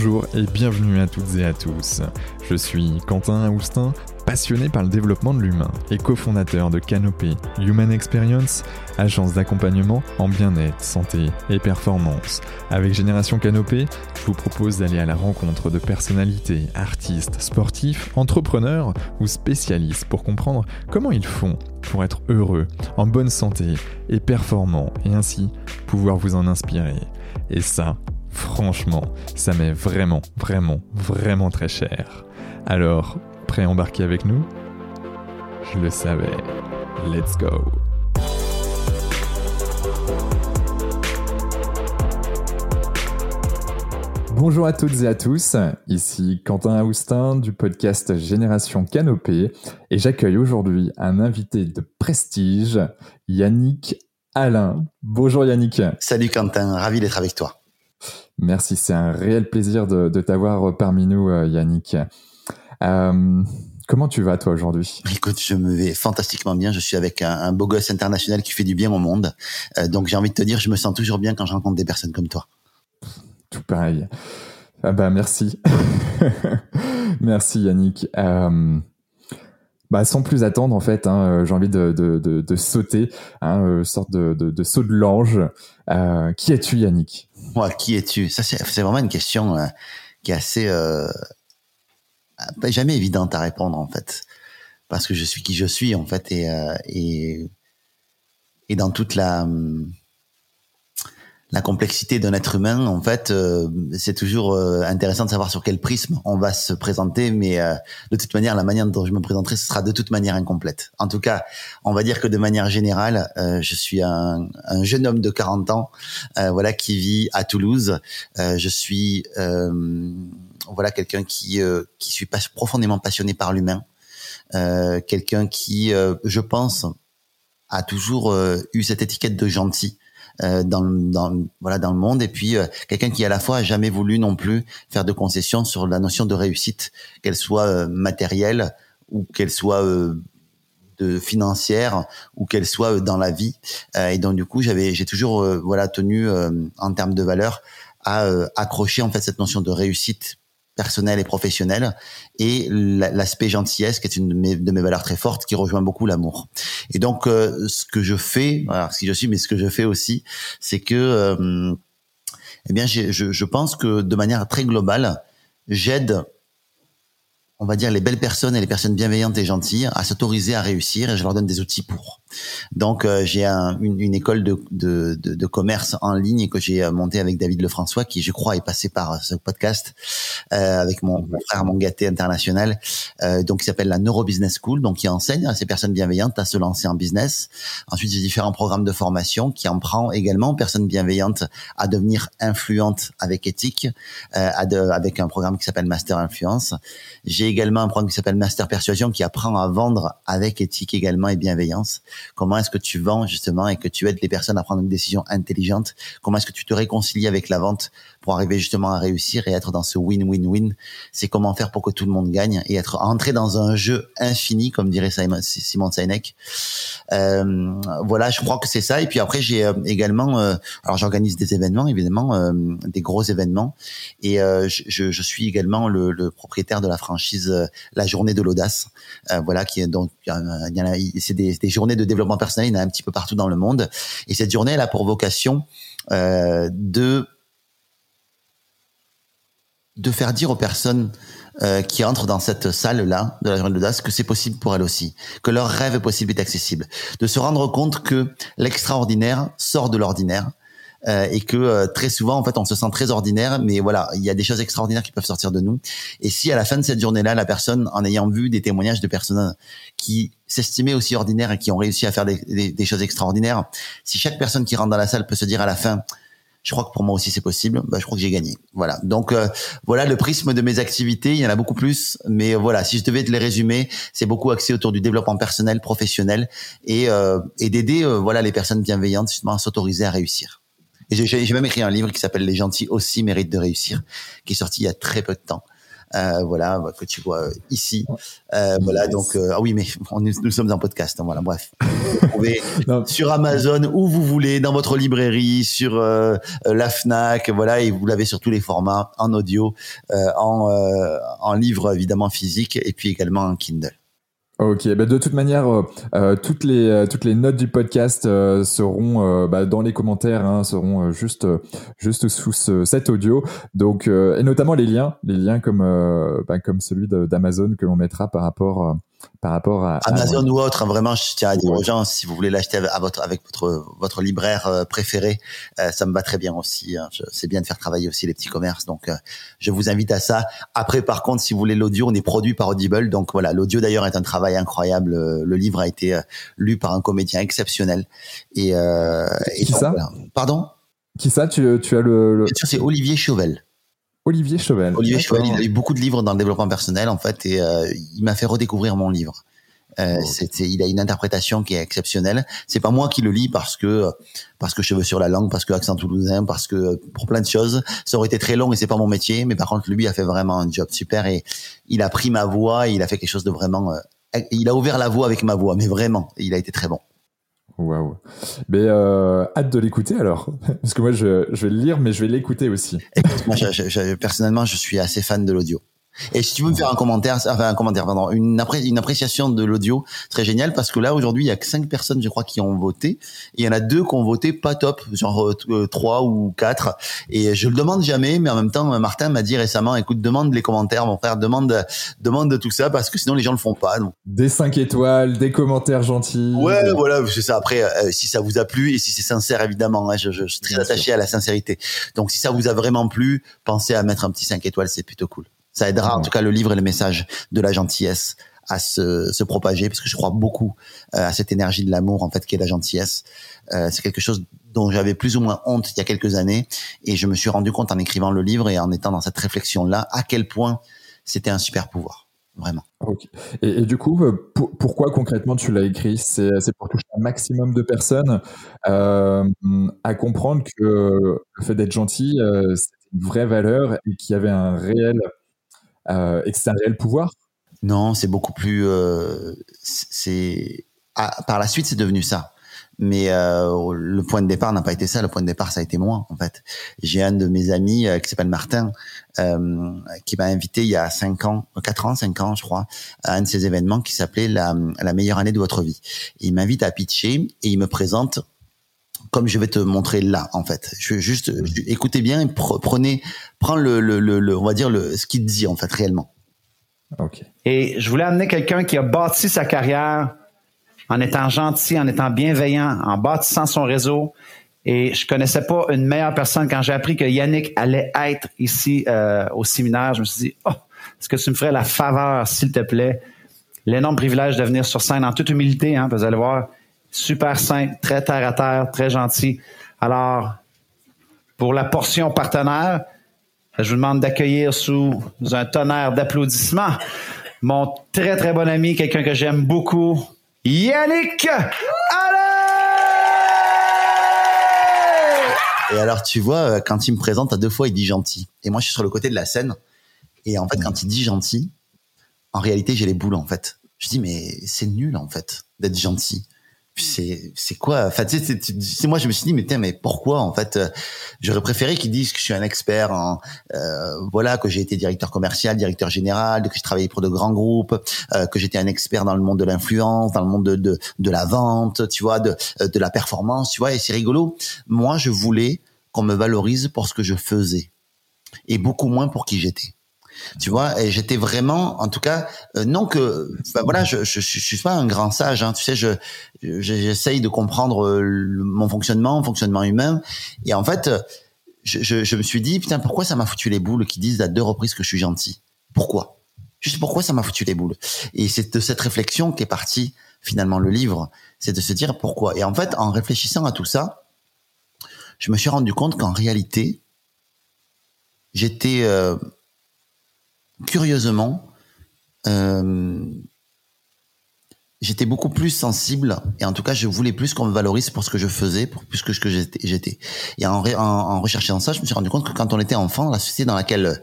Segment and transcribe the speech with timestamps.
[0.00, 2.02] Bonjour et bienvenue à toutes et à tous.
[2.48, 3.92] Je suis Quentin Aoustin,
[4.26, 8.62] passionné par le développement de l'humain et cofondateur de Canopé Human Experience,
[8.96, 12.40] agence d'accompagnement en bien-être, santé et performance.
[12.70, 18.94] Avec Génération Canopé, je vous propose d'aller à la rencontre de personnalités, artistes, sportifs, entrepreneurs
[19.18, 23.74] ou spécialistes pour comprendre comment ils font pour être heureux, en bonne santé
[24.08, 25.50] et performants et ainsi
[25.88, 27.00] pouvoir vous en inspirer.
[27.50, 27.96] Et ça,
[28.60, 29.04] franchement,
[29.36, 32.24] ça m'est vraiment, vraiment, vraiment très cher.
[32.66, 34.44] Alors, prêt à embarquer avec nous?
[35.72, 36.36] Je le savais.
[37.06, 37.70] Let's go
[44.34, 45.54] Bonjour à toutes et à tous,
[45.86, 49.52] ici Quentin Aoustin du podcast Génération Canopée
[49.92, 52.80] et j'accueille aujourd'hui un invité de prestige,
[53.28, 53.94] Yannick
[54.34, 54.84] Alain.
[55.02, 55.80] Bonjour Yannick.
[56.00, 57.57] Salut Quentin, ravi d'être avec toi.
[58.40, 61.96] Merci, c'est un réel plaisir de, t'avoir parmi nous euh, Yannick.
[62.82, 63.42] Euh,
[63.88, 65.02] comment tu vas toi aujourd'hui?
[65.12, 66.70] Écoute, je me vais fantastiquement bien.
[66.70, 69.34] Je suis avec un, beau gosse international qui fait du bien au monde.
[69.78, 71.74] Euh, donc j'ai envie de te dire, je me sens toujours bien quand je rencontre
[71.74, 72.46] des personnes comme toi.
[73.50, 74.06] Tout pareil.
[74.82, 75.60] Ah bah merci.
[77.20, 78.06] merci Yannick.
[78.16, 78.78] Euh,
[79.90, 83.10] bah, sans plus attendre, en fait, hein, euh, j'ai envie de, de, de, de sauter,
[83.40, 85.40] hein, euh, sorte de, de, saut de l'ange.
[85.90, 87.28] Euh, qui es-tu, Yannick?
[87.54, 88.28] Moi, qui es-tu?
[88.28, 89.66] Ça, c'est vraiment une question euh,
[90.22, 91.08] qui est assez euh,
[92.64, 94.24] jamais évidente à répondre, en fait,
[94.88, 96.48] parce que je suis qui je suis, en fait, et
[96.84, 97.50] et,
[98.68, 99.90] et dans toute la hum,
[101.50, 105.64] la complexité d'un être humain, en fait, euh, c'est toujours euh, intéressant de savoir sur
[105.64, 107.74] quel prisme on va se présenter, mais euh,
[108.10, 110.92] de toute manière, la manière dont je me présenterai, ce sera de toute manière incomplète.
[110.98, 111.44] En tout cas,
[111.84, 115.70] on va dire que de manière générale, je suis un, un, jeune homme de 40
[115.70, 115.90] ans,
[116.36, 118.00] voilà, qui vit à Toulouse.
[118.36, 121.60] je suis, voilà, quelqu'un qui
[121.98, 123.84] qui suis pas profondément passionné par l'humain,
[124.52, 125.92] quelqu'un qui,
[126.24, 126.86] je pense,
[127.68, 128.36] a toujours
[128.72, 129.98] eu cette étiquette de gentil.
[130.44, 132.22] Euh, dans, dans, voilà dans le monde.
[132.22, 135.10] Et puis euh, quelqu'un qui à la fois a jamais voulu non plus faire de
[135.10, 138.72] concessions sur la notion de réussite qu'elle soit euh, matérielle
[139.10, 139.82] ou qu'elle soit
[140.98, 142.04] de financière
[142.36, 143.56] ou qu'elle soit dans la vie.
[143.96, 146.28] Et donc du coup j'avais j'ai toujours voilà tenu
[146.76, 147.62] en termes de valeur
[148.04, 150.36] à accrocher en fait cette notion de réussite
[150.76, 151.96] personnel et professionnel,
[152.38, 156.48] et l'aspect gentillesse qui est une de mes, valeurs très fortes, qui rejoint beaucoup l'amour.
[156.92, 159.68] Et donc, euh, ce que je fais, alors qui je suis, mais ce que je
[159.68, 160.22] fais aussi,
[160.60, 161.74] c'est que, euh,
[162.68, 165.22] eh bien, je, je pense que de manière très globale,
[165.66, 166.24] j'aide
[167.60, 170.62] on va dire les belles personnes et les personnes bienveillantes et gentilles à s'autoriser à
[170.62, 172.20] réussir et je leur donne des outils pour.
[172.72, 176.58] Donc euh, j'ai un, une, une, école de, de, de, de, commerce en ligne que
[176.58, 179.94] j'ai euh, montée avec David Lefrançois qui je crois est passé par euh, ce podcast
[180.52, 182.78] euh, avec mon, mon, frère mon gâté international
[183.22, 186.38] euh, donc qui s'appelle la Neuro Business School donc qui enseigne à ces personnes bienveillantes
[186.38, 187.48] à se lancer en business.
[187.90, 191.44] Ensuite j'ai différents programmes de formation qui en prend également personnes bienveillantes
[191.76, 193.88] à devenir influentes avec éthique
[194.32, 196.74] à de, avec un programme qui s'appelle Master Influence.
[197.24, 201.28] J'ai également un programme qui s'appelle Master Persuasion qui apprend à vendre avec éthique également
[201.28, 202.02] et bienveillance.
[202.34, 204.88] Comment est-ce que tu vends justement et que tu aides les personnes à prendre une
[204.88, 205.94] décision intelligente?
[206.22, 207.90] Comment est-ce que tu te réconcilies avec la vente
[208.28, 210.74] pour arriver justement à réussir et être dans ce win-win-win
[211.12, 214.10] C'est comment faire pour que tout le monde gagne et être entré dans un jeu
[214.20, 216.34] infini, comme dirait Simon Sinek.
[217.12, 217.72] Euh,
[218.04, 219.00] voilà, je crois que c'est ça.
[219.00, 222.52] Et puis après, j'ai euh, également, euh, alors j'organise des événements, évidemment, euh,
[222.86, 223.74] des gros événements,
[224.22, 228.88] et je, je, suis également le, le, propriétaire de la franchise La Journée de l'audace.
[229.42, 230.10] voilà, qui est donc,
[231.18, 233.36] c'est des, des journées de développement personnel, il y en a un petit peu partout
[233.36, 233.88] dans le monde.
[234.26, 235.64] Et cette journée, elle a pour vocation
[236.10, 237.26] euh, de
[239.98, 241.10] de faire dire aux personnes
[241.62, 244.82] euh, qui entrent dans cette salle-là de la journée d'audace que c'est possible pour elles
[244.82, 246.86] aussi, que leur rêve est possible et accessible,
[247.18, 248.28] de se rendre compte que
[248.58, 250.52] l'extraordinaire sort de l'ordinaire
[251.08, 254.08] euh, et que euh, très souvent en fait on se sent très ordinaire mais voilà
[254.14, 255.80] il y a des choses extraordinaires qui peuvent sortir de nous.
[256.20, 258.62] Et si à la fin de cette journée là la personne en ayant vu des
[258.62, 259.54] témoignages de personnes
[259.96, 263.64] qui s'estimaient aussi ordinaires et qui ont réussi à faire des, des, choses extraordinaires
[264.04, 266.02] si chaque personne qui rentre dans la salle peut se dire à la fin
[266.68, 267.80] je crois que pour moi aussi c'est possible.
[267.88, 268.58] Bah, je crois que j'ai gagné.
[268.74, 269.00] Voilà.
[269.02, 269.48] Donc euh,
[269.86, 271.32] voilà le prisme de mes activités.
[271.32, 274.26] Il y en a beaucoup plus, mais voilà, si je devais te les résumer, c'est
[274.26, 276.50] beaucoup axé autour du développement personnel, professionnel
[276.84, 280.60] et, euh, et d'aider voilà les personnes bienveillantes justement à s'autoriser à réussir.
[281.10, 284.02] Et j'ai même écrit un livre qui s'appelle Les gentils aussi méritent de réussir,
[284.44, 285.62] qui est sorti il y a très peu de temps.
[286.14, 288.06] Euh, voilà, que tu vois ici.
[288.54, 289.86] Euh, voilà, donc ah oui, mais
[290.20, 291.20] nous, sommes en podcast.
[291.20, 291.70] Hein, voilà, bref.
[292.22, 292.60] Vous pouvez
[293.06, 298.24] sur Amazon où vous voulez, dans votre librairie, sur la Fnac, voilà, et vous l'avez
[298.24, 299.74] sur tous les formats, en audio,
[300.10, 300.68] en
[301.40, 303.98] en livre évidemment physique, et puis également en Kindle.
[304.60, 305.82] Ok, bah de toute manière, euh,
[306.16, 308.24] euh, toutes les euh, toutes les notes du podcast
[308.64, 311.46] seront bah, dans les commentaires, hein, seront juste
[311.96, 312.52] juste sous
[312.84, 313.44] cet audio.
[313.74, 315.78] Donc et notamment les liens, les liens comme
[316.48, 318.96] bah, comme celui d'Amazon que l'on mettra par rapport
[319.40, 320.82] par rapport à Amazon ou autre.
[320.82, 323.42] Hein, vraiment, je tiens à dire aux gens si vous voulez l'acheter avec votre avec
[323.44, 325.38] votre votre libraire euh, préféré,
[325.78, 326.96] euh, ça me va très bien aussi.
[326.96, 327.08] Hein.
[327.30, 329.14] C'est bien de faire travailler aussi les petits commerces, donc euh,
[329.58, 330.44] je vous invite à ça.
[330.74, 333.80] Après, par contre, si vous voulez l'audio, on est produit par Audible, donc voilà, l'audio
[333.80, 335.14] d'ailleurs est un travail incroyable.
[335.42, 336.18] Le livre a été
[336.56, 338.06] lu par un comédien exceptionnel.
[338.54, 339.94] Et, et qui ça?
[340.34, 340.66] Pardon?
[341.18, 341.48] Qui ça?
[341.48, 343.64] Tu tu as le, Bien sûr, c'est Olivier Chauvel.
[344.28, 344.94] Olivier Chauvel.
[344.94, 347.62] Olivier Chauvel, il a eu beaucoup de livres dans le développement personnel en fait, et
[347.62, 349.44] euh, il m'a fait redécouvrir mon livre.
[349.98, 352.46] Euh, c'était, il a une interprétation qui est exceptionnelle.
[352.66, 354.10] C'est pas moi qui le lis parce que
[354.58, 357.46] parce que cheveux sur la langue, parce que accent toulousain, parce que pour plein de
[357.46, 357.82] choses.
[358.04, 359.44] Ça aurait été très long et c'est pas mon métier.
[359.44, 361.42] Mais par contre, lui a fait vraiment un job super et
[361.88, 363.92] il a pris ma voix et il a fait quelque chose de vraiment.
[363.92, 366.86] Euh, il a ouvert la voie avec ma voix, mais vraiment, il a été très
[366.86, 367.00] bon.
[367.78, 368.16] Waouh.
[368.68, 370.50] Mais euh, hâte de l'écouter alors,
[370.82, 372.98] parce que moi je, je, vais le lire, mais je vais l'écouter aussi.
[373.14, 375.80] Écoute, moi, je, personnellement, je suis assez fan de l'audio.
[376.32, 379.48] Et si tu veux me faire un commentaire, enfin un commentaire, pardon, une, une appréciation
[379.48, 382.28] de l'audio, très génial parce que là aujourd'hui il y a que cinq personnes, je
[382.28, 383.18] crois, qui ont voté.
[383.56, 386.54] Et il y en a deux qui ont voté pas top, genre euh, trois ou
[386.56, 386.96] quatre.
[387.30, 390.54] Et je le demande jamais, mais en même temps, Martin m'a dit récemment, écoute, demande
[390.54, 391.86] les commentaires, mon frère, demande,
[392.20, 393.96] demande tout ça parce que sinon les gens le font pas.
[394.26, 396.54] Des cinq étoiles, des commentaires gentils.
[396.56, 397.56] Ouais, voilà, c'est ça.
[397.56, 400.46] Après, euh, si ça vous a plu et si c'est sincère, évidemment, hein, je, je,
[400.46, 401.78] suis très attaché à la sincérité.
[402.14, 405.02] Donc si ça vous a vraiment plu, pensez à mettre un petit 5 étoiles, c'est
[405.02, 405.44] plutôt cool.
[405.78, 408.36] Ça aidera en tout cas le livre et le message de la gentillesse
[408.68, 410.74] à se, se propager parce que je crois beaucoup
[411.14, 413.22] euh, à cette énergie de l'amour en fait qui est la gentillesse.
[413.72, 414.44] Euh, c'est quelque chose
[414.74, 416.66] dont j'avais plus ou moins honte il y a quelques années
[417.04, 419.38] et je me suis rendu compte en écrivant le livre et en étant dans cette
[419.38, 420.80] réflexion là à quel point
[421.24, 422.28] c'était un super pouvoir
[422.58, 422.82] vraiment.
[423.62, 426.18] Et, du coup, euh, pourquoi concrètement tu l'as écrit?
[426.18, 428.40] C'est pour toucher un maximum de personnes
[428.88, 429.44] euh,
[430.04, 434.36] à comprendre que le fait d'être gentil, euh, c'est une vraie valeur et qu'il y
[434.36, 435.18] avait un réel
[436.10, 437.32] euh, et que c'est un réel pouvoir?
[437.82, 438.86] Non, c'est beaucoup plus.
[438.86, 440.84] Euh, c'est
[441.14, 442.52] ah, par la suite, c'est devenu ça.
[443.00, 445.22] Mais euh, le point de départ n'a pas été ça.
[445.22, 446.62] Le point de départ, ça a été moi, en fait.
[447.02, 448.92] J'ai un de mes amis euh, qui s'appelle Martin,
[449.38, 449.92] euh,
[450.24, 452.86] qui m'a invité il y a cinq ans, quatre ans, cinq ans, je crois,
[453.22, 456.00] à un de ces événements qui s'appelait la, la meilleure année de votre vie.
[456.40, 458.40] il m'invite à pitcher et il me présente
[459.30, 460.94] comme je vais te montrer là en fait.
[460.98, 461.52] Je juste
[461.86, 463.22] écoutez bien, prenez
[463.58, 466.34] prends le, le, le, on va dire le ce qu'il dit en fait réellement.
[467.18, 467.42] OK.
[467.64, 470.34] Et je voulais amener quelqu'un qui a bâti sa carrière
[471.08, 474.34] en étant gentil, en étant bienveillant, en bâtissant son réseau.
[474.84, 479.04] Et je connaissais pas une meilleure personne quand j'ai appris que Yannick allait être ici
[479.08, 480.14] euh, au séminaire.
[480.14, 480.72] Je me suis dit, oh,
[481.18, 483.20] est-ce que tu me ferais la faveur, s'il te plaît,
[483.86, 486.68] l'énorme privilège de venir sur scène en toute humilité, hein, vous allez voir,
[487.10, 489.60] super sain, très terre à terre, très gentil.
[490.00, 490.54] Alors,
[491.56, 493.04] pour la portion partenaire,
[493.78, 495.22] je vous demande d'accueillir sous
[495.52, 496.96] un tonnerre d'applaudissements
[497.62, 500.24] mon très très bon ami, quelqu'un que j'aime beaucoup,
[500.64, 502.46] Yannick Allez!
[505.90, 508.48] Et alors, tu vois, euh, quand il me présente, à deux fois, il dit gentil.
[508.62, 509.74] Et moi, je suis sur le côté de la scène.
[510.44, 511.70] Et en fait, quand il dit gentil,
[512.52, 513.80] en réalité, j'ai les boules, en fait.
[513.96, 516.46] Je dis, mais c'est nul, en fait, d'être gentil
[517.02, 518.06] c'est c'est quoi?
[518.06, 520.88] Enfin tu sais moi je me suis dit mais tiens mais pourquoi en fait euh,
[521.40, 523.38] j'aurais préféré qu'ils disent que je suis un expert en
[523.74, 527.52] euh, voilà que j'ai été directeur commercial directeur général que j'ai travaillé pour de grands
[527.52, 527.98] groupes
[528.34, 530.98] euh, que j'étais un expert dans le monde de l'influence dans le monde de, de
[531.18, 534.56] de la vente tu vois de de la performance tu vois et c'est rigolo.
[534.86, 535.80] Moi je voulais
[536.12, 537.90] qu'on me valorise pour ce que je faisais
[538.66, 539.94] et beaucoup moins pour qui j'étais
[540.60, 543.50] tu vois et j'étais vraiment en tout cas euh, non que
[543.84, 546.14] voilà je, je, suis pas un grand sage hein, tu sais je
[546.62, 548.22] j'essaye de comprendre euh,
[548.64, 550.22] mon fonctionnement fonctionnement humain
[550.64, 551.10] et en fait
[551.84, 554.40] je, je, je me suis dit putain pourquoi ça m'a foutu les boules qui disent
[554.40, 555.62] à deux reprises que je suis gentil?
[555.94, 556.40] Pourquoi?
[556.80, 557.96] Juste pourquoi ça m'a foutu les boules?
[558.34, 562.56] Et c'est de cette réflexion qu'est parti finalement le livre c'est de se dire pourquoi.
[562.56, 564.24] Et en fait en réfléchissant à tout ça
[565.38, 567.02] je me suis rendu compte qu'en réalité
[568.54, 569.36] j'étais euh,
[570.86, 571.66] curieusement,
[572.46, 573.24] euh,
[575.00, 578.24] j'étais beaucoup plus sensible et en tout cas je voulais plus qu'on me valorise pour
[578.24, 580.18] ce que je faisais pour plus que ce que j'étais
[580.58, 583.38] et en, recherchant ça je me suis rendu compte que quand on était enfant la
[583.38, 584.20] société dans laquelle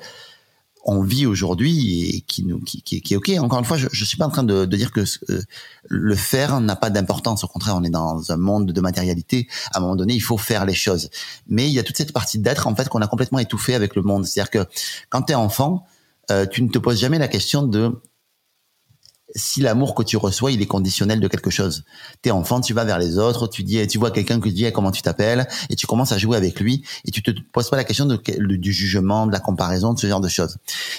[0.88, 3.32] on vit aujourd'hui et qui nous qui, qui, est ok.
[3.40, 5.42] Encore une fois, je, je suis pas en train de, de dire que euh,
[5.90, 7.44] le faire n'a pas d'importance.
[7.44, 9.48] Au contraire, on est dans un monde de matérialité.
[9.74, 11.10] À un moment donné, il faut faire les choses.
[11.48, 13.96] Mais il y a toute cette partie d'être en fait qu'on a complètement étouffé avec
[13.96, 14.28] le monde.
[14.28, 14.70] C'est-à-dire que
[15.10, 15.88] quand tu es enfant,
[16.32, 17.92] euh, tu ne te poses jamais la question de
[19.36, 21.84] si l'amour que tu reçois, il est conditionnel de quelque chose.
[22.22, 24.92] T'es enfant, tu vas vers les autres, tu dis, tu vois quelqu'un qui dit comment
[24.92, 27.84] tu t'appelles, et tu commences à jouer avec lui, et tu te poses pas la
[27.84, 30.58] question du jugement, de la comparaison, de ce genre de choses.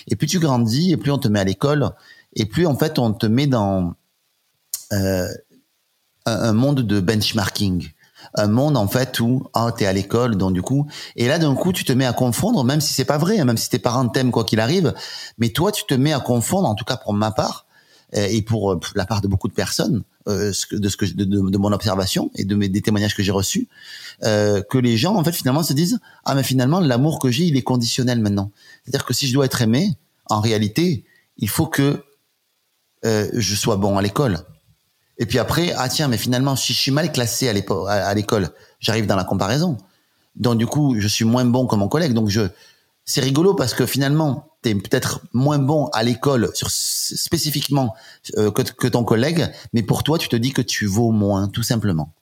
[0.09, 1.91] Et plus tu grandis, et plus on te met à l'école,
[2.35, 3.95] et plus en fait on te met dans
[4.93, 5.29] euh,
[6.27, 7.89] un, monde de benchmarking
[8.37, 11.55] un monde en fait où ah t'es à l'école donc du coup et là d'un
[11.55, 13.79] coup tu te mets à confondre même si c'est pas vrai hein, même si tes
[13.79, 14.95] parents t'aiment quoi qu'il arrive
[15.39, 17.67] mais toi tu te mets à confondre en tout cas pour ma part
[18.15, 21.59] euh, et pour euh, la part de beaucoup de personnes, euh, de ce que de,
[21.59, 23.69] mon observation et de mes des témoignages que j'ai reçus,
[24.23, 27.57] que les gens en fait finalement se disent ah mais finalement l'amour que j'ai il
[27.57, 28.53] est conditionnel maintenant.
[28.85, 29.95] C'est-à-dire que si je dois être aimé,
[30.27, 31.05] en réalité
[31.39, 32.05] il faut que
[33.05, 34.39] je sois bon à l'école.
[35.19, 39.07] Et puis après ah tiens mais finalement si je suis mal classé à l'école, j'arrive
[39.07, 39.79] dans la comparaison.
[40.35, 42.13] Donc du coup je suis moins bon que mon collègue.
[42.13, 42.49] Donc je
[43.07, 47.95] c'est rigolo parce que finalement, tu es peut-être moins bon à l'école sur spécifiquement
[48.37, 51.49] euh, que, que, ton collègue, mais pour toi, tu te dis que tu vaux moins,
[51.49, 52.13] tout simplement.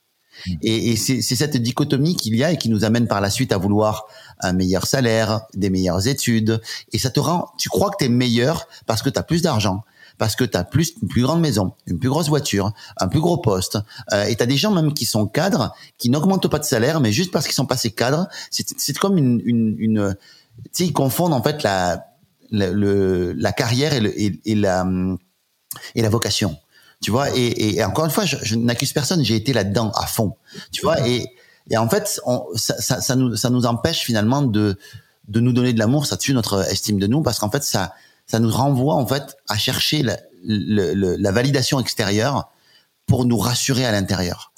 [0.45, 0.51] Mmh.
[0.61, 3.51] Et, et c'est cette dichotomie qu'il y a et qui nous amène par la suite
[3.51, 4.05] à vouloir
[4.41, 6.61] un meilleur salaire, des meilleures études,
[6.91, 9.41] et ça te rend, tu crois que tu es meilleur parce que tu as plus
[9.41, 9.83] d'argent,
[10.17, 13.19] parce que tu as plus une plus grande maison, une plus grosse voiture, un plus
[13.19, 13.77] gros poste.
[14.13, 16.99] Euh, et tu as des gens même qui sont cadres, qui n'augmentent pas de salaire,
[16.99, 18.27] mais juste parce qu'ils sont passés cadres.
[18.49, 20.15] C'est comme une, une, une,
[20.65, 22.05] tu sais, ils confondent en fait la,
[22.51, 24.85] le, la carrière et, le, et, la,
[25.95, 26.57] et la vocation.
[27.01, 30.07] Tu vois, et, et encore une fois, je, je n'accuse personne, j'ai été là-dedans à
[30.07, 30.37] fond.
[30.71, 31.25] Tu vois, et,
[31.69, 34.77] et en fait, on, ça, ça, ça, nous, ça nous empêche finalement de,
[35.27, 37.93] de nous donner de l'amour, ça tue notre estime de nous, parce qu'en fait, ça,
[38.27, 42.49] ça nous renvoie en fait à chercher la, la validation extérieure
[43.05, 44.51] pour nous rassurer à l'intérieur.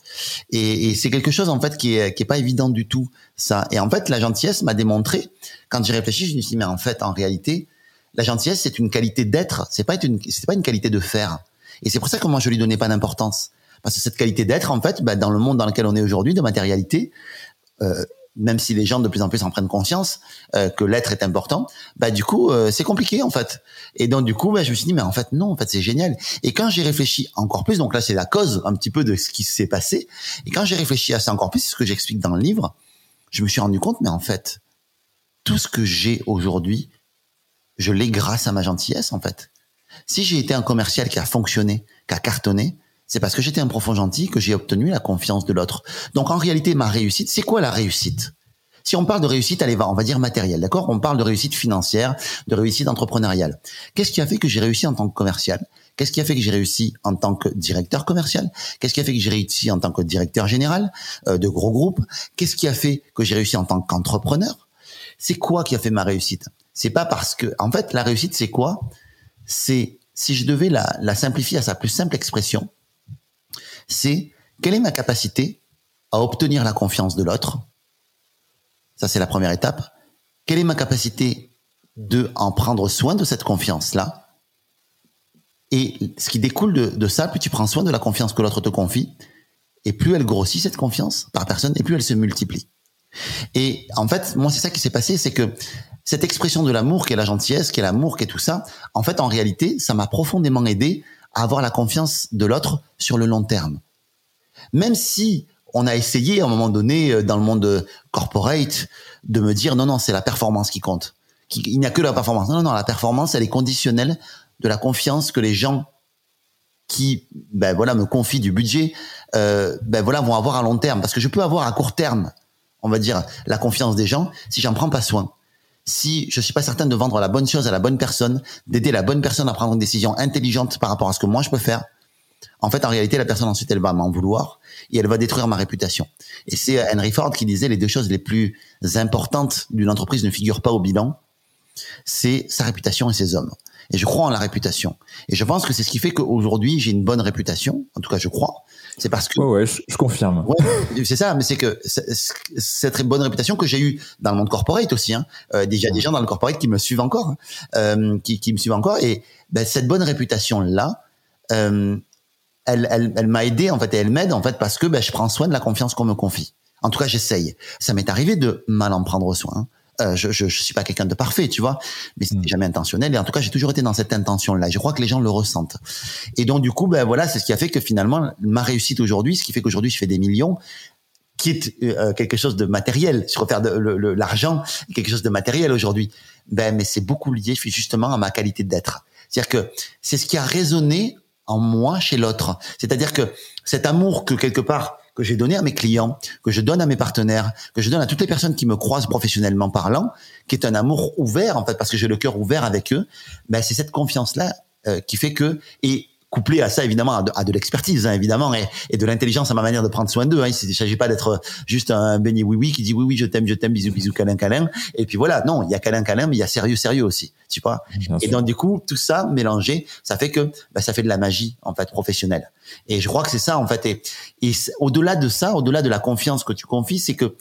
[0.51, 3.09] Et, et c'est quelque chose en fait qui est, qui est pas évident du tout
[3.36, 3.67] ça.
[3.71, 5.29] Et en fait, la gentillesse m'a démontré
[5.69, 7.67] quand j'ai réfléchi, je me suis dit mais en fait, en réalité,
[8.15, 11.39] la gentillesse c'est une qualité d'être, c'est pas une c'est pas une qualité de faire.
[11.83, 13.51] Et c'est pour ça que moi je lui donnais pas d'importance
[13.83, 16.01] parce que cette qualité d'être en fait, bah, dans le monde dans lequel on est
[16.01, 17.12] aujourd'hui de matérialité,
[17.81, 18.03] euh,
[18.38, 20.20] même si les gens de plus en plus en prennent conscience
[20.56, 21.67] euh, que l'être est important,
[21.98, 23.62] bah du coup euh, c'est compliqué en fait.
[23.96, 25.70] Et donc du coup, bah, je me suis dit mais en fait non, en fait
[25.70, 26.15] c'est génial.
[26.44, 29.15] Et quand j'ai réfléchi encore plus, donc là c'est la cause un petit peu de
[29.15, 30.08] ce qui s'est passé.
[30.46, 32.75] Et quand j'ai réfléchi à ça encore plus, c'est ce que j'explique dans le livre,
[33.32, 34.62] je me suis rendu compte mais en fait
[35.44, 36.89] tout ce que j'ai aujourd'hui,
[37.77, 39.50] je l'ai grâce à ma gentillesse en fait.
[40.06, 43.61] Si j'ai été un commercial qui a fonctionné, qui a cartonné, c'est parce que j'étais
[43.61, 45.83] un profond gentil que j'ai obtenu la confiance de l'autre.
[46.13, 48.33] Donc en réalité, ma réussite, c'est quoi la réussite?
[48.83, 50.87] Si on parle de réussite, allez, on va dire matérielle, d'accord?
[50.87, 52.15] On parle de réussite financière,
[52.47, 53.59] de réussite entrepreneuriale.
[53.95, 55.65] Qu'est-ce qui a fait que j'ai réussi en tant que commercial?
[55.97, 58.49] Qu'est-ce qui a fait que j'ai réussi en tant que directeur commercial?
[58.79, 60.93] Qu'est-ce qui a fait que j'ai réussi en tant que directeur général
[61.27, 61.99] euh, de gros groupes?
[62.37, 64.69] Qu'est-ce qui a fait que j'ai réussi en tant qu'entrepreneur?
[65.17, 66.45] C'est quoi qui a fait ma réussite?
[66.73, 68.79] C'est pas parce que, en fait, la réussite, c'est quoi?
[69.45, 72.69] C'est si je devais la, la simplifier à sa plus simple expression,
[73.88, 75.63] c'est quelle est ma capacité
[76.12, 77.60] à obtenir la confiance de l'autre?
[78.96, 79.94] Ça, c'est la première étape.
[80.46, 81.58] Quelle est ma capacité
[81.96, 84.27] de en prendre soin de cette confiance-là?
[85.72, 88.41] Et ce qui découle de, de, ça, plus tu prends soin de la confiance que
[88.41, 89.13] l'autre te confie,
[89.86, 92.70] et plus elle grossit cette confiance par personne, et plus elle se multiplie.
[93.53, 95.53] Et en fait, moi, c'est ça qui s'est passé, c'est que
[96.03, 98.63] cette expression de l'amour, qui est la gentillesse, qui est l'amour, qui est tout ça,
[98.94, 101.03] en fait, en réalité, ça m'a profondément aidé
[101.44, 103.79] avoir la confiance de l'autre sur le long terme.
[104.74, 108.88] Même si on a essayé à un moment donné euh, dans le monde corporate
[109.24, 111.15] de me dire non non c'est la performance qui compte.
[111.56, 112.50] Il n'y a que la performance.
[112.50, 114.17] Non non la performance elle est conditionnelle
[114.60, 115.86] de la confiance que les gens
[116.88, 118.94] qui ben voilà me confient du budget
[119.36, 121.94] euh, ben voilà vont avoir à long terme parce que je peux avoir à court
[121.94, 122.32] terme
[122.82, 125.34] on va dire la confiance des gens si j'en prends pas soin
[125.88, 128.91] si je suis pas certain de vendre la bonne chose à la bonne personne, d'aider
[128.91, 131.50] la bonne personne à prendre une décision intelligente par rapport à ce que moi je
[131.50, 131.84] peux faire,
[132.60, 134.60] en fait, en réalité, la personne ensuite, elle va m'en vouloir
[134.91, 136.08] et elle va détruire ma réputation.
[136.48, 138.60] Et c'est Henry Ford qui disait les deux choses les plus
[138.96, 141.20] importantes d'une entreprise ne figurent pas au bilan,
[142.06, 143.51] c'est sa réputation et ses hommes.
[143.91, 144.98] Et je crois en la réputation.
[145.29, 147.86] Et je pense que c'est ce qui fait qu'aujourd'hui, j'ai une bonne réputation.
[147.96, 148.63] En tout cas, je crois.
[148.98, 149.39] C'est parce que.
[149.39, 150.46] Ouais, ouais, je, confirme.
[150.48, 150.56] Ouais,
[151.06, 154.91] c'est ça, mais c'est que cette bonne réputation que j'ai eue dans le monde corporate
[154.91, 157.38] aussi, hein, euh, déjà des gens dans le corporate qui me suivent encore, hein,
[157.75, 161.03] euh, qui, qui, me suivent encore, et ben, cette bonne réputation là,
[161.51, 161.98] euh,
[162.65, 165.01] elle, elle, elle m'a aidé en fait, et elle m'aide en fait parce que ben,
[165.01, 166.53] je prends soin de la confiance qu'on me confie.
[166.82, 167.56] En tout cas, j'essaye.
[167.79, 169.67] Ça m'est arrivé de mal en prendre soin.
[170.00, 171.80] Euh, je, je, je suis pas quelqu'un de parfait, tu vois,
[172.18, 172.48] mais c'était mm.
[172.48, 173.16] jamais intentionnel.
[173.16, 174.70] Et en tout cas, j'ai toujours été dans cette intention-là.
[174.70, 175.77] Je crois que les gens le ressentent.
[176.38, 179.00] Et donc, du coup, ben voilà, c'est ce qui a fait que finalement, ma réussite
[179.00, 180.58] aujourd'hui, ce qui fait qu'aujourd'hui, je fais des millions,
[181.38, 183.25] quitte euh, quelque chose de matériel.
[183.34, 184.63] Je refaire l'argent,
[184.94, 186.12] quelque chose de matériel aujourd'hui.
[186.51, 189.06] Ben, mais c'est beaucoup lié justement à ma qualité d'être.
[189.30, 192.60] C'est-à-dire que c'est ce qui a résonné en moi chez l'autre.
[192.77, 196.62] C'est-à-dire que cet amour que quelque part que j'ai donné à mes clients, que je
[196.62, 199.71] donne à mes partenaires, que je donne à toutes les personnes qui me croisent professionnellement
[199.71, 200.12] parlant,
[200.47, 203.07] qui est un amour ouvert en fait parce que j'ai le cœur ouvert avec eux,
[203.50, 204.53] ben c'est cette confiance là
[204.86, 208.67] euh, qui fait que et couplé à ça évidemment à de, l'expertise hein, évidemment et,
[208.89, 210.43] et, de l'intelligence à ma manière de prendre soin d'eux.
[210.43, 210.50] Hein.
[210.50, 213.25] Il ne s'agit pas d'être juste un béni oui oui qui dit oui oui je
[213.25, 216.03] t'aime je t'aime bisous bisous câlin câlin et puis voilà non il y a câlin
[216.03, 217.84] câlin mais il y a sérieux sérieux aussi tu vois.
[218.22, 221.17] et donc du coup tout ça mélangé ça fait que bah, ça fait de la
[221.17, 222.51] magie en fait professionnelle
[222.89, 224.01] et je crois que c'est ça en fait et,
[224.41, 227.36] et au-delà de ça au-delà de la confiance que tu confies c'est que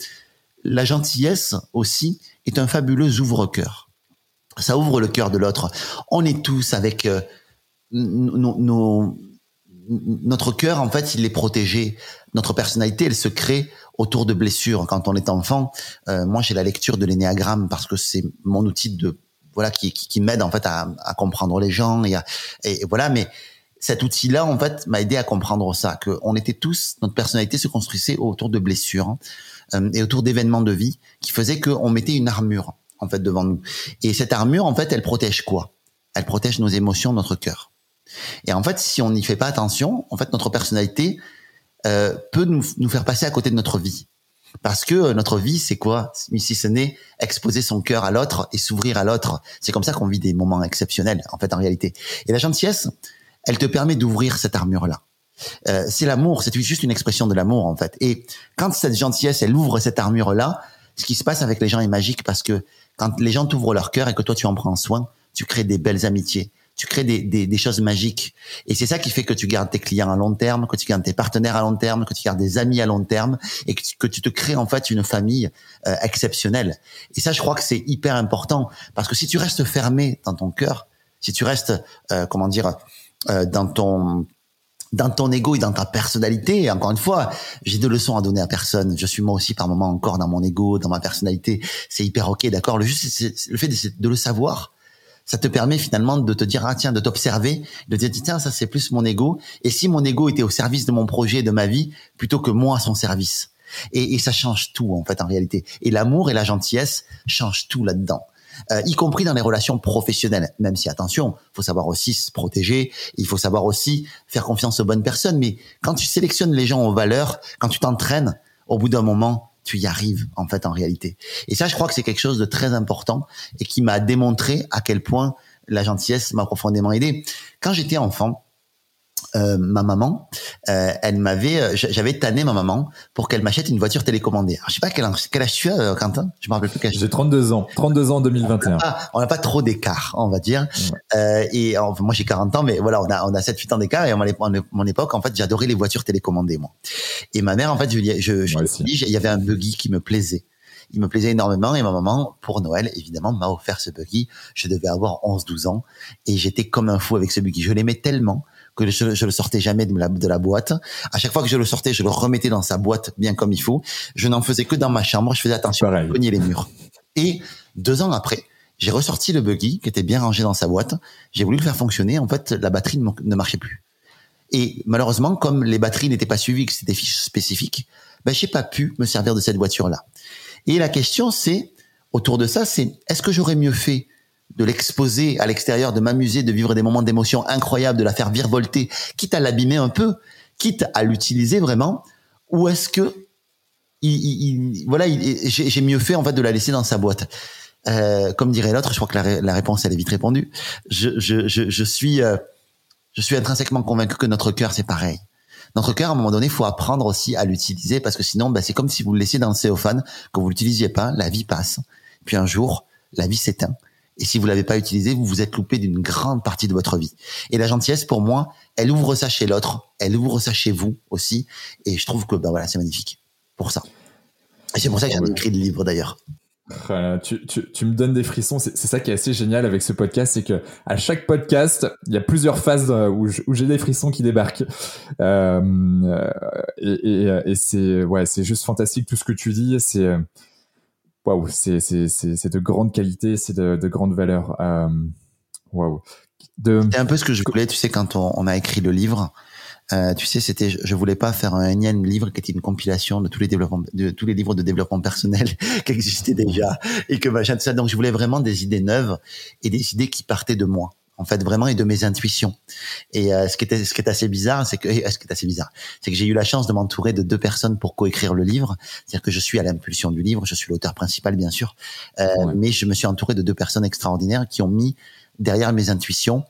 [0.67, 3.89] la gentillesse aussi est un fabuleux ouvre-cœur.
[4.59, 5.71] Ça ouvre le cœur de l'autre.
[6.11, 7.21] On est tous avec euh,
[7.93, 9.17] notre
[10.53, 11.97] cœur, en fait, il est protégé.
[12.35, 14.87] Notre personnalité, elle se crée autour de blessures.
[14.87, 15.73] Quand on est enfant,
[16.09, 19.19] euh, moi, j'ai la lecture de l'énéagramme parce que c'est mon outil de
[19.55, 22.15] voilà qui, qui, m'aide en fait à, à, comprendre les gens et,
[22.65, 23.09] et, voilà.
[23.09, 23.27] Mais
[23.81, 27.57] cet outil-là, en fait, m'a aidé à comprendre ça, que on était tous, notre personnalité
[27.57, 29.17] se construisait autour de blessures
[29.75, 33.45] euh, et autour d'événements de vie qui faisaient qu'on mettait une armure en fait devant
[33.45, 33.61] nous.
[34.03, 35.75] Et cette armure, en fait, elle protège quoi?
[36.15, 37.73] Elle protège nos émotions, notre cœur.
[38.47, 41.19] Et en fait, si on n'y fait pas attention, en fait, notre personnalité
[41.87, 44.09] euh, peut nous, nous, faire passer à côté de notre vie.
[44.63, 46.13] Parce que euh, notre vie, c'est quoi?
[46.15, 49.41] Si ce n'est exposer son cœur à l'autre et s'ouvrir à l'autre.
[49.61, 51.93] C'est comme ça qu'on vit des moments exceptionnels, en fait, en réalité.
[52.27, 52.89] Et la gentillesse,
[53.45, 55.03] elle te permet d'ouvrir cette armure-là.
[55.69, 57.97] Euh, c'est l'amour, c'est juste une expression de l'amour, en fait.
[58.01, 60.61] Et quand cette gentillesse, elle ouvre cette armure-là,
[60.97, 62.65] ce qui se passe avec les gens est magique parce que
[62.97, 65.65] quand les gens t'ouvrent leur cœur et que toi tu en prends soin, tu crées
[65.65, 68.35] des belles amitiés tu crées des, des, des choses magiques.
[68.67, 70.87] Et c'est ça qui fait que tu gardes tes clients à long terme, que tu
[70.87, 73.75] gardes tes partenaires à long terme, que tu gardes des amis à long terme, et
[73.75, 75.51] que tu, que tu te crées en fait une famille
[75.87, 76.77] euh, exceptionnelle.
[77.15, 80.35] Et ça, je crois que c'est hyper important, parce que si tu restes fermé dans
[80.35, 80.87] ton cœur,
[81.21, 81.73] si tu restes,
[82.13, 82.75] euh, comment dire,
[83.31, 84.27] euh, dans ton
[84.93, 86.71] dans ton ego et dans ta personnalité.
[86.71, 87.31] encore une fois,
[87.65, 88.97] j'ai de leçons à donner à personne.
[88.97, 91.61] Je suis moi aussi par moment encore dans mon ego, dans ma personnalité.
[91.91, 92.79] C'est hyper ok, d'accord.
[92.79, 94.73] Le juste, le fait de, le savoir
[95.27, 98.39] ça te permet finalement de te dire ah tiens de t'observer de te dire tiens
[98.39, 99.39] ça c'est plus mon ego.
[99.63, 102.51] Et si mon ego était au service de mon projet de ma vie plutôt que
[102.51, 103.51] moi à son service.
[103.93, 105.65] Et, et ça change tout en fait en réalité.
[105.83, 108.23] Et l'amour et la gentillesse changent tout là-dedans.
[108.71, 110.51] Euh, y compris dans les relations professionnelles.
[110.59, 112.93] Même si attention faut savoir aussi se protéger.
[113.17, 115.39] Il faut savoir aussi faire confiance aux bonnes personnes.
[115.39, 119.51] Mais quand tu sélectionnes les gens aux valeurs quand tu t'entraînes au bout d'un moment
[119.67, 121.19] tu y arrives en fait en réalité.
[121.49, 123.27] Et ça, je crois que c'est quelque chose de très important
[123.61, 125.35] et qui m'a démontré à quel point
[125.69, 127.25] la gentillesse m'a profondément aidé.
[127.61, 128.46] Quand j'étais enfant,
[129.35, 130.31] euh, ma maman,
[130.69, 134.57] euh, elle m'avait, euh, j'avais tanné ma maman pour qu'elle m'achète une voiture télécommandée.
[134.57, 136.31] Alors, je sais pas quel, quel âge tu as, Quentin?
[136.41, 137.67] Je me rappelle plus quel J'ai 32 ans.
[137.77, 138.79] 32 ans en 2021.
[138.83, 140.67] Ah, on n'a pas trop d'écart, on va dire.
[141.15, 144.07] et moi, j'ai 40 ans, mais voilà, on a, on a 7-8 ans d'écart.
[144.07, 146.71] Et à mon époque, en fait, j'adorais les voitures télécommandées, moi.
[147.35, 149.91] Et ma mère, en fait, je, je, je, je il y avait un buggy qui
[149.91, 150.45] me plaisait
[150.93, 154.29] il me plaisait énormément et ma maman, pour Noël, évidemment, m'a offert ce buggy.
[154.55, 155.85] Je devais avoir 11-12 ans
[156.27, 157.63] et j'étais comme un fou avec ce buggy.
[157.63, 158.45] Je l'aimais tellement
[158.77, 160.73] que je, je le sortais jamais de la, de la boîte.
[161.13, 163.53] À chaque fois que je le sortais, je le remettais dans sa boîte bien comme
[163.53, 163.83] il faut.
[164.15, 165.35] Je n'en faisais que dans ma chambre.
[165.35, 166.69] Je faisais attention à cogner les murs.
[167.17, 167.41] Et
[167.75, 168.45] deux ans après,
[168.79, 170.95] j'ai ressorti le buggy qui était bien rangé dans sa boîte.
[171.33, 172.19] J'ai voulu le faire fonctionner.
[172.19, 173.83] En fait, la batterie ne marchait plus.
[174.53, 177.89] Et malheureusement, comme les batteries n'étaient pas suivies, que c'était des fiches spécifiques,
[178.25, 180.05] ben, j'ai pas pu me servir de cette voiture-là.
[180.67, 181.73] Et la question, c'est,
[182.13, 184.09] autour de ça, c'est, est-ce que j'aurais mieux fait
[184.55, 188.31] de l'exposer à l'extérieur, de m'amuser, de vivre des moments d'émotion incroyables, de la faire
[188.31, 190.15] virevolter, quitte à l'abîmer un peu,
[190.59, 192.03] quitte à l'utiliser vraiment,
[192.51, 193.15] ou est-ce que
[194.03, 197.29] il, voilà, j'ai mieux fait en fait de la laisser dans sa boîte?
[197.89, 200.51] Euh, comme dirait l'autre, je crois que la, réponse elle est vite répondue.
[200.91, 202.37] Je, je, je, je suis euh,
[203.13, 205.19] je suis intrinsèquement convaincu que notre cœur c'est pareil.
[205.75, 208.49] Notre cœur, à un moment donné, il faut apprendre aussi à l'utiliser parce que sinon,
[208.49, 211.29] bah, c'est comme si vous le laissiez dans le céophane, que vous l'utilisiez pas, la
[211.29, 211.81] vie passe.
[212.25, 213.75] Puis un jour, la vie s'éteint.
[214.19, 216.97] Et si vous l'avez pas utilisé, vous vous êtes loupé d'une grande partie de votre
[216.97, 217.15] vie.
[217.51, 220.97] Et la gentillesse, pour moi, elle ouvre ça chez l'autre, elle ouvre ça chez vous
[221.11, 221.47] aussi.
[221.85, 223.23] Et je trouve que bah voilà, c'est magnifique
[223.57, 223.83] pour ça.
[224.75, 226.19] Et c'est pour ça que j'ai écrit le livre d'ailleurs.
[227.23, 228.59] tu, tu, tu, me donnes des frissons.
[228.59, 232.15] C'est ça qui est assez génial avec ce podcast, c'est que à chaque podcast, il
[232.15, 234.65] y a plusieurs phases euh, où j'ai des frissons qui débarquent.
[235.21, 236.31] Euh,
[236.79, 239.77] et, et, et c'est ouais, c'est juste fantastique tout ce que tu dis.
[239.79, 240.09] C'est
[241.27, 244.57] waouh, c'est de grande qualité, c'est de, de grande valeur.
[245.73, 246.01] Waouh.
[246.65, 248.91] C'est un peu ce que je voulais, tu sais, quand on, on a écrit le
[248.91, 249.33] livre.
[249.93, 253.21] Euh, tu sais, c'était, je voulais pas faire un énième livre qui était une compilation
[253.21, 255.49] de tous les développements, de tous les livres de développement personnel
[255.85, 257.73] qui existaient déjà et que machin tout ça.
[257.73, 259.19] Donc, je voulais vraiment des idées neuves
[259.63, 262.55] et des idées qui partaient de moi en fait vraiment et de mes intuitions.
[263.13, 265.33] Et euh, ce qui était ce qui est assez bizarre, c'est que ce qui est
[265.33, 268.35] assez bizarre, c'est que j'ai eu la chance de m'entourer de deux personnes pour coécrire
[268.35, 268.77] le livre.
[269.07, 271.77] C'est-à-dire que je suis à l'impulsion du livre, je suis l'auteur principal bien sûr,
[272.21, 274.97] euh, mais je me suis entouré de deux personnes extraordinaires qui ont mis
[275.39, 276.45] derrière mes intuitions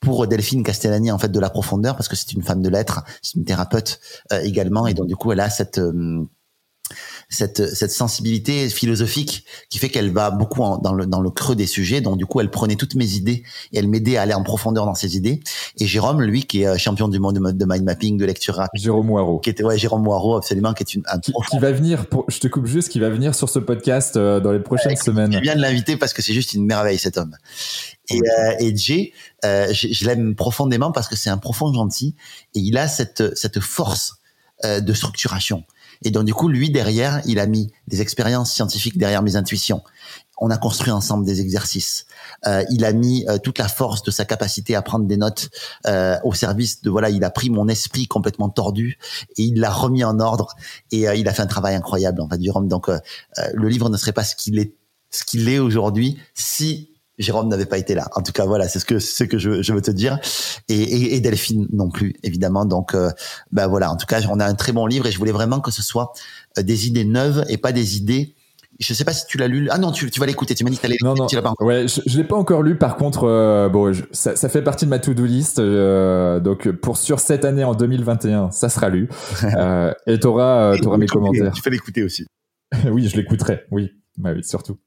[0.00, 3.04] pour Delphine Castellani en fait de la profondeur parce que c'est une femme de lettres,
[3.22, 4.00] c'est une thérapeute
[4.32, 6.24] euh, également et donc du coup elle a cette euh,
[7.30, 11.66] cette, cette sensibilité philosophique qui fait qu'elle va beaucoup dans, le, dans le creux des
[11.66, 12.00] sujets.
[12.00, 14.84] Donc du coup, elle prenait toutes mes idées et elle m'aidait à aller en profondeur
[14.84, 15.40] dans ces idées.
[15.78, 18.82] Et Jérôme, lui, qui est euh, champion du monde de, mind mapping, de lecture rapide.
[18.82, 19.38] Jérôme Moirot.
[19.38, 22.24] Qui était, ouais, Jérôme Moirot, absolument, qui est une, un qui, qui, va venir, pour,
[22.28, 25.32] je te coupe juste, qui va venir sur ce podcast dans les prochaines semaines.
[25.32, 27.36] Je viens de l'inviter parce que c'est juste une merveille, cet homme.
[28.10, 29.12] Et, euh, et Jay,
[29.44, 32.14] euh, je, je l'aime profondément parce que c'est un profond gentil
[32.54, 34.16] et il a cette, cette force
[34.64, 35.64] euh, de structuration.
[36.02, 39.82] Et donc du coup, lui derrière, il a mis des expériences scientifiques derrière mes intuitions.
[40.42, 42.06] On a construit ensemble des exercices.
[42.46, 45.50] Euh, il a mis euh, toute la force de sa capacité à prendre des notes
[45.86, 47.10] euh, au service de voilà.
[47.10, 48.98] Il a pris mon esprit complètement tordu
[49.36, 50.54] et il l'a remis en ordre.
[50.90, 52.68] Et euh, il a fait un travail incroyable en fait, Jérôme.
[52.68, 54.74] Donc le livre ne serait pas ce qu'il est,
[55.10, 56.89] ce qu'il est aujourd'hui si
[57.20, 58.08] Jérôme n'avait pas été là.
[58.16, 60.18] En tout cas, voilà, c'est ce que ce que je, je veux te dire.
[60.68, 62.64] Et, et, et, Delphine non plus, évidemment.
[62.64, 63.10] Donc, euh,
[63.52, 63.90] ben voilà.
[63.90, 65.82] En tout cas, on a un très bon livre et je voulais vraiment que ce
[65.82, 66.12] soit
[66.58, 68.34] euh, des idées neuves et pas des idées.
[68.80, 69.68] Je sais pas si tu l'as lu.
[69.70, 70.54] Ah non, tu, tu vas l'écouter.
[70.54, 71.26] Tu m'as dit que non, non.
[71.26, 71.66] tu l'as pas encore.
[71.66, 72.76] Ouais, je, je l'ai pas encore lu.
[72.76, 75.58] Par contre, euh, bon, je, ça, ça, fait partie de ma to-do list.
[75.58, 79.10] Euh, donc, pour sur cette année en 2021, ça sera lu.
[79.44, 81.52] euh, et t'auras, t'auras mes commentaires.
[81.52, 82.24] Tu fais l'écouter aussi.
[82.90, 83.64] oui, je l'écouterai.
[83.70, 84.78] Oui, bah oui, surtout.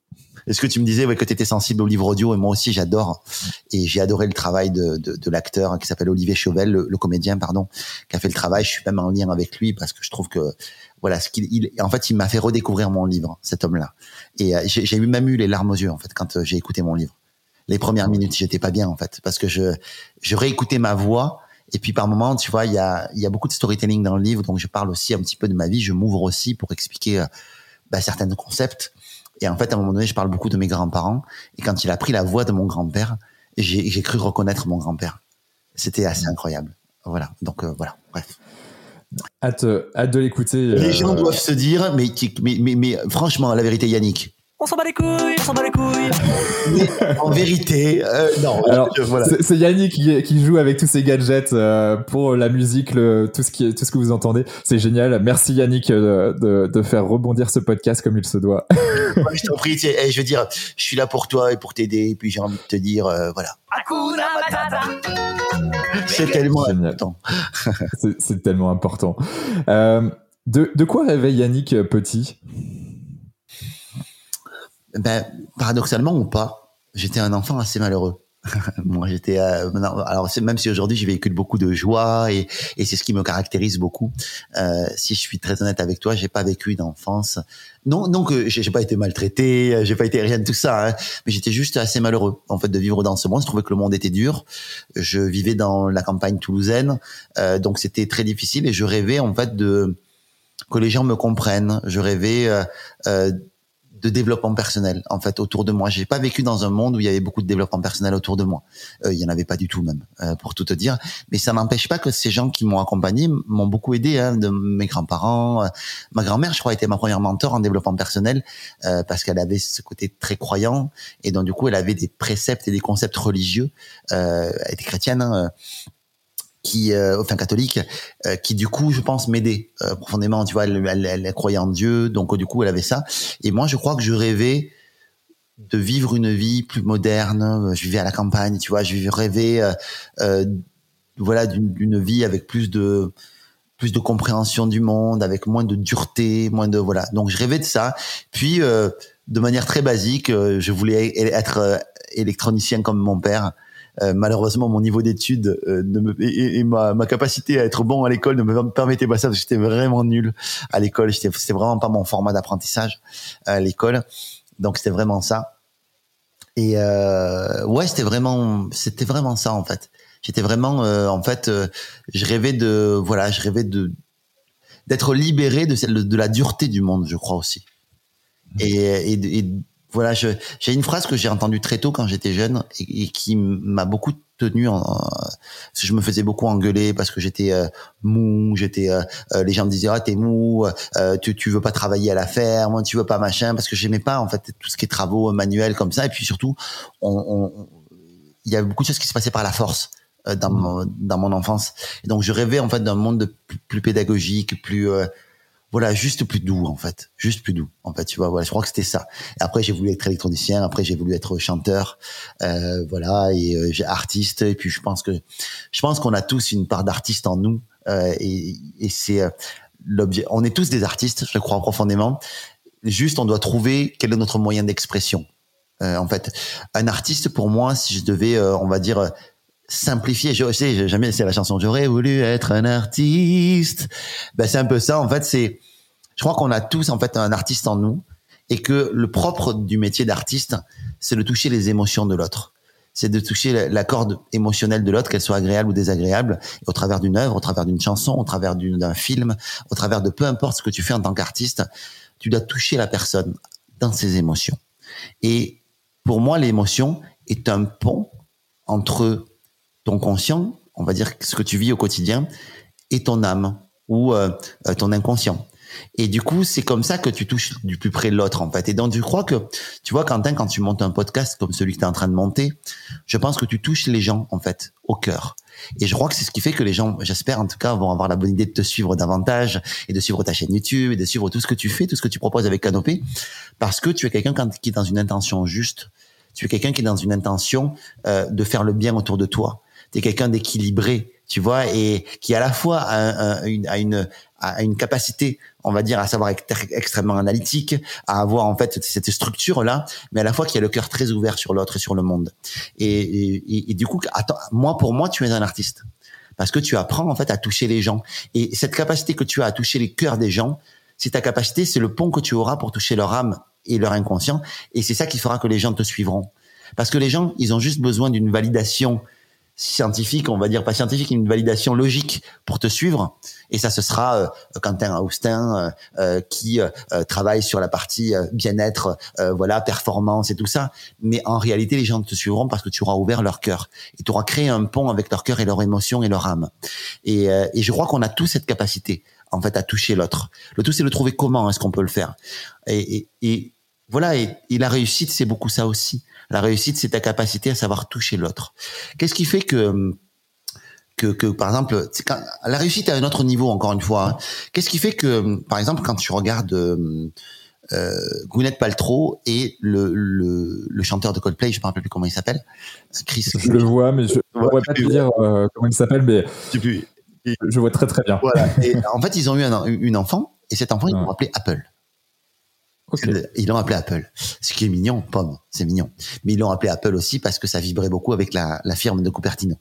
[0.47, 2.49] Est-ce que tu me disais ouais, que tu étais sensible au livre audio et moi
[2.49, 3.23] aussi j'adore
[3.71, 6.97] et j'ai adoré le travail de, de, de l'acteur qui s'appelle Olivier Chauvel, le, le,
[6.97, 7.67] comédien pardon,
[8.09, 8.63] qui a fait le travail.
[8.63, 10.53] Je suis même en lien avec lui parce que je trouve que
[11.01, 13.93] voilà ce qu'il il, en fait il m'a fait redécouvrir mon livre cet homme-là
[14.39, 16.57] et euh, j'ai eu même eu les larmes aux yeux en fait quand euh, j'ai
[16.57, 17.15] écouté mon livre.
[17.67, 19.73] Les premières minutes j'étais pas bien en fait parce que je
[20.21, 21.39] je réécoutais ma voix
[21.73, 24.03] et puis par moment, tu vois, il y a, il y a beaucoup de storytelling
[24.03, 26.21] dans le livre, donc je parle aussi un petit peu de ma vie, je m'ouvre
[26.21, 27.25] aussi pour expliquer euh,
[27.89, 28.93] bah, certains concepts.
[29.43, 31.21] Et en fait, à un moment donné, je parle beaucoup de mes grands-parents.
[31.57, 33.17] Et quand il a pris la voix de mon grand-père,
[33.57, 35.21] j'ai cru reconnaître mon grand-père.
[35.75, 36.75] C'était assez incroyable.
[37.03, 37.31] Voilà.
[37.41, 37.97] Donc euh, voilà.
[38.13, 38.39] Bref.
[39.43, 40.67] Hâte, hâte de l'écouter.
[40.67, 40.91] Les euh...
[40.91, 42.05] gens doivent se dire, mais,
[42.41, 45.63] mais, mais, mais franchement, la vérité, Yannick, on s'en bat les couilles, on s'en bat
[45.63, 46.09] les couilles.
[46.71, 48.63] Mais en vérité, euh, non.
[48.63, 49.25] Alors, voilà.
[49.41, 53.43] C'est Yannick qui, qui, joue avec tous ces gadgets euh, pour la musique, le, tout
[53.43, 54.45] ce qui, tout ce que vous entendez.
[54.63, 55.21] C'est génial.
[55.21, 58.65] Merci Yannick euh, de, de, faire rebondir ce podcast comme il se doit.
[59.17, 59.77] Moi, je t'en prie.
[59.83, 60.47] Hey, je veux dire,
[60.77, 62.11] je suis là pour toi et pour t'aider.
[62.11, 63.49] Et puis j'ai envie de te dire, euh, voilà.
[66.07, 66.93] C'est tellement génial.
[66.93, 67.17] important.
[68.17, 69.17] C'est tellement important.
[69.67, 70.09] Euh,
[70.47, 72.39] de, de quoi rêvait Yannick petit?
[74.95, 75.25] Ben,
[75.57, 78.23] paradoxalement ou pas, j'étais un enfant assez malheureux.
[78.83, 79.39] Moi, j'étais.
[79.39, 79.69] Euh,
[80.05, 83.23] alors, même si aujourd'hui je véhicule beaucoup de joie et, et c'est ce qui me
[83.23, 84.11] caractérise beaucoup.
[84.57, 87.39] Euh, si je suis très honnête avec toi, j'ai pas vécu d'enfance.
[87.85, 90.87] Non, non que j'ai pas été maltraité, j'ai pas été rien de tout ça.
[90.87, 93.41] Hein, mais j'étais juste assez malheureux en fait de vivre dans ce monde.
[93.41, 94.45] Je trouvais que le monde était dur.
[94.95, 96.99] Je vivais dans la campagne toulousaine,
[97.37, 99.95] euh, donc c'était très difficile et je rêvais en fait de
[100.69, 101.79] que les gens me comprennent.
[101.85, 102.63] Je rêvais euh,
[103.07, 103.31] euh
[104.03, 105.89] de développement personnel en fait autour de moi.
[105.89, 108.37] J'ai pas vécu dans un monde où il y avait beaucoup de développement personnel autour
[108.37, 108.63] de moi.
[109.05, 110.97] Euh, il y en avait pas du tout même, euh, pour tout te dire.
[111.31, 114.19] Mais ça n'empêche pas que ces gens qui m'ont accompagné m'ont beaucoup aidé.
[114.19, 115.67] Hein, de mes grands-parents, euh,
[116.11, 118.43] ma grand-mère, je crois, était ma première mentor en développement personnel
[118.85, 120.91] euh, parce qu'elle avait ce côté très croyant
[121.23, 123.71] et donc du coup elle avait des préceptes et des concepts religieux.
[124.11, 125.21] Euh, elle était chrétienne.
[125.21, 125.51] Hein,
[126.63, 127.79] qui, euh, enfin catholique,
[128.25, 130.45] euh, qui du coup, je pense, m'aidait euh, profondément.
[130.45, 133.03] Tu vois, elle, elle, elle, croyait en Dieu, donc du coup, elle avait ça.
[133.43, 134.71] Et moi, je crois que je rêvais
[135.57, 137.73] de vivre une vie plus moderne.
[137.75, 139.73] Je vivais à la campagne, tu vois, je rêvais, euh,
[140.21, 140.45] euh,
[141.17, 143.11] voilà, d'une vie avec plus de
[143.77, 147.05] plus de compréhension du monde, avec moins de dureté, moins de voilà.
[147.11, 147.95] Donc, je rêvais de ça.
[148.31, 148.89] Puis, euh,
[149.27, 151.81] de manière très basique, je voulais être
[152.13, 153.51] électronicien comme mon père.
[154.01, 158.09] Euh, malheureusement, mon niveau d'études euh, et, et ma, ma, capacité à être bon à
[158.09, 160.33] l'école ne me permettait pas ça parce que j'étais vraiment nul
[160.71, 161.13] à l'école.
[161.13, 163.01] C'était vraiment pas mon format d'apprentissage
[163.45, 164.03] à l'école.
[164.59, 165.53] Donc c'était vraiment ça.
[166.55, 169.89] Et euh, ouais, c'était vraiment, c'était vraiment ça en fait.
[170.21, 171.67] J'étais vraiment, euh, en fait, euh,
[172.13, 173.91] je rêvais de, voilà, je rêvais de
[174.87, 177.63] d'être libéré de, celle, de la dureté du monde, je crois aussi.
[178.59, 179.45] Et, et, et
[179.93, 183.85] voilà, j'ai une phrase que j'ai entendue très tôt quand j'étais jeune et, qui m'a
[183.85, 184.67] beaucoup tenu.
[184.67, 184.83] En,
[185.79, 187.67] je me faisais beaucoup engueuler parce que j'étais euh,
[188.01, 188.89] mou, j'étais.
[188.89, 189.03] Euh,
[189.33, 190.65] euh, les gens me disaient ah t'es mou,
[191.21, 193.99] tu tu veux pas travailler à la ferme, tu veux pas machin parce que j'aimais
[193.99, 196.55] pas en fait tout ce qui est travaux manuels comme ça et puis surtout
[197.01, 197.67] on,
[198.45, 199.91] il y avait beaucoup de choses qui se passaient par la force
[200.25, 200.59] dans mmh.
[200.59, 203.81] mon, dans mon enfance et donc je rêvais en fait d'un monde de plus, plus
[203.81, 204.89] pédagogique, plus
[205.73, 208.29] voilà, juste plus doux en fait, juste plus doux en fait, tu vois.
[208.29, 209.07] Voilà, je crois que c'était ça.
[209.39, 211.97] Après, j'ai voulu être électronicien, après j'ai voulu être chanteur,
[212.43, 214.43] euh, voilà, et euh, artiste.
[214.43, 215.11] Et puis je pense que
[215.71, 219.29] je pense qu'on a tous une part d'artiste en nous, euh, et, et c'est euh,
[219.83, 220.25] l'objet.
[220.29, 222.19] On est tous des artistes, je le crois profondément.
[222.83, 225.25] Juste, on doit trouver quel est notre moyen d'expression.
[225.81, 226.31] Euh, en fait,
[226.75, 229.11] un artiste pour moi, si je devais, on va dire
[229.67, 230.33] simplifier.
[230.33, 231.59] Je sais, jamais c'est la chanson.
[231.59, 233.87] J'aurais voulu être un artiste.
[234.35, 234.99] Ben c'est un peu ça.
[234.99, 235.59] En fait, c'est.
[236.15, 238.03] Je crois qu'on a tous en fait un artiste en nous
[238.49, 240.55] et que le propre du métier d'artiste,
[240.99, 242.53] c'est de toucher les émotions de l'autre.
[242.93, 246.99] C'est de toucher la corde émotionnelle de l'autre, qu'elle soit agréable ou désagréable, au travers
[246.99, 249.35] d'une œuvre, au travers d'une chanson, au travers d'un film,
[249.71, 251.63] au travers de peu importe ce que tu fais en tant qu'artiste,
[252.19, 253.33] tu dois toucher la personne
[253.79, 254.57] dans ses émotions.
[255.23, 255.63] Et
[256.03, 258.11] pour moi, l'émotion est un pont
[258.67, 259.25] entre
[259.83, 262.27] ton conscient, on va dire ce que tu vis au quotidien,
[262.91, 264.29] et ton âme ou euh,
[264.67, 265.47] euh, ton inconscient.
[265.95, 268.69] Et du coup, c'est comme ça que tu touches du plus près l'autre, en fait.
[268.69, 269.35] Et donc, je crois que,
[269.83, 272.07] tu vois, Quentin, quand tu montes un podcast comme celui que tu es en train
[272.07, 272.53] de monter,
[273.05, 275.35] je pense que tu touches les gens, en fait, au cœur.
[275.79, 277.73] Et je crois que c'est ce qui fait que les gens, j'espère en tout cas,
[277.75, 280.91] vont avoir la bonne idée de te suivre davantage et de suivre ta chaîne YouTube
[280.91, 283.01] et de suivre tout ce que tu fais, tout ce que tu proposes avec Canopé,
[283.59, 285.89] parce que tu es quelqu'un qui est dans une intention juste.
[286.33, 287.75] Tu es quelqu'un qui est dans une intention
[288.07, 289.62] euh, de faire le bien autour de toi
[289.93, 294.61] t'es quelqu'un d'équilibré, tu vois, et qui à la fois a, une, a, une, a
[294.63, 297.75] une capacité, on va dire, à savoir être extrêmement analytique,
[298.07, 300.89] à avoir en fait cette structure là, mais à la fois qui a le cœur
[300.89, 302.33] très ouvert sur l'autre et sur le monde.
[302.77, 305.83] Et, et, et du coup, attends, moi pour moi, tu es un artiste
[306.35, 308.01] parce que tu apprends en fait à toucher les gens.
[308.33, 310.59] Et cette capacité que tu as à toucher les cœurs des gens,
[310.97, 313.91] c'est ta capacité, c'est le pont que tu auras pour toucher leur âme et leur
[313.91, 314.41] inconscient.
[314.73, 316.31] Et c'est ça qui fera que les gens te suivront.
[316.75, 319.01] Parce que les gens, ils ont juste besoin d'une validation
[319.55, 323.17] scientifique, on va dire pas scientifique, une validation logique pour te suivre.
[323.51, 324.27] Et ça, ce sera euh,
[324.61, 326.69] Quentin Austin euh, euh, qui euh,
[327.07, 328.97] travaille sur la partie bien-être,
[329.35, 330.71] voilà, performance et tout ça.
[331.01, 334.03] Mais en réalité, les gens te suivront parce que tu auras ouvert leur cœur et
[334.03, 336.49] tu auras créé un pont avec leur cœur et leur émotion et leur âme.
[337.03, 340.29] Et, et je crois qu'on a tous cette capacité, en fait, à toucher l'autre.
[340.55, 342.15] Le tout, c'est de trouver comment est-ce qu'on peut le faire.
[342.67, 343.53] Et, et, et
[343.89, 344.15] voilà.
[344.15, 347.87] Et, et la réussite, c'est beaucoup ça aussi la réussite, c'est ta capacité à savoir
[347.87, 348.53] toucher l'autre.
[348.97, 349.93] Qu'est-ce qui fait que
[350.97, 354.09] que, que par exemple, quand, la réussite à un autre niveau, encore une fois.
[354.09, 354.17] Hein.
[354.51, 357.11] Qu'est-ce qui fait que, par exemple, quand tu regardes euh,
[357.71, 357.91] euh
[358.27, 362.05] Gwyneth Paltrow et le, le, le, chanteur de Coldplay, je ne me rappelle plus comment
[362.05, 362.43] il s'appelle,
[363.05, 363.25] Chris.
[363.37, 366.25] Je le vois, mais je ne pourrais pas te dire euh, comment il s'appelle, mais
[366.53, 368.19] je vois très très bien.
[368.21, 368.47] Voilà.
[368.61, 371.31] Et en fait, ils ont eu un, une enfant, et cet enfant, ils l'ont appelé
[371.33, 371.63] Apple.
[373.35, 374.11] Ils l'ont appelé Apple.
[374.15, 375.89] Ce qui est mignon, pomme, c'est mignon.
[376.23, 379.01] Mais ils l'ont appelé Apple aussi parce que ça vibrait beaucoup avec la, la firme
[379.01, 379.55] de Cupertino.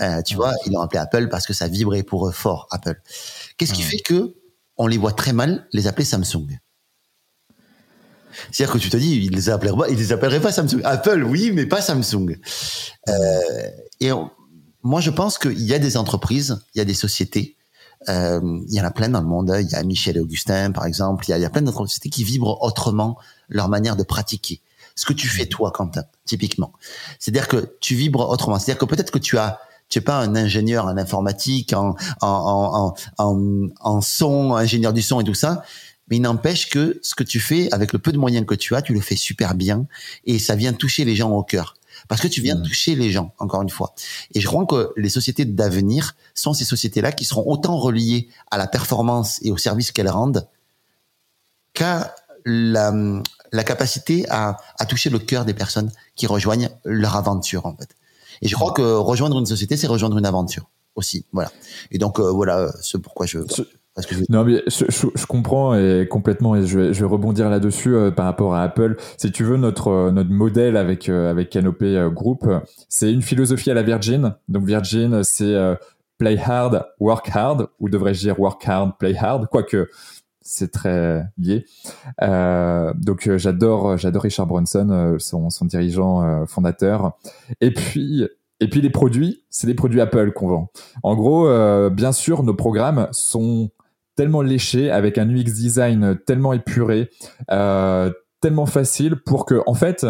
[0.00, 3.00] Euh, tu vois, ils l'ont appelé Apple parce que ça vibrait pour eux fort, Apple.
[3.56, 4.34] Qu'est-ce qui fait que
[4.76, 6.58] on les voit très mal les appeler Samsung?
[8.50, 10.80] C'est-à-dire que tu te dis, ils les appelleraient pas, ils les appelleraient pas Samsung.
[10.84, 12.38] Apple, oui, mais pas Samsung.
[13.08, 14.10] Euh, et
[14.82, 17.56] moi, je pense qu'il y a des entreprises, il y a des sociétés
[18.08, 19.54] il y en a plein dans le monde.
[19.60, 21.24] Il y a Michel et Augustin, par exemple.
[21.28, 24.60] Il y a, plein d'autres sociétés qui vibrent autrement leur manière de pratiquer.
[24.94, 26.72] Ce que tu fais toi, Quentin, typiquement.
[27.18, 28.58] C'est-à-dire que tu vibres autrement.
[28.58, 32.94] C'est-à-dire que peut-être que tu as tu es pas un ingénieur en informatique, en, en,
[33.18, 35.64] en, en son, ingénieur du son et tout ça,
[36.08, 38.74] mais il n'empêche que ce que tu fais avec le peu de moyens que tu
[38.74, 39.86] as, tu le fais super bien
[40.24, 41.74] et ça vient toucher les gens au cœur
[42.10, 43.94] parce que tu viens de toucher les gens, encore une fois.
[44.34, 48.58] Et je crois que les sociétés d'avenir sont ces sociétés-là qui seront autant reliées à
[48.58, 50.48] la performance et au service qu'elles rendent
[51.72, 52.92] qu'à la,
[53.52, 57.94] la capacité à, à toucher le cœur des personnes qui rejoignent leur aventure, en fait.
[58.42, 61.26] Et je crois que rejoindre une société, c'est rejoindre une aventure aussi.
[61.30, 61.52] Voilà.
[61.92, 63.38] Et donc, euh, voilà ce pourquoi je...
[64.28, 68.24] Non, mais je, comprends et complètement et je vais, je vais rebondir là-dessus euh, par
[68.24, 68.96] rapport à Apple.
[69.16, 72.48] Si tu veux, notre, euh, notre modèle avec, euh, avec Canopé Group,
[72.88, 74.34] c'est une philosophie à la Virgin.
[74.48, 75.56] Donc Virgin, c'est
[76.18, 79.88] play hard, work hard, ou devrais-je dire work hard, play hard, quoique
[80.42, 81.64] c'est très lié.
[82.20, 87.18] donc j'adore, j'adore Richard Branson, son, son dirigeant fondateur.
[87.60, 88.26] Et puis
[88.62, 90.70] et puis les produits, c'est des produits Apple qu'on vend.
[91.02, 91.48] En gros,
[91.90, 93.70] bien sûr, nos programmes sont
[94.20, 97.08] tellement léché, avec un UX design tellement épuré,
[97.50, 100.06] euh, tellement facile pour que, en fait,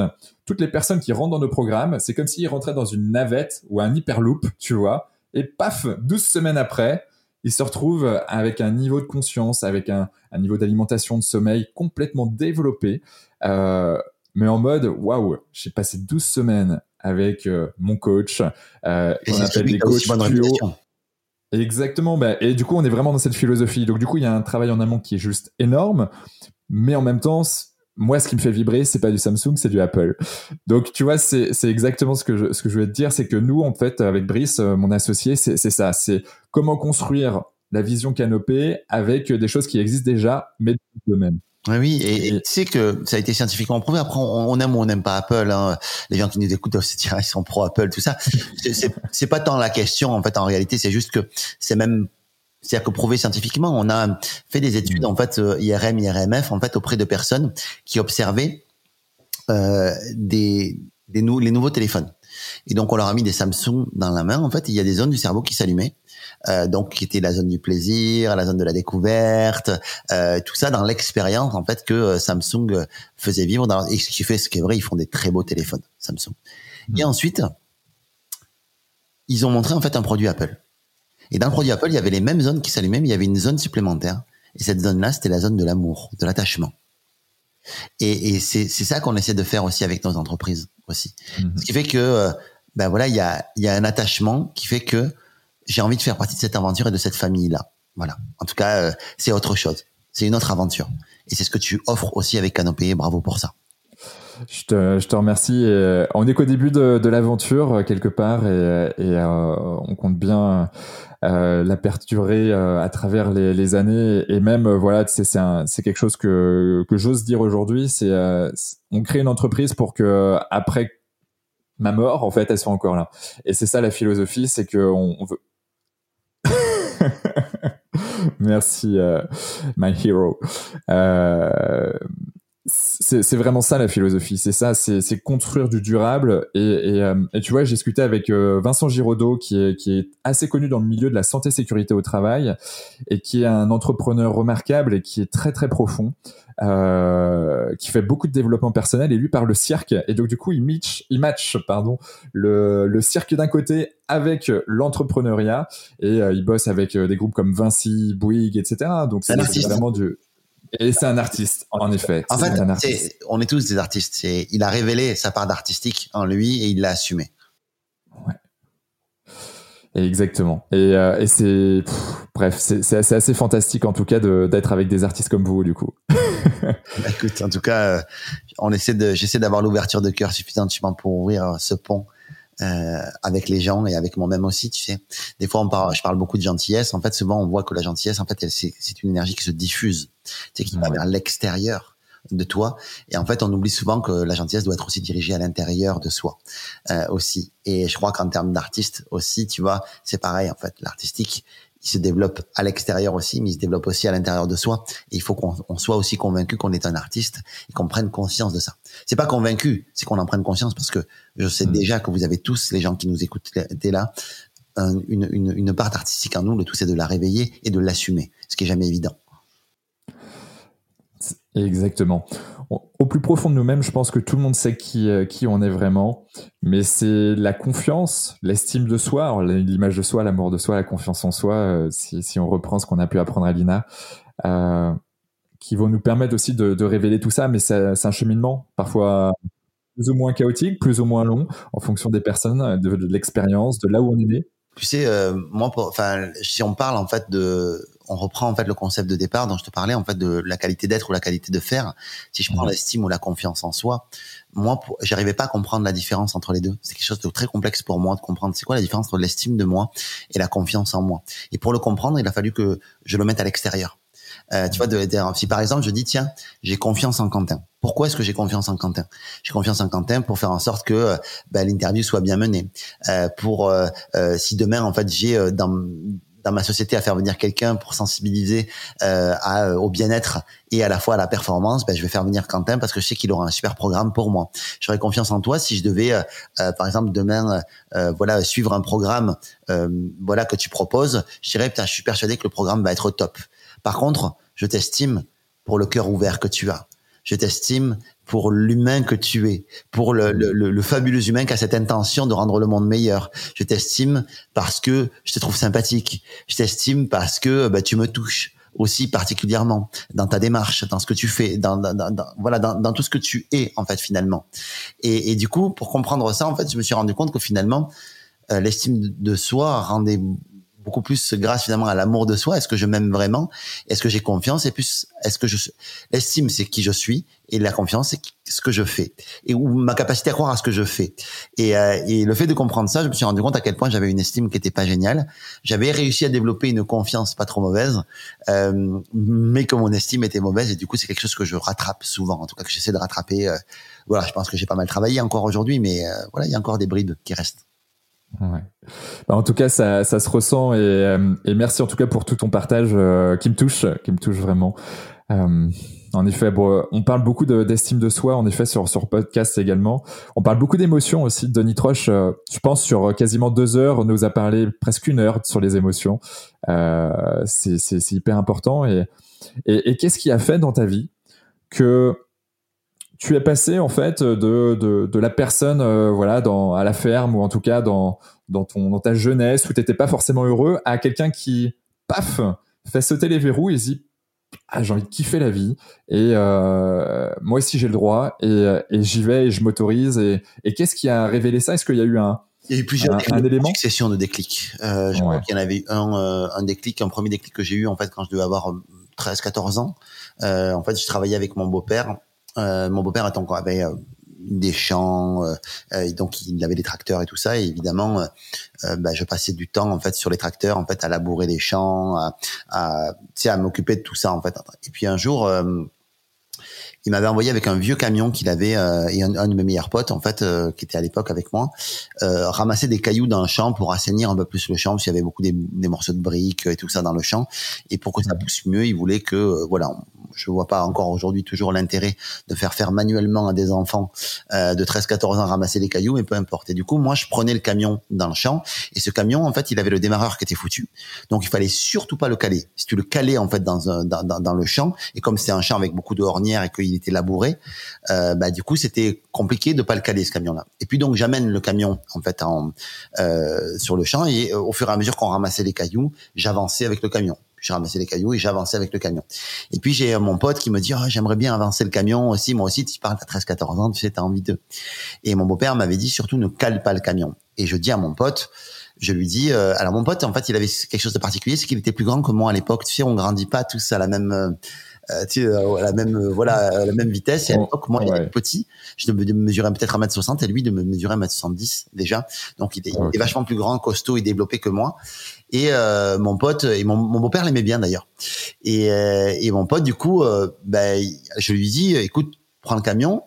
[0.46, 3.62] toutes les personnes qui rentrent dans nos programmes, c'est comme s'ils rentraient dans une navette
[3.68, 7.04] ou un hyperloop, tu vois, et paf, 12 semaines après,
[7.44, 12.26] ils se retrouvent avec un niveau de conscience, avec un, niveau d'alimentation, de sommeil complètement
[12.26, 13.02] développé,
[13.44, 13.96] euh,
[14.34, 18.42] mais en mode, waouh, j'ai passé 12 semaines avec euh, mon coach,
[18.86, 20.08] euh, on appelle des coachs
[21.52, 22.16] Exactement.
[22.16, 23.86] Bah, et du coup, on est vraiment dans cette philosophie.
[23.86, 26.08] Donc, du coup, il y a un travail en amont qui est juste énorme.
[26.68, 27.42] Mais en même temps,
[27.96, 30.16] moi, ce qui me fait vibrer, c'est pas du Samsung, c'est du Apple.
[30.66, 33.12] Donc, tu vois, c'est exactement ce que je, ce que je voulais te dire.
[33.12, 35.92] C'est que nous, en fait, avec Brice, euh, mon associé, c'est ça.
[35.92, 41.40] C'est comment construire la vision canopée avec des choses qui existent déjà, mais de même.
[41.68, 43.98] Oui, et, tu sais que ça a été scientifiquement prouvé.
[43.98, 45.50] Après, on, aime ou on n'aime pas Apple.
[45.50, 45.76] Hein.
[46.08, 48.16] Les gens qui nous écoutent doivent se dire ils sont pro Apple, tout ça.
[49.12, 50.38] C'est pas tant la question en fait.
[50.38, 52.08] En réalité, c'est juste que c'est même
[52.62, 54.18] c'est-à-dire que prouvé scientifiquement, on a
[54.48, 57.52] fait des études en fait euh, IRM, IRMF en fait auprès de personnes
[57.86, 58.64] qui observaient
[59.48, 62.12] euh, des, des les nouveaux téléphones.
[62.66, 64.38] Et donc on leur a mis des Samsung dans la main.
[64.38, 65.94] En fait, il y a des zones du cerveau qui s'allumaient
[66.48, 69.70] euh, donc qui était la zone du plaisir, la zone de la découverte,
[70.10, 73.66] euh, tout ça dans l'expérience en fait que euh, Samsung faisait vivre.
[73.66, 75.82] Dans, et ce qui fait, ce qui est vrai, ils font des très beaux téléphones
[75.98, 76.32] Samsung.
[76.88, 76.98] Mmh.
[76.98, 77.42] Et ensuite,
[79.28, 80.56] ils ont montré en fait un produit Apple.
[81.30, 83.12] Et dans le produit Apple, il y avait les mêmes zones qui s'allumaient, mais il
[83.12, 84.22] y avait une zone supplémentaire.
[84.56, 86.72] Et cette zone-là, c'était la zone de l'amour, de l'attachement.
[88.00, 91.14] Et, et c'est ça qu'on essaie de faire aussi avec nos entreprises aussi.
[91.38, 91.58] Mmh.
[91.58, 92.32] Ce qui fait que,
[92.74, 95.14] ben voilà, il y a, y a un attachement qui fait que
[95.70, 97.70] j'ai envie de faire partie de cette aventure et de cette famille-là.
[97.96, 98.16] Voilà.
[98.38, 99.84] En tout cas, euh, c'est autre chose.
[100.12, 100.88] C'est une autre aventure.
[101.28, 102.94] Et c'est ce que tu offres aussi avec Canopé.
[102.94, 103.54] Bravo pour ça.
[104.48, 105.64] Je te, je te remercie.
[105.66, 110.18] Euh, on est qu'au début de, de l'aventure euh, quelque part et, et on compte
[110.18, 110.70] bien
[111.24, 116.16] euh, la perdurer à travers les, les, années et même voilà c'est c'est quelque chose
[116.16, 118.10] que que j'ose dire aujourd'hui c'est
[118.90, 120.90] on crée une entreprise pour que après
[121.78, 123.10] ma mort en fait elle soit encore là
[123.44, 125.40] et c'est ça la philosophie c'est que on, on veut
[128.40, 129.22] Merci, euh,
[129.76, 130.38] my hero.
[130.88, 131.92] Euh,
[132.66, 136.46] c'est vraiment ça la philosophie, c'est ça, c'est construire du durable.
[136.56, 140.68] Euh, et tu vois, j'ai discuté avec Vincent Giraudot, qui est, qui est assez connu
[140.68, 142.54] dans le milieu de la santé sécurité au travail,
[143.08, 146.12] et qui est un entrepreneur remarquable et qui est très très profond.
[146.62, 150.36] Euh, qui fait beaucoup de développement personnel et lui par le cirque et donc du
[150.36, 151.98] coup il match, il match pardon
[152.34, 155.68] le, le cirque d'un côté avec l'entrepreneuriat
[156.00, 158.90] et euh, il bosse avec euh, des groupes comme Vinci, Bouygues, etc.
[159.08, 160.18] Donc c'est vraiment du
[160.78, 162.24] et c'est un artiste, en effet.
[162.28, 162.52] En fait,
[163.28, 164.22] on est tous des artistes.
[164.22, 167.30] Il a révélé sa part d'artistique en lui et il l'a assumé.
[169.94, 170.66] Exactement.
[170.70, 171.82] Et, euh, et c'est
[172.34, 175.74] bref, c'est assez, assez, fantastique en tout cas d'être avec des artistes comme vous du
[175.74, 175.94] coup.
[176.62, 178.02] Bah, écoute, en tout cas, euh,
[178.58, 182.06] on essaie de, j'essaie d'avoir l'ouverture de cœur suffisante pour ouvrir euh, ce pont
[182.60, 184.70] euh, avec les gens et avec moi-même aussi.
[184.70, 184.98] Tu sais,
[185.38, 186.94] des fois on parle, je parle beaucoup de gentillesse.
[186.94, 189.50] En fait, souvent on voit que la gentillesse, en fait, c'est une énergie qui se
[189.50, 191.96] diffuse, tu sais, qui va vers l'extérieur
[192.30, 192.76] de toi.
[193.08, 196.00] Et en fait, on oublie souvent que la gentillesse doit être aussi dirigée à l'intérieur
[196.00, 196.38] de soi
[196.90, 197.52] euh, aussi.
[197.64, 200.74] Et je crois qu'en termes d'artiste aussi, tu vois, c'est pareil en fait.
[200.80, 201.44] L'artistique,
[201.82, 204.84] il se développe à l'extérieur aussi, mais il se développe aussi à l'intérieur de soi.
[205.10, 208.52] Et il faut qu'on soit aussi convaincu qu'on est un artiste et qu'on prenne conscience
[208.52, 208.76] de ça.
[209.06, 211.06] C'est pas convaincu, c'est qu'on en prenne conscience parce que
[211.36, 211.72] je sais hmm.
[211.72, 213.50] déjà que vous avez tous, les gens qui nous écoutent,
[213.84, 214.12] là,
[214.76, 216.56] une, une, une part artistique en nous.
[216.56, 219.16] Le tout, c'est de la réveiller et de l'assumer, ce qui est jamais évident.
[221.54, 222.24] Exactement.
[222.70, 225.60] Au plus profond de nous-mêmes, je pense que tout le monde sait qui, euh, on
[225.60, 226.26] est vraiment,
[226.62, 231.24] mais c'est la confiance, l'estime de soi, l'image de soi, l'amour de soi, la confiance
[231.24, 233.86] en soi, euh, si, on reprend ce qu'on a pu apprendre à Lina,
[234.44, 234.92] euh,
[235.58, 239.32] qui vont nous permettre aussi de, révéler tout ça, mais c'est un cheminement, parfois
[239.96, 243.88] plus ou moins chaotique, plus ou moins long, en fonction des personnes, de, l'expérience, de
[243.88, 244.46] là où on est né.
[244.76, 245.06] Tu sais,
[245.50, 249.16] moi, enfin, si on parle en fait de on reprend en fait le concept de
[249.16, 251.60] départ dont je te parlais en fait de la qualité d'être ou la qualité de
[251.60, 251.94] faire.
[252.32, 252.70] Si je prends mhm.
[252.70, 254.08] l'estime ou la confiance en soi,
[254.52, 256.76] moi, j'arrivais pas à comprendre la différence entre les deux.
[256.82, 258.54] C'est quelque chose de très complexe pour moi de comprendre.
[258.56, 259.92] C'est quoi la différence entre l'estime de moi
[260.34, 261.22] et la confiance en moi?
[261.52, 263.98] Et pour le comprendre, il a fallu que je le mette à l'extérieur.
[264.52, 266.30] Euh, tu vois, de, si par exemple je dis tiens,
[266.62, 267.62] j'ai confiance en Quentin.
[267.80, 269.06] Pourquoi est-ce que j'ai confiance en Quentin?
[269.42, 271.16] J'ai confiance en Quentin pour faire en sorte que euh,
[271.50, 272.70] ben, l'interview soit bien menée.
[273.08, 275.72] Euh, pour euh, euh, si demain en fait j'ai dans
[276.44, 278.68] dans ma société à faire venir quelqu'un pour sensibiliser
[279.02, 282.08] euh, à, euh, au bien-être et à la fois à la performance, ben, je vais
[282.08, 284.50] faire venir Quentin parce que je sais qu'il aura un super programme pour moi.
[284.80, 286.22] J'aurais confiance en toi si je devais, euh,
[286.60, 287.62] euh par exemple, demain,
[287.94, 289.36] euh, voilà, suivre un programme,
[290.20, 291.24] voilà que tu proposes.
[291.42, 293.38] Je dirais, putain, je suis persuadé que le programme va être au top.
[293.82, 295.24] Par contre, je t'estime
[295.64, 296.88] pour le cœur ouvert que tu as.
[297.22, 297.98] Je t'estime
[298.30, 302.28] pour l'humain que tu es, pour le, le, le, fabuleux humain qui a cette intention
[302.28, 303.32] de rendre le monde meilleur.
[303.56, 304.24] Je t'estime
[304.54, 306.22] parce que je te trouve sympathique.
[306.46, 311.06] Je t'estime parce que bah, tu me touches aussi particulièrement dans ta démarche, dans ce
[311.06, 313.84] que tu fais, dans, dans, dans voilà, dans, dans, tout ce que tu es en
[313.84, 314.46] fait finalement.
[315.00, 317.40] Et, et, du coup, pour comprendre ça, en fait, je me suis rendu compte que
[317.40, 317.90] finalement,
[318.52, 320.20] euh, l'estime de soi rendait
[320.84, 322.56] beaucoup plus grâce finalement à l'amour de soi.
[322.56, 323.50] Est-ce que je m'aime vraiment?
[323.88, 324.66] Est-ce que j'ai confiance?
[324.66, 325.70] Et plus, est-ce que je
[326.12, 329.12] l'estime, c'est qui je suis, et la confiance, c'est ce que je fais,
[329.44, 331.14] et ou ma capacité à croire à ce que je fais.
[331.56, 333.76] Et, euh, et le fait de comprendre ça, je me suis rendu compte à quel
[333.76, 335.26] point j'avais une estime qui était pas géniale.
[335.62, 338.02] J'avais réussi à développer une confiance pas trop mauvaise,
[338.48, 341.56] euh, mais que mon estime était mauvaise, et du coup, c'est quelque chose que je
[341.56, 343.48] rattrape souvent, en tout cas que j'essaie de rattraper.
[343.48, 343.56] Euh,
[344.06, 346.54] voilà, je pense que j'ai pas mal travaillé encore aujourd'hui, mais euh, voilà, il y
[346.54, 347.69] a encore des brides qui restent.
[348.40, 348.62] Ouais.
[349.28, 352.06] Bah, en tout cas, ça, ça se ressent et, euh, et, merci en tout cas
[352.06, 354.76] pour tout ton partage euh, qui me touche, qui me touche vraiment.
[355.32, 355.68] Euh,
[356.12, 360.04] en effet, bon, on parle beaucoup d'estime de, soi, en effet, sur sur podcast également.
[360.36, 361.48] On parle beaucoup d'émotions aussi.
[361.50, 365.40] Denis Troche, euh, je pense, sur quasiment deux heures, nous a parlé presque une heure
[365.44, 366.20] sur les émotions.
[367.44, 368.84] c'est hyper important.
[368.84, 369.06] Et,
[369.66, 371.10] et, et qu'est-ce qui a fait dans ta vie
[371.68, 372.16] que
[373.20, 376.92] tu es passé en fait de, de, de la personne euh, voilà dans à la
[376.94, 378.18] ferme ou en tout cas dans
[378.48, 381.74] dans ton dans ta jeunesse où t'étais pas forcément heureux à quelqu'un qui
[382.08, 382.40] paf
[382.90, 384.06] fait sauter les verrous et dit
[384.68, 385.76] ah, j'ai envie de kiffer la vie
[386.08, 390.18] et euh, moi aussi j'ai le droit et, et j'y vais et je m'autorise.
[390.18, 391.74] Et, et qu'est-ce qui a révélé ça?
[391.74, 394.08] Est-ce qu'il y a eu un il y a eu plusieurs un, un éléments succession
[394.08, 394.72] de déclics.
[394.82, 397.62] Euh, je crois qu'il y en avait un, euh, un déclic, un premier déclic que
[397.62, 398.72] j'ai eu en fait quand je devais avoir
[399.18, 399.94] 13-14 ans.
[400.42, 402.08] Euh, en fait, je travaillais avec mon beau-père.
[402.10, 402.14] euh,
[402.56, 403.94] mon beau-père encore avait euh,
[404.38, 405.44] des champs,
[405.92, 407.58] euh, donc il avait des tracteurs et tout ça.
[407.58, 408.26] Et évidemment,
[408.82, 411.58] bah, je passais du temps en fait sur les tracteurs, en fait, à labourer les
[411.58, 412.36] champs, à,
[412.70, 413.12] à,
[413.44, 414.56] à m'occuper de tout ça en fait.
[414.86, 415.50] Et puis un jour,
[417.06, 420.10] il m'avait envoyé avec un vieux camion qu'il avait et un, de mes meilleurs potes
[420.10, 420.44] en fait,
[420.76, 421.70] qui était à l'époque avec moi,
[422.20, 425.12] ramasser des cailloux dans le champ pour assainir un peu plus le champ, parce qu'il
[425.12, 427.46] y avait beaucoup des, des, morceaux de briques et tout ça dans le champ.
[427.90, 429.90] Et pour que ça pousse mieux, il voulait que voilà,
[430.34, 432.16] je vois pas encore aujourd'hui toujours l'intérêt
[432.48, 434.10] de faire faire manuellement à des enfants
[434.52, 436.70] euh, de 13-14 ans ramasser les cailloux, mais peu importe.
[436.70, 438.62] Et du coup, moi, je prenais le camion dans le champ,
[438.94, 440.88] et ce camion, en fait, il avait le démarreur qui était foutu,
[441.30, 442.64] donc il fallait surtout pas le caler.
[442.76, 445.52] Si tu le calais en fait dans un, dans, dans, le champ, et comme c'est
[445.52, 447.58] un champ avec beaucoup de ornières et qu'il était labouré,
[448.10, 450.66] euh, bah du coup, c'était compliqué de pas le caler ce camion-là.
[450.80, 452.72] Et puis donc, j'amène le camion en fait en,
[453.18, 456.12] euh, sur le champ, et euh, au fur et à mesure qu'on ramassait les cailloux,
[456.34, 457.36] j'avançais avec le camion.
[457.60, 459.22] Je ramassais les cailloux et j'avançais avec le camion.
[459.70, 462.54] Et puis j'ai mon pote qui me dit oh, j'aimerais bien avancer le camion aussi.
[462.54, 464.58] Moi aussi tu parles à 13 14 ans tu sais t'as envie de.
[465.24, 467.34] Et mon beau-père m'avait dit surtout ne cale pas le camion.
[467.58, 468.50] Et je dis à mon pote
[469.00, 471.56] je lui dis euh, alors mon pote en fait il avait quelque chose de particulier
[471.56, 472.84] c'est qu'il était plus grand que moi à l'époque.
[472.84, 474.54] Tu sais on grandit pas tous à la même euh, euh,
[475.28, 478.26] tu sais, à la même voilà la même vitesse et à l'époque moi il était
[478.28, 482.26] petit je me mesurais peut-être 1m60 et lui de me mesurer 1m70 déjà.
[482.58, 484.96] Donc il était, il était vachement plus grand costaud et développé que moi.
[485.50, 488.06] Et euh, mon pote et mon, mon beau-père l'aimait bien d'ailleurs.
[488.62, 491.02] Et, euh, et mon pote du coup, euh, ben
[491.36, 493.22] je lui dis, écoute, prends le camion.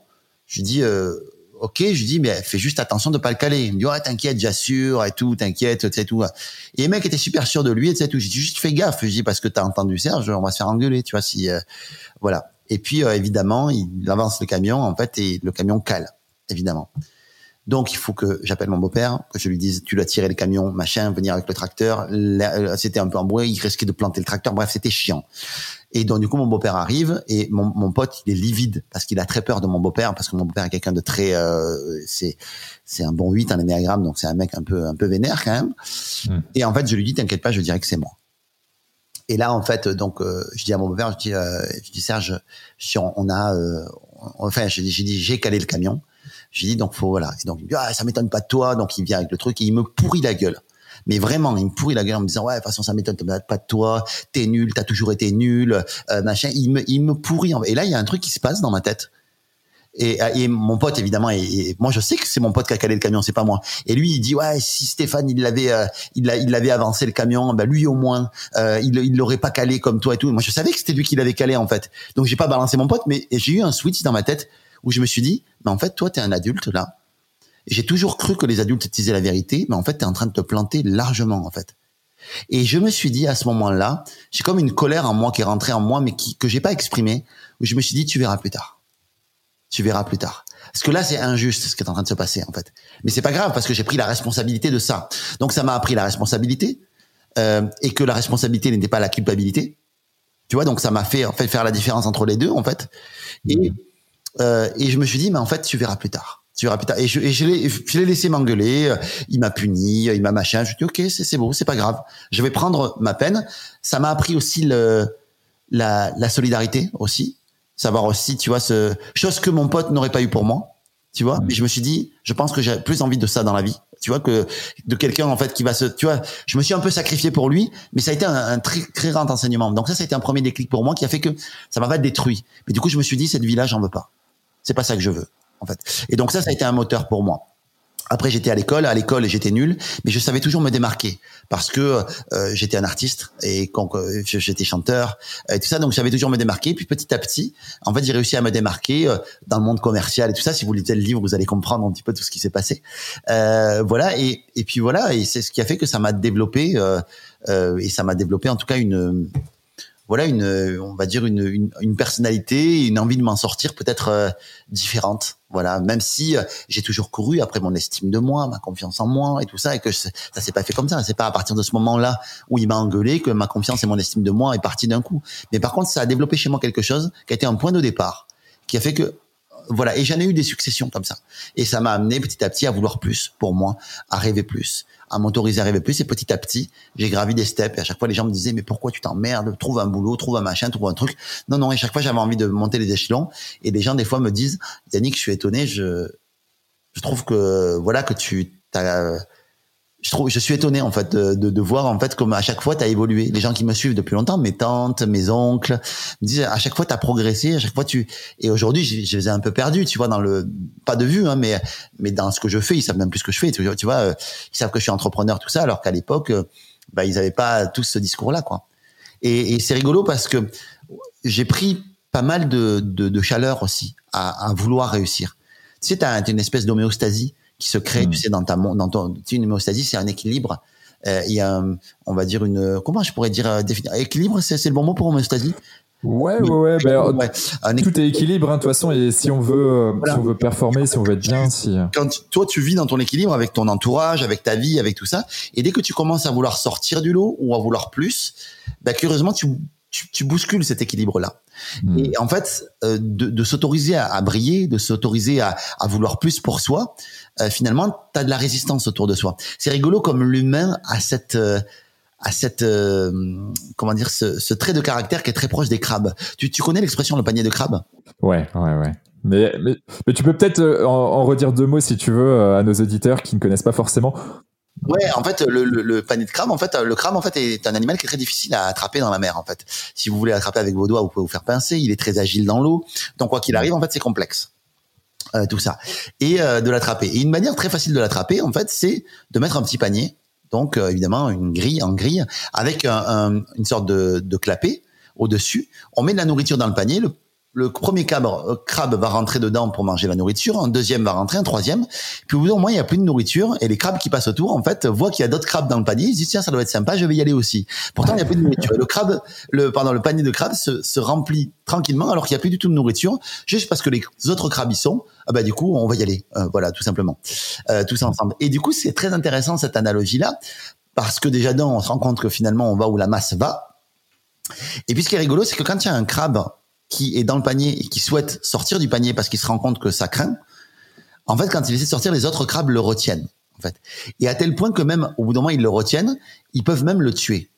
[0.46, 1.20] Je lui dis, euh,
[1.64, 1.84] ok.
[1.94, 3.66] Je dis, mais fais juste attention de pas le caler.
[3.66, 6.24] Il me dit, ouais, t'inquiète, j'assure et tout, t'inquiète, tu sais tout.
[6.78, 8.18] Et le mec était super sûr de lui, et tu sais tout.
[8.18, 9.00] Dis, juste fais gaffe.
[9.04, 11.50] Je dis parce que t'as entendu Serge, on va se faire engueuler, tu vois si,
[12.22, 12.52] voilà.
[12.70, 16.08] Et puis évidemment, il avance le camion en fait et le camion cale,
[16.50, 16.90] évidemment.
[17.66, 20.34] Donc il faut que j'appelle mon beau-père, que je lui dise tu dois tirer le
[20.34, 22.08] camion, machin, venir avec le tracteur.
[22.12, 24.54] Euh, c'était un peu embrouillé, il risquait de planter le tracteur.
[24.54, 25.24] Bref, c'était chiant.
[25.94, 29.06] Et donc du coup mon beau-père arrive et mon, mon pote il est livide parce
[29.06, 31.34] qu'il a très peur de mon beau-père parce que mon beau-père est quelqu'un de très
[31.34, 32.38] euh, c'est
[32.84, 35.44] c'est un bon 8 un énéagramme donc c'est un mec un peu un peu vénère
[35.44, 35.74] quand même.
[36.28, 36.40] Mmh.
[36.56, 38.12] Et en fait je lui dis t'inquiète pas je dirais que c'est moi.
[39.30, 42.02] Et là en fait donc euh, je dis à mon beau-père je dis je dis
[42.02, 42.42] Serge
[42.96, 43.56] on, on a
[44.40, 46.02] enfin j'ai dit j'ai calé le camion
[46.52, 47.34] j'ai dit donc faut voilà.
[47.42, 48.76] Et donc il me dit ah ça m'étonne pas de toi.
[48.76, 50.60] Donc il vient avec le truc et il me pourrit la gueule.
[51.08, 52.94] Mais vraiment, il me pourrit la gueule en me disant ouais de toute façon ça
[52.94, 54.04] m'étonne pas de toi.
[54.32, 56.50] T'es nul, t'as toujours été nul, euh, machin.
[56.54, 57.54] Il me il me pourrit.
[57.66, 59.12] Et là il y a un truc qui se passe dans ma tête.
[59.96, 62.78] Et, et, mon pote évidemment et, moi je sais que c'est mon pote qui a
[62.78, 65.72] calé le camion c'est pas moi et lui il dit ouais si Stéphane il l'avait
[65.72, 65.86] euh,
[66.16, 69.52] il il l'avait avancé le camion bah lui au moins euh, il il l'aurait pas
[69.52, 71.68] calé comme toi et tout moi je savais que c'était lui qui l'avait calé en
[71.68, 74.50] fait donc j'ai pas balancé mon pote mais j'ai eu un switch dans ma tête
[74.84, 76.98] où je me suis dit, mais en fait, toi, tu es un adulte là.
[77.68, 80.14] J'ai toujours cru que les adultes disaient la vérité, mais en fait, tu es en
[80.14, 81.76] train de te planter largement, en fait.
[82.50, 85.42] Et je me suis dit à ce moment-là, j'ai comme une colère en moi qui
[85.42, 87.26] est rentrée en moi, mais qui, que j'ai pas exprimée,
[87.60, 88.82] où je me suis dit, tu verras plus tard.
[89.70, 90.46] Tu verras plus tard.
[90.72, 92.74] Parce que là, c'est injuste ce qui est en train de se passer, en fait.
[93.04, 95.10] Mais c'est pas grave parce que j'ai pris la responsabilité de ça.
[95.40, 96.80] Donc ça m'a appris la responsabilité
[97.38, 99.78] euh, et que la responsabilité n'était pas la culpabilité.
[100.48, 102.64] Tu vois, donc ça m'a fait en fait faire la différence entre les deux, en
[102.64, 102.90] fait.
[103.48, 103.72] Et
[104.42, 106.43] Euh, et je me suis dit, mais en fait, tu verras plus tard.
[106.56, 107.00] Tu verras plus tard.
[107.00, 108.94] Et je, et je l'ai, je l'ai laissé m'engueuler.
[109.30, 110.64] Il m'a puni, il m'a machin.
[110.64, 112.00] Je dit, ok, c'est, c'est beau, c'est pas grave.
[112.32, 113.46] Je vais prendre ma peine.
[113.82, 115.08] Ça m'a appris aussi le,
[115.72, 117.38] la, la solidarité aussi.
[117.76, 120.70] Savoir aussi, tu vois, ce chose que mon pote n'aurait pas eu pour moi.
[121.12, 121.40] Tu vois.
[121.48, 123.62] Mais je me suis dit, je pense que j'ai plus envie de ça dans la
[123.62, 123.78] vie.
[124.02, 124.46] Tu vois que
[124.86, 127.32] de quelqu'un en fait qui va se, tu vois, je me suis un peu sacrifié
[127.32, 129.72] pour lui, mais ça a été un, un très très grand enseignement.
[129.72, 131.30] Donc ça, ça a été un premier déclic pour moi qui a fait que
[131.70, 132.44] ça m'a pas détruit.
[132.68, 134.12] Mais du coup, je me suis dit, cette vie-là, j'en veux pas.
[134.62, 135.28] C'est pas ça que je veux,
[135.64, 135.80] en fait.
[136.10, 137.48] Et donc ça, ça a été un moteur pour moi.
[138.10, 138.86] Après, j'étais à l'école.
[138.86, 142.04] À l'école, j'étais nul, mais je savais toujours me démarquer parce que
[142.34, 145.18] euh, j'étais un artiste et quand euh, j'étais chanteur
[145.50, 145.80] et tout ça.
[145.80, 146.74] Donc, je savais toujours me démarquer.
[146.74, 149.80] Puis petit à petit, en fait, j'ai réussi à me démarquer euh, dans le monde
[149.80, 150.54] commercial et tout ça.
[150.54, 152.50] Si vous lisez le livre, vous allez comprendre un petit peu tout ce qui s'est
[152.50, 152.84] passé.
[153.30, 154.18] Euh, voilà.
[154.18, 155.14] Et, et puis voilà.
[155.14, 156.78] Et c'est ce qui a fait que ça m'a développé
[157.48, 159.30] et ça m'a développé en tout cas une
[160.08, 160.44] voilà une
[160.82, 164.30] on va dire une, une, une personnalité une envie de m'en sortir peut-être euh,
[164.70, 165.38] différente.
[165.50, 169.08] Voilà même si euh, j'ai toujours couru après mon estime de moi ma confiance en
[169.08, 171.04] moi et tout ça et que ça s'est pas fait comme ça.
[171.04, 173.88] C'est pas à partir de ce moment-là où il m'a engueulé que ma confiance et
[173.88, 175.22] mon estime de moi est partie d'un coup.
[175.52, 177.72] Mais par contre ça a développé chez moi quelque chose qui a été un point
[177.72, 178.28] de départ
[178.68, 179.16] qui a fait que
[179.70, 181.20] voilà et j'en ai eu des successions comme ça.
[181.56, 183.78] Et ça m'a amené petit à petit à vouloir plus pour moi
[184.10, 186.00] à rêver plus à m'autoriser à rêver plus.
[186.02, 187.78] Et petit à petit j'ai gravi des steps.
[187.78, 189.58] Et à chaque fois les gens me disaient mais pourquoi tu t'emmerdes?
[189.58, 191.18] Trouve un boulot trouve un machin trouve un truc.
[191.48, 191.72] Non non.
[191.72, 193.30] Et chaque fois j'avais envie de monter les échelons.
[193.62, 194.60] Et des gens des fois me disent
[194.94, 195.68] Yannick je suis étonné.
[195.68, 196.10] Je
[196.94, 199.18] je trouve que voilà que tu t'as
[200.04, 202.42] je trouve je suis étonné en fait de, de, de voir en fait comme à
[202.42, 203.32] chaque fois tu as évolué.
[203.34, 205.80] Les gens qui me suivent depuis longtemps mes tantes mes oncles
[206.22, 208.06] me disent à chaque fois tu as progressé à chaque fois tu
[208.40, 210.48] et aujourd'hui je, je les ai un peu perdus tu vois dans le
[210.86, 211.62] pas de vue hein, mais
[212.00, 213.64] mais dans ce que je fais ils savent même plus ce que je fais tu
[213.64, 214.14] vois, tu euh,
[214.54, 216.44] ils savent que je suis entrepreneur tout ça alors qu'à l'époque euh,
[216.92, 218.68] bah ils avaient pas tous ce discours là quoi.
[219.22, 220.50] Et, et c'est rigolo parce que
[221.24, 221.82] j'ai pris
[222.12, 225.38] pas mal de, de, de chaleur aussi à, à vouloir réussir.
[225.82, 227.34] Tu sais t'as une espèce d'homéostasie
[227.64, 228.10] qui se crée, Mm.
[228.12, 230.62] tu sais, dans ta dans ton, tu sais, une homéostasie, c'est un équilibre.
[231.08, 233.94] Euh, Il y a, un- on va dire une, comment je pourrais dire euh, définir
[233.94, 235.54] équilibre, c'est c'est le bon mot pour homéostasie?
[236.04, 236.78] Ouais, ouais, ouais.
[236.84, 237.28] ben, Ouais,
[237.74, 240.14] équ- tout est équilibre, hein, de toute façon, et si on veut, euh, Voilà.
[240.16, 241.78] si on veut performer, si on veut être bien, si.
[241.96, 244.96] quand tu- toi tu vis dans ton équilibre avec ton entourage, avec ta vie, avec
[244.96, 247.90] tout ça, et dès que tu commences à vouloir sortir du lot ou à vouloir
[247.90, 248.34] plus,
[248.82, 249.48] bah curieusement tu
[249.92, 251.36] tu, tu bouscules cet équilibre-là.
[251.84, 251.98] Hmm.
[251.98, 256.20] Et en fait, euh, de, de s'autoriser à, à briller, de s'autoriser à, à vouloir
[256.20, 256.96] plus pour soi,
[257.42, 259.36] euh, finalement, tu as de la résistance autour de soi.
[259.58, 261.60] C'est rigolo comme l'humain a cette euh,
[262.20, 263.12] a cette euh,
[263.76, 266.14] comment dire ce, ce trait de caractère qui est très proche des crabes.
[266.38, 267.84] Tu, tu connais l'expression le panier de crabes?
[268.22, 268.92] Ouais, ouais, ouais.
[269.26, 272.32] Mais, mais, mais tu peux peut-être euh, en, en redire deux mots si tu veux
[272.32, 274.14] euh, à nos auditeurs qui ne connaissent pas forcément.
[274.88, 277.38] Ouais, en fait, le, le, le panier de crabe, en fait, le crabe, en fait,
[277.38, 279.66] est un animal qui est très difficile à attraper dans la mer, en fait.
[279.96, 281.78] Si vous voulez l'attraper avec vos doigts, vous pouvez vous faire pincer.
[281.78, 282.86] Il est très agile dans l'eau.
[283.18, 284.50] Donc, quoi qu'il arrive, en fait, c'est complexe.
[285.36, 285.80] Euh, tout ça.
[286.20, 287.08] Et euh, de l'attraper.
[287.08, 290.18] Et une manière très facile de l'attraper, en fait, c'est de mettre un petit panier.
[290.52, 294.84] Donc, euh, évidemment, une grille en grille avec un, un- une sorte de, de clapet
[295.16, 295.70] au-dessus.
[295.94, 297.00] On met de la nourriture dans le panier.
[297.00, 297.16] Le,
[297.54, 300.60] le premier crabe, euh, crabe va rentrer dedans pour manger la nourriture.
[300.60, 301.86] Un deuxième va rentrer, un troisième.
[302.28, 304.10] Puis au bout d'un moment, il y a plus de nourriture et les crabes qui
[304.10, 306.08] passent autour, en fait, voient qu'il y a d'autres crabes dans le panier.
[306.08, 307.68] Ils se disent tiens, ça doit être sympa, je vais y aller aussi.
[307.94, 308.72] Pourtant, il n'y a plus de nourriture.
[308.76, 312.40] Le crabe, le pardon, le panier de crabes se, se remplit tranquillement alors qu'il n'y
[312.40, 315.04] a plus du tout de nourriture, juste parce que les autres crabes y sont.
[315.28, 316.26] Ah bah du coup, on va y aller.
[316.36, 317.20] Euh, voilà, tout simplement,
[317.70, 318.34] euh, tous ensemble.
[318.40, 320.40] Et du coup, c'est très intéressant cette analogie-là
[320.96, 323.34] parce que déjà d'un, on se rend compte que finalement, on va où la masse
[323.34, 323.80] va.
[324.88, 326.44] Et puis ce qui est rigolo, c'est que quand il y a un crabe
[326.94, 329.58] qui est dans le panier et qui souhaite sortir du panier parce qu'il se rend
[329.58, 330.38] compte que ça craint,
[331.26, 333.28] en fait, quand il essaie de sortir, les autres crabes le retiennent.
[333.58, 333.76] En fait.
[334.20, 336.18] Et à tel point que même au bout d'un moment, ils le retiennent,
[336.54, 337.50] ils peuvent même le tuer.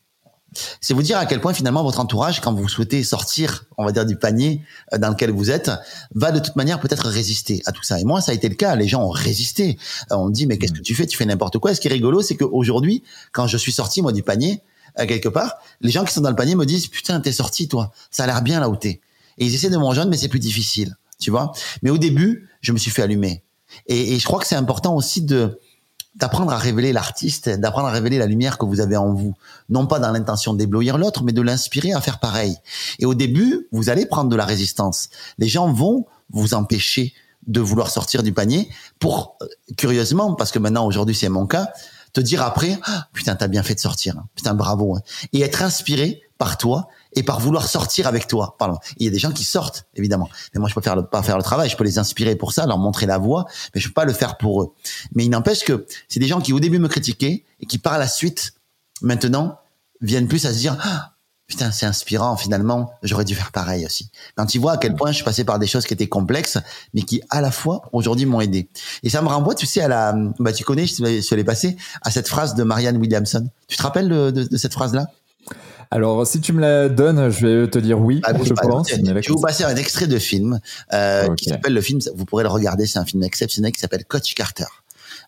[0.80, 3.92] C'est vous dire à quel point finalement votre entourage, quand vous souhaitez sortir, on va
[3.92, 4.62] dire, du panier
[4.94, 5.72] euh, dans lequel vous êtes,
[6.14, 8.00] va de toute manière peut-être résister à tout ça.
[8.00, 8.76] Et moi, ça a été le cas.
[8.76, 9.78] Les gens ont résisté.
[10.12, 11.06] Euh, On dit, mais qu'est-ce que tu fais?
[11.06, 11.72] Tu fais n'importe quoi.
[11.72, 14.62] Et ce qui est rigolo, c'est qu'aujourd'hui, quand je suis sorti, moi, du panier,
[15.00, 17.68] euh, quelque part, les gens qui sont dans le panier me disent, putain, t'es sorti,
[17.68, 17.92] toi.
[18.12, 19.02] Ça a l'air bien là où t'es.
[19.38, 20.96] Et ils essaient de me mais c'est plus difficile.
[21.20, 23.44] Tu vois Mais au début, je me suis fait allumer.
[23.88, 25.60] Et, et je crois que c'est important aussi de
[26.16, 29.34] d'apprendre à révéler l'artiste, d'apprendre à révéler la lumière que vous avez en vous,
[29.70, 32.56] non pas dans l'intention d'éblouir l'autre, mais de l'inspirer à faire pareil.
[33.00, 35.10] Et au début, vous allez prendre de la résistance.
[35.38, 37.14] Les gens vont vous empêcher
[37.48, 39.46] de vouloir sortir du panier pour, euh,
[39.78, 41.70] curieusement, parce que maintenant, aujourd'hui, c'est mon cas,
[42.14, 44.26] te dire après, Ah, putain, t'as bien fait de sortir, hein.
[44.36, 45.02] putain, bravo, hein.
[45.34, 48.56] et être inspiré par toi et par vouloir sortir avec toi.
[48.60, 48.78] Pardon.
[48.98, 50.30] Il y a des gens qui sortent, évidemment.
[50.54, 51.70] Mais moi, je peux faire le, pas faire le travail.
[51.70, 54.14] Je peux les inspirer pour ça, leur montrer la voie, mais je peux pas le
[54.14, 54.74] faire pour eux.
[55.14, 57.98] Mais il n'empêche que c'est des gens qui, au début, me critiquaient et qui, par
[57.98, 58.54] la suite,
[59.02, 59.60] maintenant,
[60.02, 61.16] viennent plus à se dire, Ah,
[61.48, 64.10] putain, c'est inspirant finalement, j'aurais dû faire pareil aussi.
[64.36, 66.58] Quand tu vois à quel point je suis passé par des choses qui étaient complexes,
[66.94, 68.68] mais qui à la fois aujourd'hui m'ont aidé.
[69.04, 71.78] Et ça me renvoie, tu sais, à la, bah tu connais, je suis allé passer
[72.02, 73.48] à cette phrase de Marianne Williamson.
[73.68, 75.08] Tu te rappelles de, de, cette phrase-là?
[75.92, 78.90] Alors, si tu me la donnes, je vais te dire oui, ah, je pense.
[78.90, 80.60] Je vais vous passer un extrait de film
[80.94, 82.00] euh, qui s'appelle le film.
[82.16, 82.86] Vous pourrez le regarder.
[82.86, 84.66] C'est un film exceptionnel qui s'appelle Coach Carter.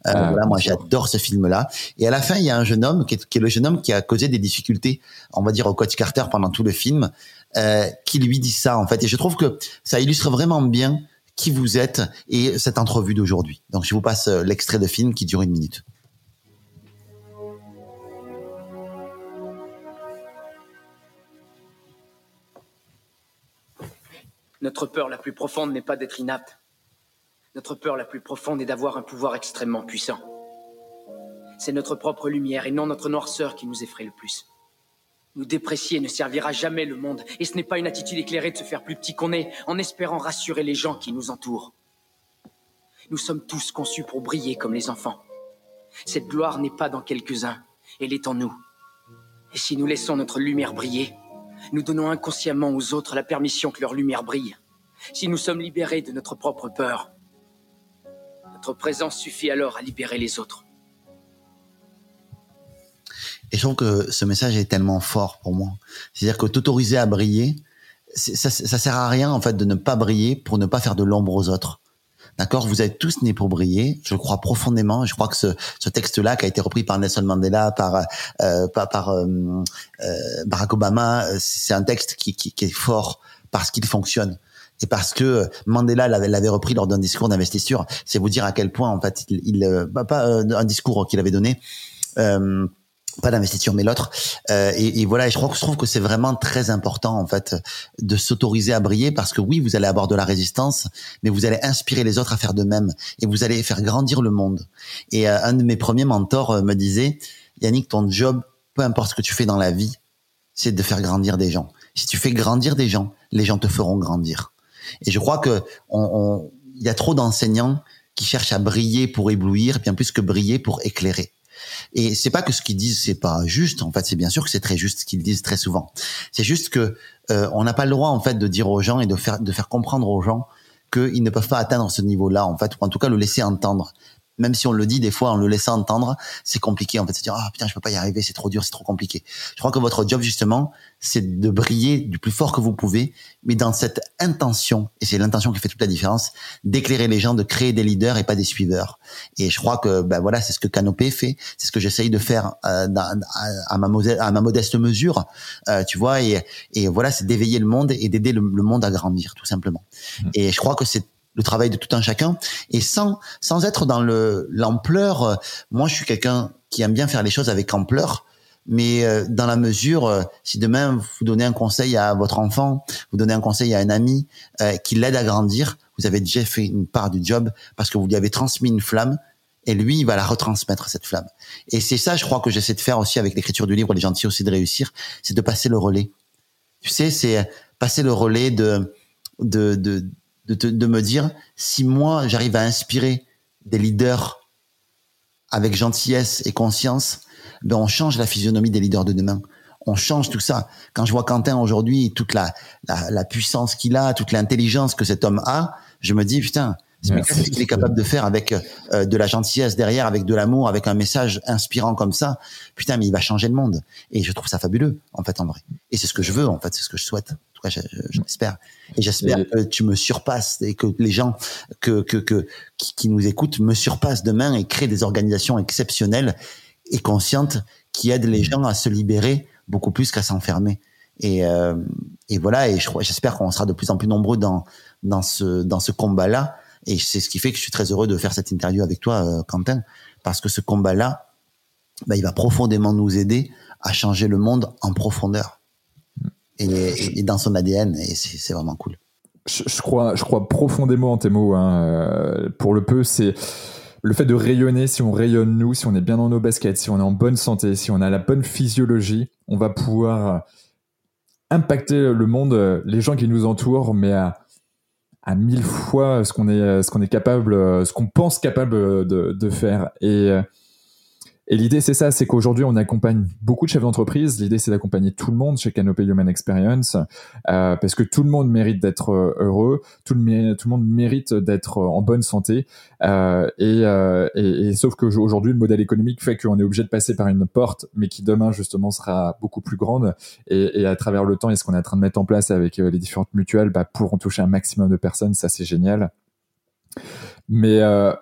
[0.06, 1.70] Euh, ah, voilà, moi j'adore ce film-là.
[1.98, 3.48] Et à la fin, il y a un jeune homme qui est, qui est, le
[3.48, 5.02] jeune homme qui a causé des difficultés,
[5.34, 7.12] on va dire, au coach Carter pendant tout le film,
[7.56, 9.04] euh, qui lui dit ça en fait.
[9.04, 11.00] Et je trouve que ça illustre vraiment bien
[11.36, 13.62] qui vous êtes et cette entrevue d'aujourd'hui.
[13.70, 15.84] Donc je vous passe l'extrait de film qui dure une minute.
[24.62, 26.60] Notre peur la plus profonde n'est pas d'être inapte,
[27.58, 30.20] notre peur la plus profonde est d'avoir un pouvoir extrêmement puissant.
[31.58, 34.46] C'est notre propre lumière et non notre noirceur qui nous effraie le plus.
[35.36, 38.58] Nous déprécier ne servira jamais le monde, et ce n'est pas une attitude éclairée de
[38.58, 41.74] se faire plus petit qu'on est, en espérant rassurer les gens qui nous entourent.
[43.10, 45.24] Nous sommes tous conçus pour briller comme les enfants.
[46.06, 47.64] Cette gloire n'est pas dans quelques-uns,
[48.00, 48.54] elle est en nous.
[49.52, 51.16] Et si nous laissons notre lumière briller,
[51.74, 54.56] nous donnons inconsciemment aux autres la permission que leur lumière brille.
[55.14, 57.12] Si nous sommes libérés de notre propre peur,
[58.54, 60.64] notre présence suffit alors à libérer les autres.
[63.52, 65.72] Et je trouve que ce message est tellement fort pour moi.
[66.14, 67.56] C'est-à-dire que t'autoriser à briller,
[68.14, 70.96] ça, ça sert à rien en fait de ne pas briller pour ne pas faire
[70.96, 71.80] de l'ombre aux autres.
[72.38, 72.68] D'accord?
[72.68, 74.00] Vous êtes tous nés pour briller.
[74.04, 75.06] Je crois profondément.
[75.06, 78.06] Je crois que ce, ce texte-là, qui a été repris par Nelson Mandela, par
[78.42, 79.26] euh, par, euh,
[80.02, 83.20] euh Barack Obama, c'est un texte qui, qui, qui est fort
[83.52, 84.38] parce qu'il fonctionne
[84.82, 87.86] et parce que Mandela l'avait repris lors d'un discours d'investiture.
[88.06, 91.08] C'est vous dire à quel point en fait il, il euh, pas euh, un discours
[91.08, 91.60] qu'il avait donné.
[92.18, 92.68] Euh,
[93.22, 94.10] pas d'investiture mais l'autre.
[94.50, 97.28] Euh, et, et, voilà et je crois je trouve que c'est vraiment très important en
[97.28, 97.56] fait
[98.02, 100.88] de s'autoriser à briller parce que oui vous allez avoir de la résistance
[101.24, 104.22] mais vous allez inspirer les autres à faire de même et vous allez faire grandir
[104.22, 104.68] le monde.
[105.12, 107.20] Et un de mes premiers mentors me disait
[107.62, 108.42] Yannick ton job
[108.74, 109.94] peu importe ce que tu fais dans la vie
[110.54, 111.70] c'est de faire grandir des gens.
[111.94, 114.54] Si tu fais grandir des gens les gens te feront grandir.
[115.06, 117.82] Et je crois que on, il y a trop d'enseignants
[118.16, 121.32] qui cherchent à briller pour éblouir, bien plus que briller pour éclairer.
[121.94, 123.82] Et c'est pas que ce qu'ils disent c'est pas juste.
[123.82, 125.92] En fait, c'est bien sûr que c'est très juste ce qu'ils disent très souvent.
[126.32, 126.98] C'est juste que
[127.32, 129.40] euh, on n'a pas le droit en fait de dire aux gens et de faire
[129.40, 130.48] de faire comprendre aux gens
[130.92, 133.44] qu'ils ne peuvent pas atteindre ce niveau-là en fait, ou en tout cas le laisser
[133.44, 133.94] entendre
[134.38, 137.14] même si on le dit des fois en le laissant entendre, c'est compliqué en fait.
[137.14, 139.24] Se dire ah putain je peux pas y arriver, c'est trop dur, c'est trop compliqué.
[139.56, 143.14] Je crois que votre job justement, c'est de briller du plus fort que vous pouvez,
[143.44, 146.32] mais dans cette intention et c'est l'intention qui fait toute la différence,
[146.64, 149.00] d'éclairer les gens, de créer des leaders et pas des suiveurs.
[149.38, 152.10] Et je crois que ben voilà, c'est ce que Canopé fait, c'est ce que j'essaye
[152.10, 153.20] de faire euh, dans,
[153.68, 153.88] à, ma
[154.20, 155.26] à ma modeste mesure,
[155.70, 156.22] euh, tu vois.
[156.22, 159.46] Et, et voilà, c'est d'éveiller le monde et d'aider le, le, monde à grandir tout
[159.46, 159.84] simplement.
[160.22, 160.30] Mmh.
[160.34, 161.06] Et je crois que c'est
[161.38, 162.38] le travail de tout un chacun.
[162.72, 165.36] Et sans sans être dans le l'ampleur euh,
[165.72, 168.26] moi je suis quelqu'un qui aime bien faire les choses avec ampleur.
[168.70, 172.84] Mais euh, dans la mesure euh, si demain vous donnez un conseil à votre enfant
[173.12, 174.28] vous donnez un conseil à un ami
[174.84, 178.08] qui l'aide à grandir vous avez déjà fait une part du job parce que vous
[178.08, 179.18] lui avez transmis une flamme
[179.66, 181.28] et lui il va la retransmettre cette flamme.
[181.72, 184.02] Et c'est ça je crois que j'essaie de faire aussi avec l'écriture du livre les
[184.02, 184.92] gentils aussi de réussir
[185.24, 186.12] c'est de passer le relais.
[186.82, 188.94] Tu sais c'est passer le relais de
[189.40, 190.04] de, de
[190.48, 193.26] de, de me dire si moi j'arrive à inspirer
[193.66, 194.40] des leaders
[195.52, 197.22] avec gentillesse et conscience,
[197.64, 199.42] ben on change la physionomie des leaders de demain.
[199.86, 200.68] On change tout ça.
[200.94, 202.54] Quand je vois Quentin aujourd'hui, toute la,
[202.88, 206.76] la, la puissance qu'il a, toute l'intelligence que cet homme a, je me dis putain,
[207.02, 208.54] ce qu'il est capable de faire avec
[208.92, 212.40] euh, de la gentillesse derrière, avec de l'amour, avec un message inspirant comme ça,
[212.76, 213.82] putain, mais il va changer le monde.
[214.12, 215.60] Et je trouve ça fabuleux, en fait, en vrai.
[215.92, 217.34] Et c'est ce que je veux, en fait, c'est ce que je souhaite.
[217.64, 218.58] En tout cas, j'espère.
[218.96, 221.36] Et j'espère que tu me surpasses et que les gens
[221.80, 222.48] que, que, que
[222.78, 226.36] qui, qui, nous écoutent me surpassent demain et créent des organisations exceptionnelles
[226.92, 227.58] et conscientes
[227.92, 230.80] qui aident les gens à se libérer beaucoup plus qu'à s'enfermer.
[231.20, 231.76] Et, euh,
[232.30, 232.70] et voilà.
[232.70, 234.66] Et j'espère qu'on sera de plus en plus nombreux dans
[235.04, 238.08] dans ce dans ce combat-là et c'est ce qui fait que je suis très heureux
[238.08, 239.84] de faire cette interview avec toi, euh, Quentin,
[240.24, 241.28] parce que ce combat-là,
[242.08, 243.52] bah, il va profondément nous aider
[243.82, 245.57] à changer le monde en profondeur
[246.60, 247.96] et, et, dans son ADN.
[247.96, 248.98] Et c'est vraiment cool.
[249.48, 251.56] Je, crois, je crois profondément en tes mots.
[251.56, 251.84] Hein.
[251.84, 253.34] Euh, pour le peu, c'est
[254.04, 254.88] le fait de rayonner.
[254.88, 257.12] Si on rayonne nous, si on est bien dans nos baskets, si on est en
[257.12, 260.44] bonne santé, si on a la bonne physiologie, on va pouvoir
[261.50, 264.40] impacter le monde, les gens qui nous entourent, mais à
[265.24, 269.36] à mille fois ce qu'on est ce qu'on est capable ce qu'on pense capable de,
[269.38, 270.32] de faire et
[271.50, 274.42] Et l'idée, c'est ça, c'est qu'aujourd'hui, on accompagne beaucoup de chefs d'entreprise.
[274.42, 276.98] L'idée, c'est d'accompagner tout le monde chez Canopy Human Experience,
[277.50, 281.78] euh, parce que tout le monde mérite d'être euh, heureux, tout le, monde mérite d'être
[281.78, 282.68] en bonne santé.
[283.04, 286.90] Euh, et, euh, et, et, sauf qu'aujourd'hui, le modèle économique fait qu'on est obligé de
[286.90, 290.16] passer par une porte, mais qui demain, justement, sera beaucoup plus grande.
[290.48, 292.26] Et, et à travers le temps, et ce qu'on est en train de mettre en
[292.26, 295.34] place avec euh, les différentes mutuelles, bah, pourront toucher un maximum de personnes.
[295.34, 296.12] Ça, c'est génial.
[297.50, 298.14] Mais euh,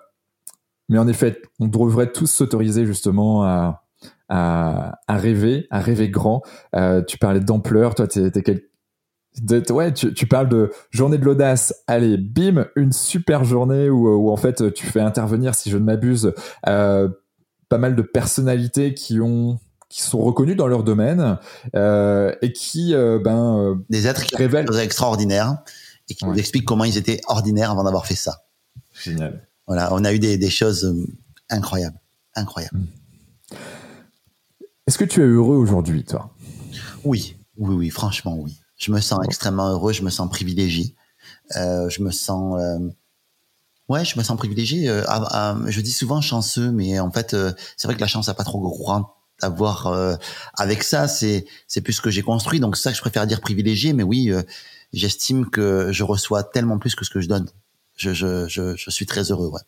[0.88, 3.84] mais en effet, on devrait tous s'autoriser justement à,
[4.28, 6.42] à, à, rêver, à rêver grand.
[6.74, 8.62] Euh, tu parlais d'ampleur, toi, t'es, t'es quel...
[9.40, 11.74] de, ouais, tu, tu, parles de journée de l'audace.
[11.86, 15.84] Allez, bim, une super journée où, où en fait tu fais intervenir, si je ne
[15.84, 16.32] m'abuse,
[16.68, 17.08] euh,
[17.68, 19.58] pas mal de personnalités qui ont
[19.88, 21.38] qui sont reconnus dans leur domaine
[21.74, 25.58] euh, et qui euh, ben euh, des êtres qui révèlent des extraordinaires
[26.08, 26.32] et qui ouais.
[26.32, 28.46] nous expliquent comment ils étaient ordinaires avant d'avoir fait ça.
[28.92, 29.46] Génial.
[29.66, 30.94] Voilà, on a eu des, des choses
[31.50, 31.98] incroyables,
[32.34, 32.80] incroyables.
[34.86, 36.30] Est-ce que tu es heureux aujourd'hui, toi?
[37.04, 38.60] Oui, oui, oui, franchement, oui.
[38.76, 40.94] Je me sens extrêmement heureux, je me sens privilégié,
[41.56, 42.78] euh, je me sens, euh,
[43.88, 44.88] ouais, je me sens privilégié.
[44.88, 45.04] Euh,
[45.66, 48.44] je dis souvent chanceux, mais en fait, euh, c'est vrai que la chance n'a pas
[48.44, 50.14] trop grand à voir euh,
[50.54, 51.08] avec ça.
[51.08, 53.92] C'est c'est plus ce que j'ai construit, donc ça je préfère dire privilégié.
[53.94, 54.30] Mais oui,
[54.92, 57.48] j'estime que je reçois tellement plus que ce que je donne
[57.96, 59.48] je, je, je, je, suis très heureux.
[59.48, 59.60] Ouais.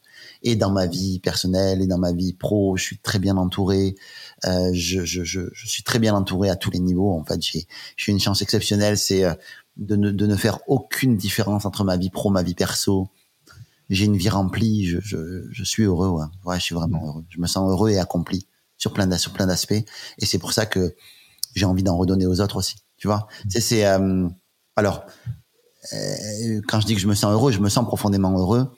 [0.42, 3.96] Et dans ma vie personnelle et dans ma vie pro, je suis très bien entouré.
[4.44, 7.12] Euh, je, je, je, je, suis très bien entouré à tous les niveaux.
[7.12, 7.66] En fait, j'ai
[7.96, 9.34] j'ai une chance exceptionnelle, c'est euh,
[9.76, 13.08] de ne, de ne faire aucune différence entre ma vie pro, ma vie perso.
[13.90, 14.86] J'ai une vie remplie.
[14.86, 16.08] Je, je, je suis heureux.
[16.08, 16.26] Ouais.
[16.44, 17.24] ouais, je suis vraiment heureux.
[17.30, 19.72] Je me sens heureux et accompli sur plein sur plein d'aspects.
[19.72, 20.94] Et c'est pour ça que
[21.54, 22.76] j'ai envie d'en redonner aux autres aussi.
[22.98, 24.28] Tu vois, c'est c'est euh,
[24.76, 25.06] alors
[26.66, 28.70] quand je dis que je me sens heureux, je me sens profondément heureux.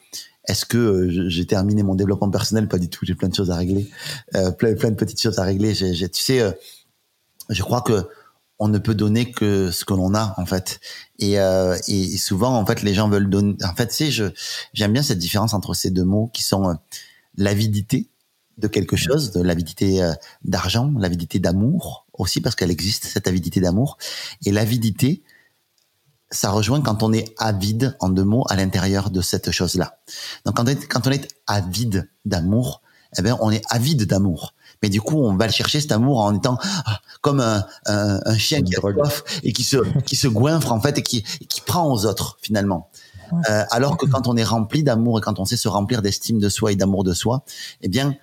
[0.46, 2.66] Est-ce que euh, j'ai terminé mon développement personnel?
[2.68, 3.04] Pas du tout.
[3.04, 3.88] J'ai plein de choses à régler,
[4.34, 5.74] euh, plein, plein de petites choses à régler.
[5.74, 6.50] Tu sais, euh,
[7.48, 8.08] je crois que
[8.58, 10.80] on ne peut donner que ce que l'on a en fait.
[11.18, 13.56] Et, euh, et souvent, en fait, les gens veulent donner.
[13.64, 14.24] En fait, tu sais, je
[14.74, 16.76] j'aime bien cette différence entre ces deux mots qui sont
[17.36, 18.08] l'avidité
[18.58, 20.06] de quelque chose, de l'avidité
[20.44, 23.96] d'argent, l'avidité d'amour aussi parce qu'elle existe cette avidité d'amour
[24.44, 25.22] et l'avidité
[26.30, 29.98] ça rejoint quand on est avide, en deux mots, à l'intérieur de cette chose-là.
[30.44, 32.82] Donc quand on est, quand on est avide d'amour,
[33.18, 34.54] eh bien, on est avide d'amour.
[34.82, 38.20] Mais du coup, on va le chercher cet amour en étant ah, comme un, un,
[38.24, 41.22] un chien qui a soif et qui se qui se goinfre en fait et qui
[41.22, 42.90] qui prend aux autres finalement.
[43.48, 46.38] Euh, alors que quand on est rempli d'amour et quand on sait se remplir d'estime
[46.38, 47.44] de soi et d'amour de soi,
[47.80, 48.16] eh bien,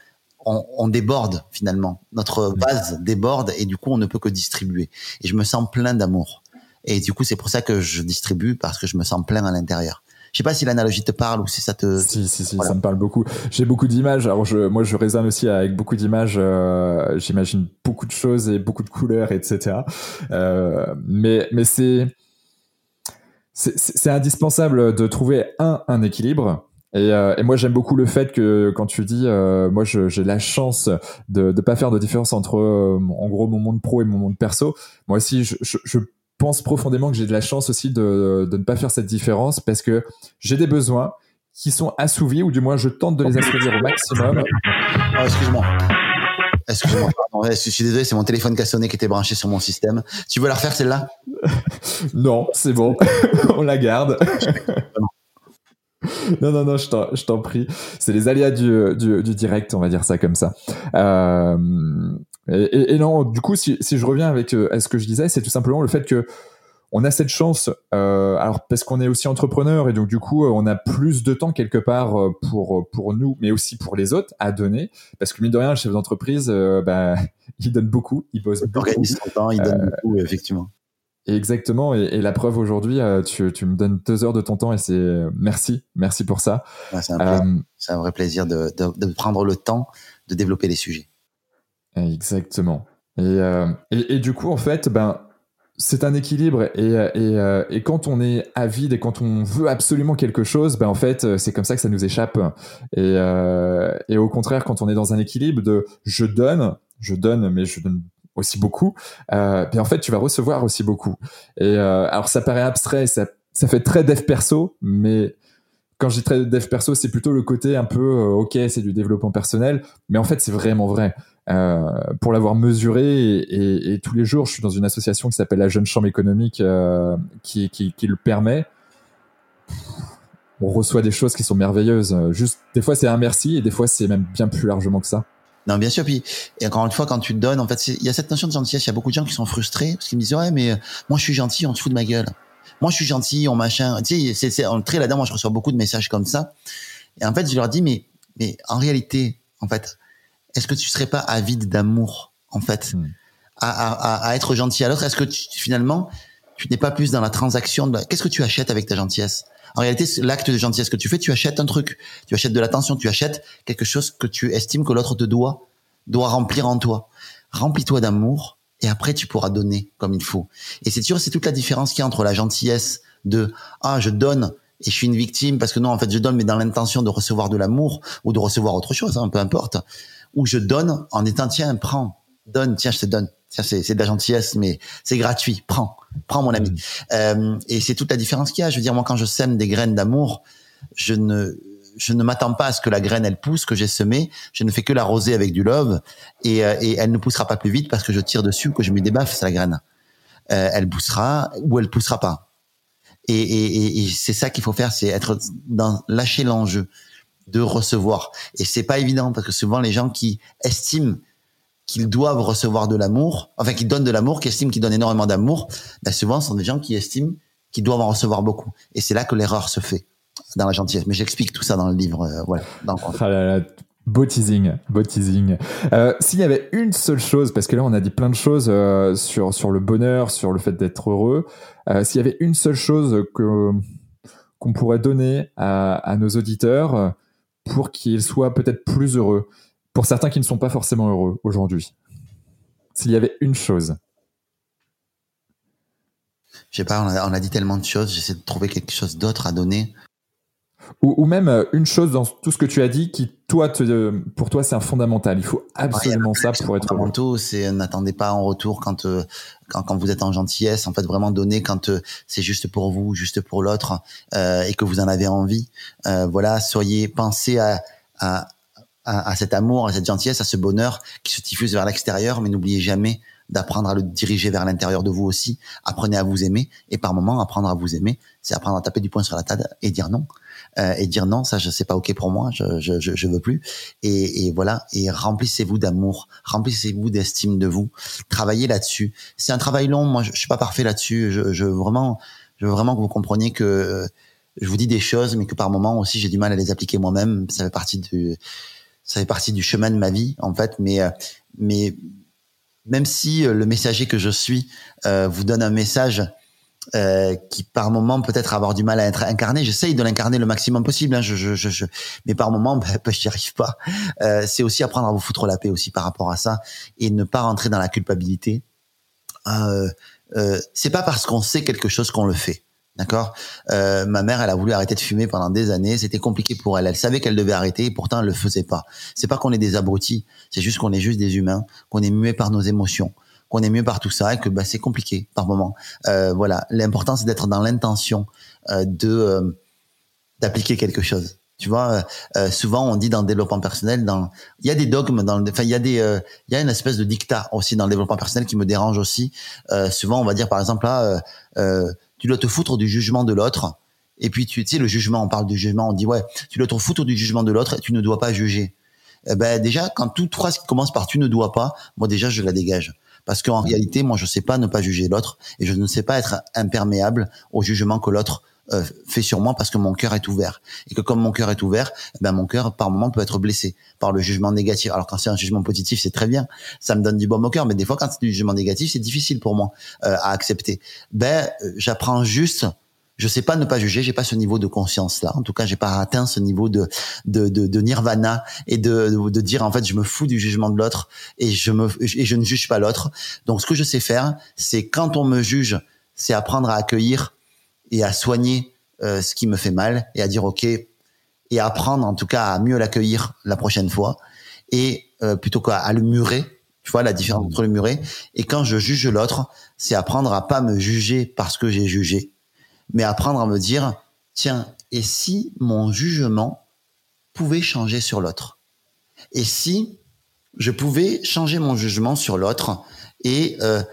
[0.46, 2.02] on, on, déborde finalement.
[2.12, 4.90] Notre vase déborde et du coup, on ne peut que distribuer.
[5.22, 6.44] Et je me sens plein d'amour.
[6.88, 9.46] Et du coup, c'est pour ça que je distribue parce que je me sens plein
[9.46, 10.04] à l'intérieur.
[10.34, 12.00] Je sais pas si l'analogie te parle ou si ça te.
[12.00, 12.70] Si si si, voilà.
[12.70, 13.24] ça me parle beaucoup.
[13.52, 14.26] J'ai beaucoup d'images.
[14.26, 16.36] Alors je, moi, je résonne aussi avec beaucoup d'images.
[16.38, 19.78] Euh, J'imagine beaucoup de choses et beaucoup de couleurs, etc.
[20.32, 22.08] Euh, mais mais c'est
[23.54, 26.68] c'est indispensable de trouver un un équilibre.
[26.94, 30.24] Et, euh, et, moi, j'aime beaucoup le fait que quand tu dis, euh, moi, j'ai
[30.24, 30.90] la chance
[31.28, 34.18] de ne pas faire de différence entre, euh, en gros, mon monde pro et mon
[34.18, 34.74] monde perso.
[35.08, 36.00] Moi aussi, je, je, je
[36.38, 39.60] pense profondément que j'ai de la chance aussi de, de ne pas faire cette différence
[39.60, 40.06] parce que
[40.40, 41.14] j'ai des besoins
[41.54, 44.44] qui sont assouvis ou du moins je tente de les assouvir au maximum.
[45.18, 45.66] Oh, excuse-moi.
[46.70, 47.10] Excuse-moi,
[47.50, 50.04] je suis désolé, c'est mon téléphone qui a sonné qui était branché sur mon système.
[50.30, 51.08] Tu veux la refaire celle-là?
[52.14, 52.96] Non, c'est bon,
[53.58, 54.20] on la garde.
[56.42, 57.66] non, non, non, je t'en prie.
[58.00, 60.54] C'est les aléas du, du, du, direct, on va dire ça comme ça.
[60.94, 61.58] Euh,
[62.50, 64.98] et, et, et, non, du coup, si, si je reviens avec euh, à ce que
[64.98, 66.26] je disais, c'est tout simplement le fait que
[66.92, 70.46] on a cette chance, euh, alors parce qu'on est aussi entrepreneur et donc du coup
[70.46, 74.14] on a plus de temps quelque part euh, pour pour nous, mais aussi pour les
[74.14, 77.16] autres à donner, parce que mine de rien, le chef d'entreprise, euh, bah,
[77.60, 80.70] il donne beaucoup, il bosse il beaucoup, organise son temps, il donne euh, beaucoup, effectivement.
[81.30, 84.72] Exactement, et, et, la preuve aujourd'hui, tu, tu, me donnes deux heures de ton temps
[84.72, 86.64] et c'est merci, merci pour ça.
[86.94, 89.88] Ouais, c'est, un c'est un vrai plaisir de, de, de prendre le temps
[90.30, 91.10] de développer les sujets.
[91.96, 92.86] Exactement.
[93.18, 95.20] Et, euh, et, et, du coup, en fait, ben,
[95.78, 96.70] c'est un équilibre.
[96.76, 100.78] Et, et, euh, et, quand on est avide et quand on veut absolument quelque chose,
[100.78, 102.38] ben, en fait, c'est comme ça que ça nous échappe.
[102.96, 107.16] Et, euh, et au contraire, quand on est dans un équilibre de je donne, je
[107.16, 108.04] donne, mais je donne
[108.36, 108.96] aussi beaucoup,
[109.34, 111.16] euh, ben, en fait, tu vas recevoir aussi beaucoup.
[111.60, 115.36] Et alors, ça paraît abstrait, ça, ça fait très dev perso, mais
[115.98, 118.94] quand je dis très dev perso, c'est plutôt le côté un peu, ok, c'est du
[118.94, 121.16] développement personnel, mais en fait, c'est vraiment vrai.
[121.50, 121.90] Euh,
[122.20, 125.36] pour l'avoir mesuré et, et, et, tous les jours, je suis dans une association qui
[125.38, 128.66] s'appelle la Jeune Chambre économique euh, qui, qui, qui, le permet.
[130.60, 132.18] On reçoit des choses qui sont merveilleuses.
[132.32, 135.08] Juste, des fois, c'est un merci et des fois, c'est même bien plus largement que
[135.08, 135.24] ça.
[135.68, 136.04] Non, bien sûr.
[136.04, 136.24] Puis,
[136.60, 138.54] et encore une fois, quand tu donnes, en fait, il y a cette notion de
[138.54, 138.86] gentillesse.
[138.86, 140.72] Il y a beaucoup de gens qui sont frustrés parce qu'ils me disent, ouais, mais
[140.72, 140.76] euh,
[141.10, 142.28] moi, je suis gentil, on se fout de ma gueule.
[142.82, 144.02] Moi, je suis gentil, on machin.
[144.02, 146.54] Tu sais, c'est, c'est, très là-dedans, moi, je reçois beaucoup de messages comme ça.
[147.22, 148.06] Et en fait, je leur dis, mais,
[148.40, 149.98] mais en réalité, en fait,
[150.56, 153.08] est-ce que tu serais pas avide d'amour, en fait, Hmm.
[153.58, 155.04] à, à, à, être gentil à l'autre?
[155.04, 156.10] Est-ce que tu, finalement,
[156.58, 158.00] tu n'es pas plus dans la transaction de.
[158.10, 159.46] Qu'est-ce que tu achètes avec ta gentillesse?
[159.76, 161.98] En réalité, l'acte de gentillesse que tu fais, tu achètes un truc.
[162.26, 165.68] Tu achètes de l'attention, tu achètes quelque chose que tu estimes que l'autre te doit,
[166.08, 167.10] doit remplir en toi.
[167.52, 170.48] Remplis-toi d'amour et après tu pourras donner comme il faut.
[170.84, 174.00] Et c'est sûr, c'est toute la différence qu'il y a entre la gentillesse de ah
[174.00, 176.44] je donne et je suis une victime parce que non en fait je donne mais
[176.44, 179.78] dans l'intention de recevoir de l'amour ou de recevoir autre chose, hein, peu importe.
[180.34, 183.30] Ou je donne en étant tiens prends, donne, tiens je te donne.
[183.50, 185.98] Tiens c'est c'est de la gentillesse mais c'est gratuit, prends,
[186.28, 186.82] prends mon ami.
[187.14, 188.70] Euh, et c'est toute la différence qu'il y a.
[188.70, 190.44] Je veux dire moi quand je sème des graines d'amour,
[190.96, 191.58] je ne
[191.98, 194.30] je ne m'attends pas à ce que la graine elle pousse que j'ai semée.
[194.54, 196.02] Je ne fais que l'arroser avec du love
[196.44, 198.84] et, euh, et elle ne poussera pas plus vite parce que je tire dessus que
[198.84, 199.82] je mets des baffes sur la graine.
[200.52, 202.54] Euh, elle poussera ou elle poussera pas.
[203.28, 206.88] Et, et, et, et c'est ça qu'il faut faire, c'est être dans lâcher l'enjeu
[207.48, 208.32] de recevoir.
[208.58, 211.16] Et c'est pas évident parce que souvent les gens qui estiment
[211.86, 215.26] qu'ils doivent recevoir de l'amour, enfin qui donnent de l'amour, qui estiment qu'ils donnent énormément
[215.26, 215.70] d'amour,
[216.04, 217.32] ben souvent ce sont des gens qui estiment
[217.72, 218.72] qu'ils doivent en recevoir beaucoup.
[218.94, 220.06] Et c'est là que l'erreur se fait
[220.58, 221.08] dans la gentillesse.
[221.08, 222.24] Mais j'explique tout ça dans le livre.
[222.24, 222.64] Euh, voilà.
[223.20, 223.66] Ah là là,
[224.06, 225.58] beau teasing, beau teasing.
[225.94, 228.36] Euh, S'il y avait une seule chose, parce que là on a dit plein de
[228.36, 231.46] choses euh, sur sur le bonheur, sur le fait d'être heureux.
[231.90, 233.72] Euh, S'il y avait une seule chose que
[234.60, 237.14] qu'on pourrait donner à, à nos auditeurs
[237.68, 239.50] pour qu'ils soient peut-être plus heureux,
[239.94, 241.94] pour certains qui ne sont pas forcément heureux aujourd'hui.
[242.94, 243.96] S'il y avait une chose.
[246.72, 248.92] Je sais pas, on a, on a dit tellement de choses, j'essaie de trouver quelque
[248.92, 249.94] chose d'autre à donner.
[251.02, 253.70] Ou, ou même euh, une chose dans tout ce que tu as dit qui, toi,
[253.70, 255.38] te, euh, pour toi, c'est un fondamental.
[255.38, 257.38] Il faut absolument ça pour être heureux.
[257.38, 259.24] C'est n'attendez pas en retour quand, euh,
[259.70, 260.88] quand quand vous êtes en gentillesse.
[260.88, 264.02] En fait, vraiment donner quand euh, c'est juste pour vous, juste pour l'autre,
[264.34, 265.70] euh, et que vous en avez envie.
[266.06, 267.82] Euh, voilà, soyez, pensez à,
[268.20, 268.48] à
[269.08, 272.42] à, à cet amour, à cette gentillesse, à ce bonheur qui se diffuse vers l'extérieur,
[272.42, 275.58] mais n'oubliez jamais d'apprendre à le diriger vers l'intérieur de vous aussi.
[275.86, 279.00] Apprenez à vous aimer, et par moment, apprendre à vous aimer, c'est apprendre à taper
[279.00, 280.28] du poing sur la table et dire non.
[280.80, 283.40] Euh, et dire non, ça je sais pas ok pour moi, je je je, veux
[283.40, 283.62] plus.
[284.04, 287.90] Et, et voilà, et remplissez-vous d'amour, remplissez-vous d'estime de vous,
[288.30, 289.14] travaillez là-dessus.
[289.38, 291.32] C'est un travail long, moi je, je suis pas parfait là-dessus.
[291.32, 292.20] Je, je vraiment,
[292.58, 294.08] je veux vraiment que vous compreniez que euh,
[294.62, 296.70] je vous dis des choses, mais que par moment aussi j'ai du mal à les
[296.70, 297.50] appliquer moi-même.
[297.50, 298.38] Ça fait partie du,
[299.04, 300.76] ça fait partie du chemin de ma vie en fait.
[300.78, 301.10] Mais euh,
[301.58, 301.96] mais
[302.86, 304.70] même si le messager que je suis
[305.08, 306.24] euh, vous donne un message
[306.96, 309.64] euh, qui par moment peut-être avoir du mal à être incarné.
[309.64, 311.86] J'essaye de l'incarner le maximum possible, hein, je, je, je,
[312.26, 313.78] mais par moment, ben, ben, j'y arrive pas.
[314.22, 316.60] Euh, c'est aussi apprendre à vous foutre la paix aussi par rapport à ça
[316.98, 318.64] et ne pas rentrer dans la culpabilité.
[319.48, 319.88] Euh,
[320.36, 322.64] euh, c'est pas parce qu'on sait quelque chose qu'on le fait.
[322.98, 323.36] D'accord?
[323.70, 326.00] Euh, ma mère, elle a voulu arrêter de fumer pendant des années.
[326.00, 326.88] C'était compliqué pour elle.
[326.88, 328.86] Elle savait qu'elle devait arrêter, et pourtant elle le faisait pas.
[329.14, 330.26] C'est pas qu'on est des abrutis.
[330.50, 333.14] C'est juste qu'on est juste des humains, qu'on est muet par nos émotions,
[333.50, 335.76] qu'on est muet par tout ça, et que bah, c'est compliqué par moment.
[336.08, 336.66] Euh, voilà.
[336.70, 338.26] L'important c'est d'être dans l'intention
[338.70, 339.58] euh, de euh,
[340.40, 341.38] d'appliquer quelque chose.
[341.58, 342.02] Tu vois, euh,
[342.36, 344.30] euh, souvent on dit dans le développement personnel, dans
[344.62, 346.62] il y a des dogmes, dans enfin il y a des, euh, il y a
[346.62, 349.32] une espèce de dictat aussi dans le développement personnel qui me dérange aussi.
[349.90, 351.20] Souvent on va dire par exemple là,
[352.20, 353.74] tu dois te foutre du jugement de l'autre.
[354.20, 356.60] Et puis tu, tu sais le jugement, on parle du jugement, on dit ouais, tu
[356.60, 358.76] dois te foutre du jugement de l'autre et tu ne dois pas juger.
[359.26, 362.30] Eh ben déjà quand toute phrase qui commence par tu ne dois pas, moi déjà
[362.30, 363.00] je la dégage.
[363.28, 366.02] Parce qu'en réalité, moi, je sais pas ne pas juger l'autre et je ne sais
[366.02, 370.14] pas être imperméable au jugement que l'autre euh, fait sur moi parce que mon cœur
[370.14, 370.62] est ouvert.
[370.90, 373.38] Et que comme mon cœur est ouvert, eh ben mon cœur, par moment, peut être
[373.38, 374.92] blessé par le jugement négatif.
[374.92, 376.48] Alors quand c'est un jugement positif, c'est très bien.
[376.80, 377.66] Ça me donne du baume au cœur.
[377.66, 379.72] Mais des fois, quand c'est du jugement négatif, c'est difficile pour moi
[380.06, 380.80] euh, à accepter.
[381.12, 382.66] Ben, euh, j'apprends juste
[383.18, 385.32] je sais pas ne pas juger, j'ai pas ce niveau de conscience là.
[385.36, 386.88] En tout cas, j'ai pas atteint ce niveau de
[387.26, 390.40] de, de, de nirvana et de, de de dire en fait je me fous du
[390.40, 391.10] jugement de l'autre
[391.40, 393.12] et je me et je ne juge pas l'autre.
[393.46, 395.80] Donc ce que je sais faire, c'est quand on me juge,
[396.16, 397.34] c'est apprendre à accueillir
[397.90, 400.64] et à soigner euh, ce qui me fait mal et à dire ok
[401.50, 404.18] et apprendre en tout cas à mieux l'accueillir la prochaine fois
[404.72, 406.46] et euh, plutôt qu'à à le murer.
[406.84, 408.00] Tu vois la différence entre le murer
[408.34, 412.32] et quand je juge l'autre, c'est apprendre à pas me juger parce que j'ai jugé
[412.94, 413.94] mais apprendre à me dire,
[414.34, 416.68] tiens, et si mon jugement
[417.34, 418.60] pouvait changer sur l'autre?
[419.32, 420.00] Et si
[420.58, 422.84] je pouvais changer mon jugement sur l'autre
[423.24, 423.84] et euh,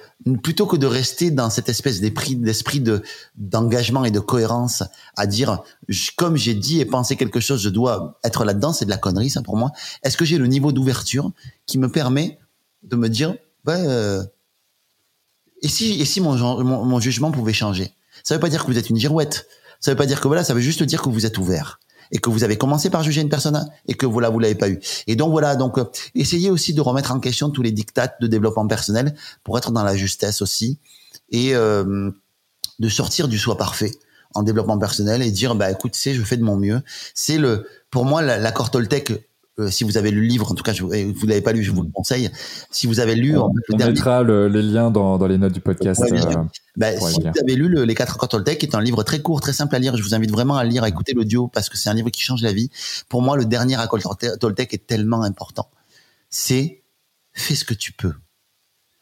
[0.42, 3.02] plutôt que de rester dans cette espèce d'esprit d'esprit de
[3.36, 4.82] d'engagement et de cohérence
[5.16, 5.62] à dire
[6.16, 9.30] comme j'ai dit et pensé quelque chose je dois être là-dedans c'est de la connerie
[9.30, 9.72] ça pour moi
[10.02, 11.30] est-ce que j'ai le niveau d'ouverture
[11.66, 12.38] qui me permet
[12.82, 13.34] de me dire
[13.64, 14.22] bah, euh,
[15.62, 17.94] et si et si mon jugement pouvait changer?
[18.24, 19.46] Ça veut pas dire que vous êtes une girouette
[19.78, 21.78] ça veut pas dire que voilà ça veut juste dire que vous êtes ouvert
[22.10, 24.68] et que vous avez commencé par juger une personne et que voilà vous l'avez pas
[24.68, 24.80] eu.
[25.06, 28.26] Et donc voilà donc euh, essayez aussi de remettre en question tous les dictats de
[28.26, 30.78] développement personnel pour être dans la justesse aussi
[31.30, 32.10] et euh,
[32.78, 33.92] de sortir du soi parfait
[34.34, 36.82] en développement personnel et dire bah écoute c'est je fais de mon mieux.
[37.14, 39.12] C'est le pour moi l'accord Toltec
[39.60, 41.62] euh, si vous avez lu le livre, en tout cas, je, vous l'avez pas lu,
[41.62, 42.28] je vous le conseille.
[42.70, 46.02] Si vous avez lu, on, mettra les liens dans, dans, les notes du podcast.
[46.02, 46.34] Euh,
[46.76, 49.22] bah, si vous avez lu le, les quatre accords Toltec, qui est un livre très
[49.22, 51.68] court, très simple à lire, je vous invite vraiment à lire, à écouter l'audio parce
[51.68, 52.70] que c'est un livre qui change la vie.
[53.08, 55.68] Pour moi, le dernier accord Toltec est tellement important.
[56.30, 56.82] C'est
[57.32, 58.14] fais ce que tu peux.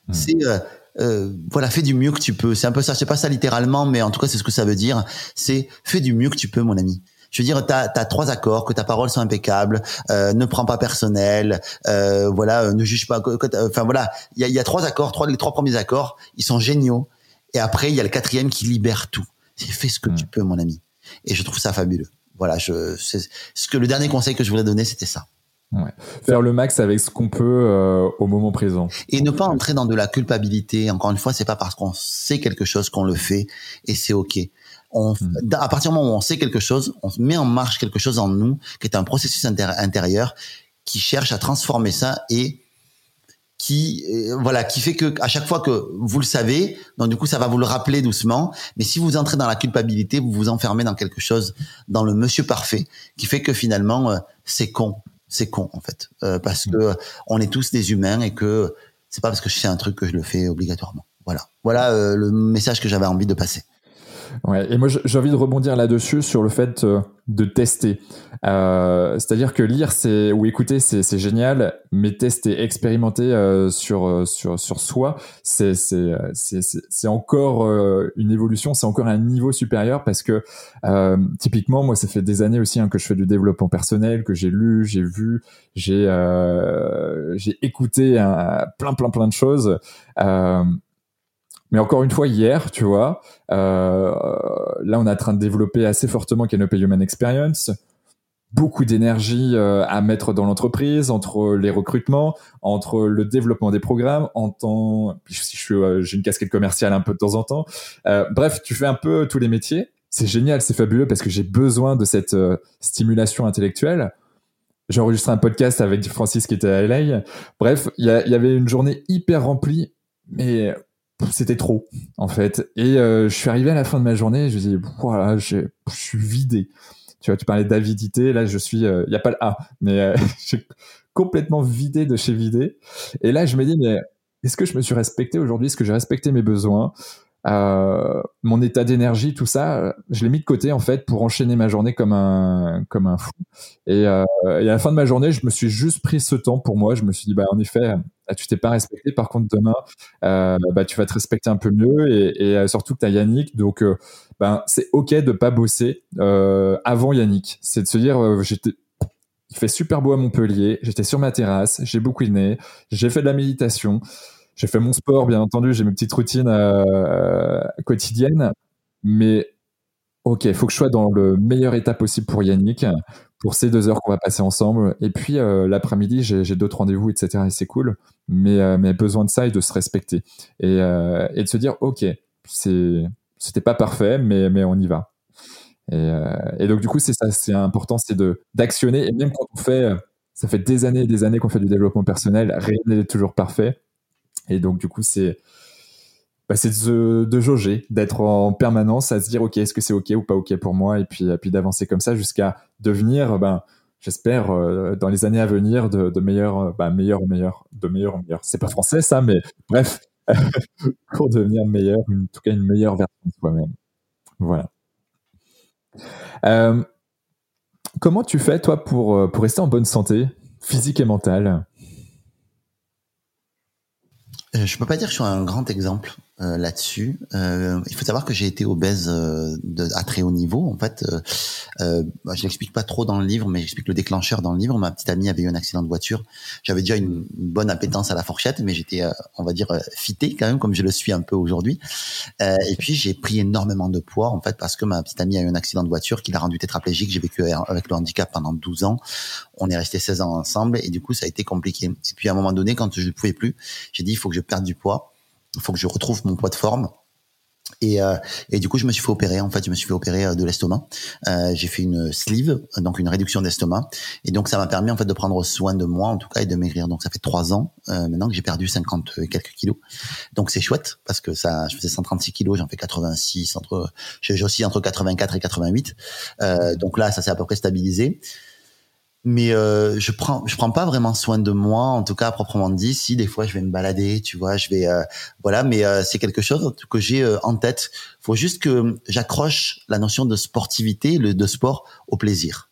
[0.09, 0.13] Hmm.
[0.13, 0.59] C'est euh,
[1.01, 2.55] euh, voilà, fais du mieux que tu peux.
[2.55, 2.95] C'est un peu ça.
[2.95, 5.05] C'est pas ça littéralement, mais en tout cas, c'est ce que ça veut dire.
[5.35, 7.03] C'est fais du mieux que tu peux, mon ami.
[7.33, 10.67] Je veux dire, tu as, trois accords, que ta parole soit impeccable, euh, ne prends
[10.67, 13.23] pas personnel, euh, voilà, euh, ne juge pas.
[13.67, 16.45] Enfin voilà, il y a, y a, trois accords, trois les trois premiers accords, ils
[16.45, 17.09] sont géniaux.
[17.55, 19.25] Et après, il y a le quatrième qui libère tout.
[19.57, 20.29] Fais ce que tu hmm.
[20.29, 20.81] peux, mon ami.
[21.25, 22.09] Et je trouve ça fabuleux.
[22.39, 25.27] Voilà, je, ce que le dernier conseil que je voulais donner, c'était ça.
[25.73, 25.91] Ouais.
[26.23, 28.89] Faire le max avec ce qu'on peut euh, au moment présent.
[29.09, 30.91] Et ne pas entrer dans de la culpabilité.
[30.91, 33.47] Encore une fois, c'est pas parce qu'on sait quelque chose qu'on le fait
[33.87, 34.39] et c'est ok.
[34.93, 35.55] On, hmm.
[35.55, 38.19] à partir du moment où on sait quelque chose, on met en marche quelque chose
[38.19, 40.35] en nous, qui est un processus intérieur,
[40.85, 42.63] qui cherche à transformer ça et
[43.63, 47.17] qui euh, voilà qui fait que à chaque fois que vous le savez donc du
[47.17, 48.53] coup ça va vous le rappeler doucement.
[48.77, 51.55] Mais si vous entrez dans la culpabilité vous vous enfermez dans quelque chose
[51.87, 52.87] dans le monsieur parfait
[53.17, 54.97] qui fait que finalement euh, c'est con.
[55.29, 56.09] C'est con en fait.
[56.25, 56.73] Euh, parce hmm.
[56.73, 56.97] que
[57.29, 58.75] on est tous des humains et que
[59.09, 61.07] c'est pas parce que je fais un truc que je le fais obligatoirement.
[61.25, 61.49] Voilà.
[61.63, 63.63] Voilà le message que j'avais envie de passer
[64.45, 68.01] Ouais, et moi j'ai envie de rebondir là-dessus sur le fait euh, de tester.
[68.45, 74.25] Euh, C'est-à-dire que lire c'est ou écouter c'est génial, mais tester, expérimenter euh, sur euh,
[74.25, 77.71] sur sur soi, c'est c'est c'est encore
[78.17, 80.43] une évolution, c'est encore un niveau supérieur parce que
[81.39, 84.35] typiquement moi ça fait des années aussi hein, que je fais du développement personnel, que
[84.35, 85.43] j'ai lu, j'ai vu,
[85.75, 86.07] j'ai
[87.37, 88.15] j'ai écouté
[88.79, 89.79] plein plein plein de choses.
[91.73, 94.15] Mais encore une fois, hier, tu vois, euh,
[94.85, 97.71] là, on est en train de développer assez fortement Canopy Human Experience.
[98.53, 104.29] Beaucoup d'énergie euh, à mettre dans l'entreprise, entre les recrutements, entre le développement des programmes,
[104.35, 107.65] en temps, si je euh, j'ai une casquette commerciale un peu de temps en temps.
[108.07, 109.89] Euh, bref, tu fais un peu tous les métiers.
[110.11, 114.13] C'est génial, c'est fabuleux parce que j'ai besoin de cette euh, stimulation intellectuelle.
[114.91, 117.23] J'ai enregistré un podcast avec Francis qui était à LA.
[117.59, 119.95] Bref, il y, y avait une journée hyper remplie,
[120.29, 120.75] mais
[121.31, 122.71] c'était trop en fait.
[122.77, 125.37] Et euh, je suis arrivé à la fin de ma journée, je me dis voilà,
[125.39, 126.69] je suis vidé.
[127.21, 129.57] Tu vois, tu parlais d'avidité, là je suis, il euh, y a pas le A,
[129.81, 130.15] mais euh,
[131.15, 132.79] complètement vidé de chez vidé.
[133.23, 133.99] Et là je me dis mais
[134.43, 135.67] est-ce que je me suis respecté aujourd'hui?
[135.67, 136.93] Est-ce que j'ai respecté mes besoins?
[137.47, 141.57] Euh, mon état d'énergie, tout ça, je l'ai mis de côté en fait pour enchaîner
[141.57, 143.33] ma journée comme un comme un fou.
[143.87, 146.37] Et, euh, et, à la fin de ma journée, je me suis juste pris ce
[146.37, 146.95] temps pour moi.
[146.95, 147.95] Je me suis dit bah en effet,
[148.29, 149.13] ah, tu t'es pas respecté.
[149.13, 149.75] Par contre demain,
[150.25, 153.11] euh, bah tu vas te respecter un peu mieux et, euh, surtout que tu as
[153.11, 153.97] Yannick, donc euh,
[154.41, 157.59] ben c'est ok de pas bosser avant Yannick.
[157.63, 158.73] C'est de se dire j'étais
[159.51, 162.57] il fait super beau à Montpellier, j'étais sur ma terrasse, j'ai beaucoup nez,
[162.91, 164.01] j'ai fait de la méditation.
[164.55, 166.51] J'ai fait mon sport, bien entendu, j'ai mes petites routines
[167.85, 168.53] quotidiennes,
[169.03, 169.49] mais
[170.25, 172.87] ok, il faut que je sois dans le meilleur état possible pour Yannick,
[173.41, 174.97] pour ces deux heures qu'on va passer ensemble.
[175.01, 177.45] Et puis euh, l'après-midi, j'ai d'autres rendez-vous, etc.
[177.47, 177.97] Et c'est cool,
[178.29, 180.23] mais, euh, mais besoin de ça et de se respecter
[180.61, 182.05] et, euh, et de se dire ok,
[182.47, 185.13] c'était pas parfait, mais mais on y va.
[185.91, 188.17] Et, euh, et donc du coup, c'est ça, c'est important, c'est
[188.55, 189.07] d'actionner.
[189.09, 189.93] Et même quand on fait,
[190.35, 193.35] ça fait des années et des années qu'on fait du développement personnel, rien n'est toujours
[193.35, 193.81] parfait
[194.49, 195.39] et donc, du coup, c'est
[196.49, 200.13] bah, de, de, jauger, d'être en permanence à se dire, OK, est-ce que c'est OK
[200.15, 203.63] ou pas OK pour moi Et puis, puis d'avancer comme ça jusqu'à devenir, ben,
[204.01, 208.23] j'espère, euh, dans les années à venir, de, de meilleur, ben, meilleur de meilleur en.
[208.43, 210.01] C'est pas français, ça, mais bref,
[211.15, 213.73] pour devenir meilleur, en tout cas une meilleure version de soi-même.
[214.39, 214.71] Voilà.
[216.45, 216.83] Euh,
[218.01, 220.27] comment tu fais, toi, pour, euh, pour rester en bonne santé,
[220.61, 221.67] physique et mentale?
[224.55, 226.15] Euh, je peux pas dire que je suis un grand exemple.
[226.43, 227.21] Euh, là-dessus.
[227.35, 229.57] Euh, il faut savoir que j'ai été obèse euh,
[229.95, 230.67] à très haut niveau.
[230.67, 231.05] En fait,
[231.79, 234.77] bah, je l'explique pas trop dans le livre, mais j'explique le déclencheur dans le livre.
[234.77, 236.25] Ma petite amie avait eu un accident de voiture.
[236.65, 239.03] J'avais déjà une, une bonne appétence à la fourchette, mais j'étais,
[239.39, 241.79] on va dire, fité quand même, comme je le suis un peu aujourd'hui.
[242.41, 245.43] et puis j'ai pris énormément de poids en fait parce que ma petite amie a
[245.43, 247.11] eu un accident de voiture qui l'a rendu tétraplégique.
[247.11, 248.99] J'ai vécu avec le handicap pendant 12 ans.
[249.59, 251.87] On est resté 16 ans ensemble et du coup ça a été compliqué.
[251.87, 253.55] Et puis à un moment donné, quand je ne pouvais plus,
[253.93, 255.12] j'ai dit il faut que je perde du poids
[255.61, 256.89] faut que je retrouve mon poids de forme.
[257.81, 258.17] Et, euh,
[258.51, 259.41] et du coup, je me suis fait opérer.
[259.41, 260.87] En fait, je me suis fait opérer euh, de l'estomac.
[261.29, 263.89] Euh, j'ai fait une sleeve, donc une réduction d'estomac.
[264.25, 266.43] Et donc, ça m'a permis en fait de prendre soin de moi, en tout cas,
[266.43, 266.89] et de maigrir.
[266.89, 269.77] Donc, ça fait trois ans euh, maintenant que j'ai perdu 50 et quelques kilos.
[270.33, 274.43] Donc, c'est chouette parce que ça, je faisais 136 kilos, j'en fais 86 entre, j'ai
[274.45, 275.97] aussi entre 84 et 88.
[276.41, 278.21] Euh, donc là, ça s'est à peu près stabilisé
[279.25, 282.33] mais euh, je prends je prends pas vraiment soin de moi en tout cas à
[282.33, 285.03] proprement dit si des fois je vais me balader tu vois je vais euh,
[285.43, 285.63] voilà.
[285.63, 287.91] Mais euh, c'est quelque chose que j'ai euh, en tête.
[288.21, 292.69] Faut juste que j'accroche la notion de sportivité le de sport au plaisir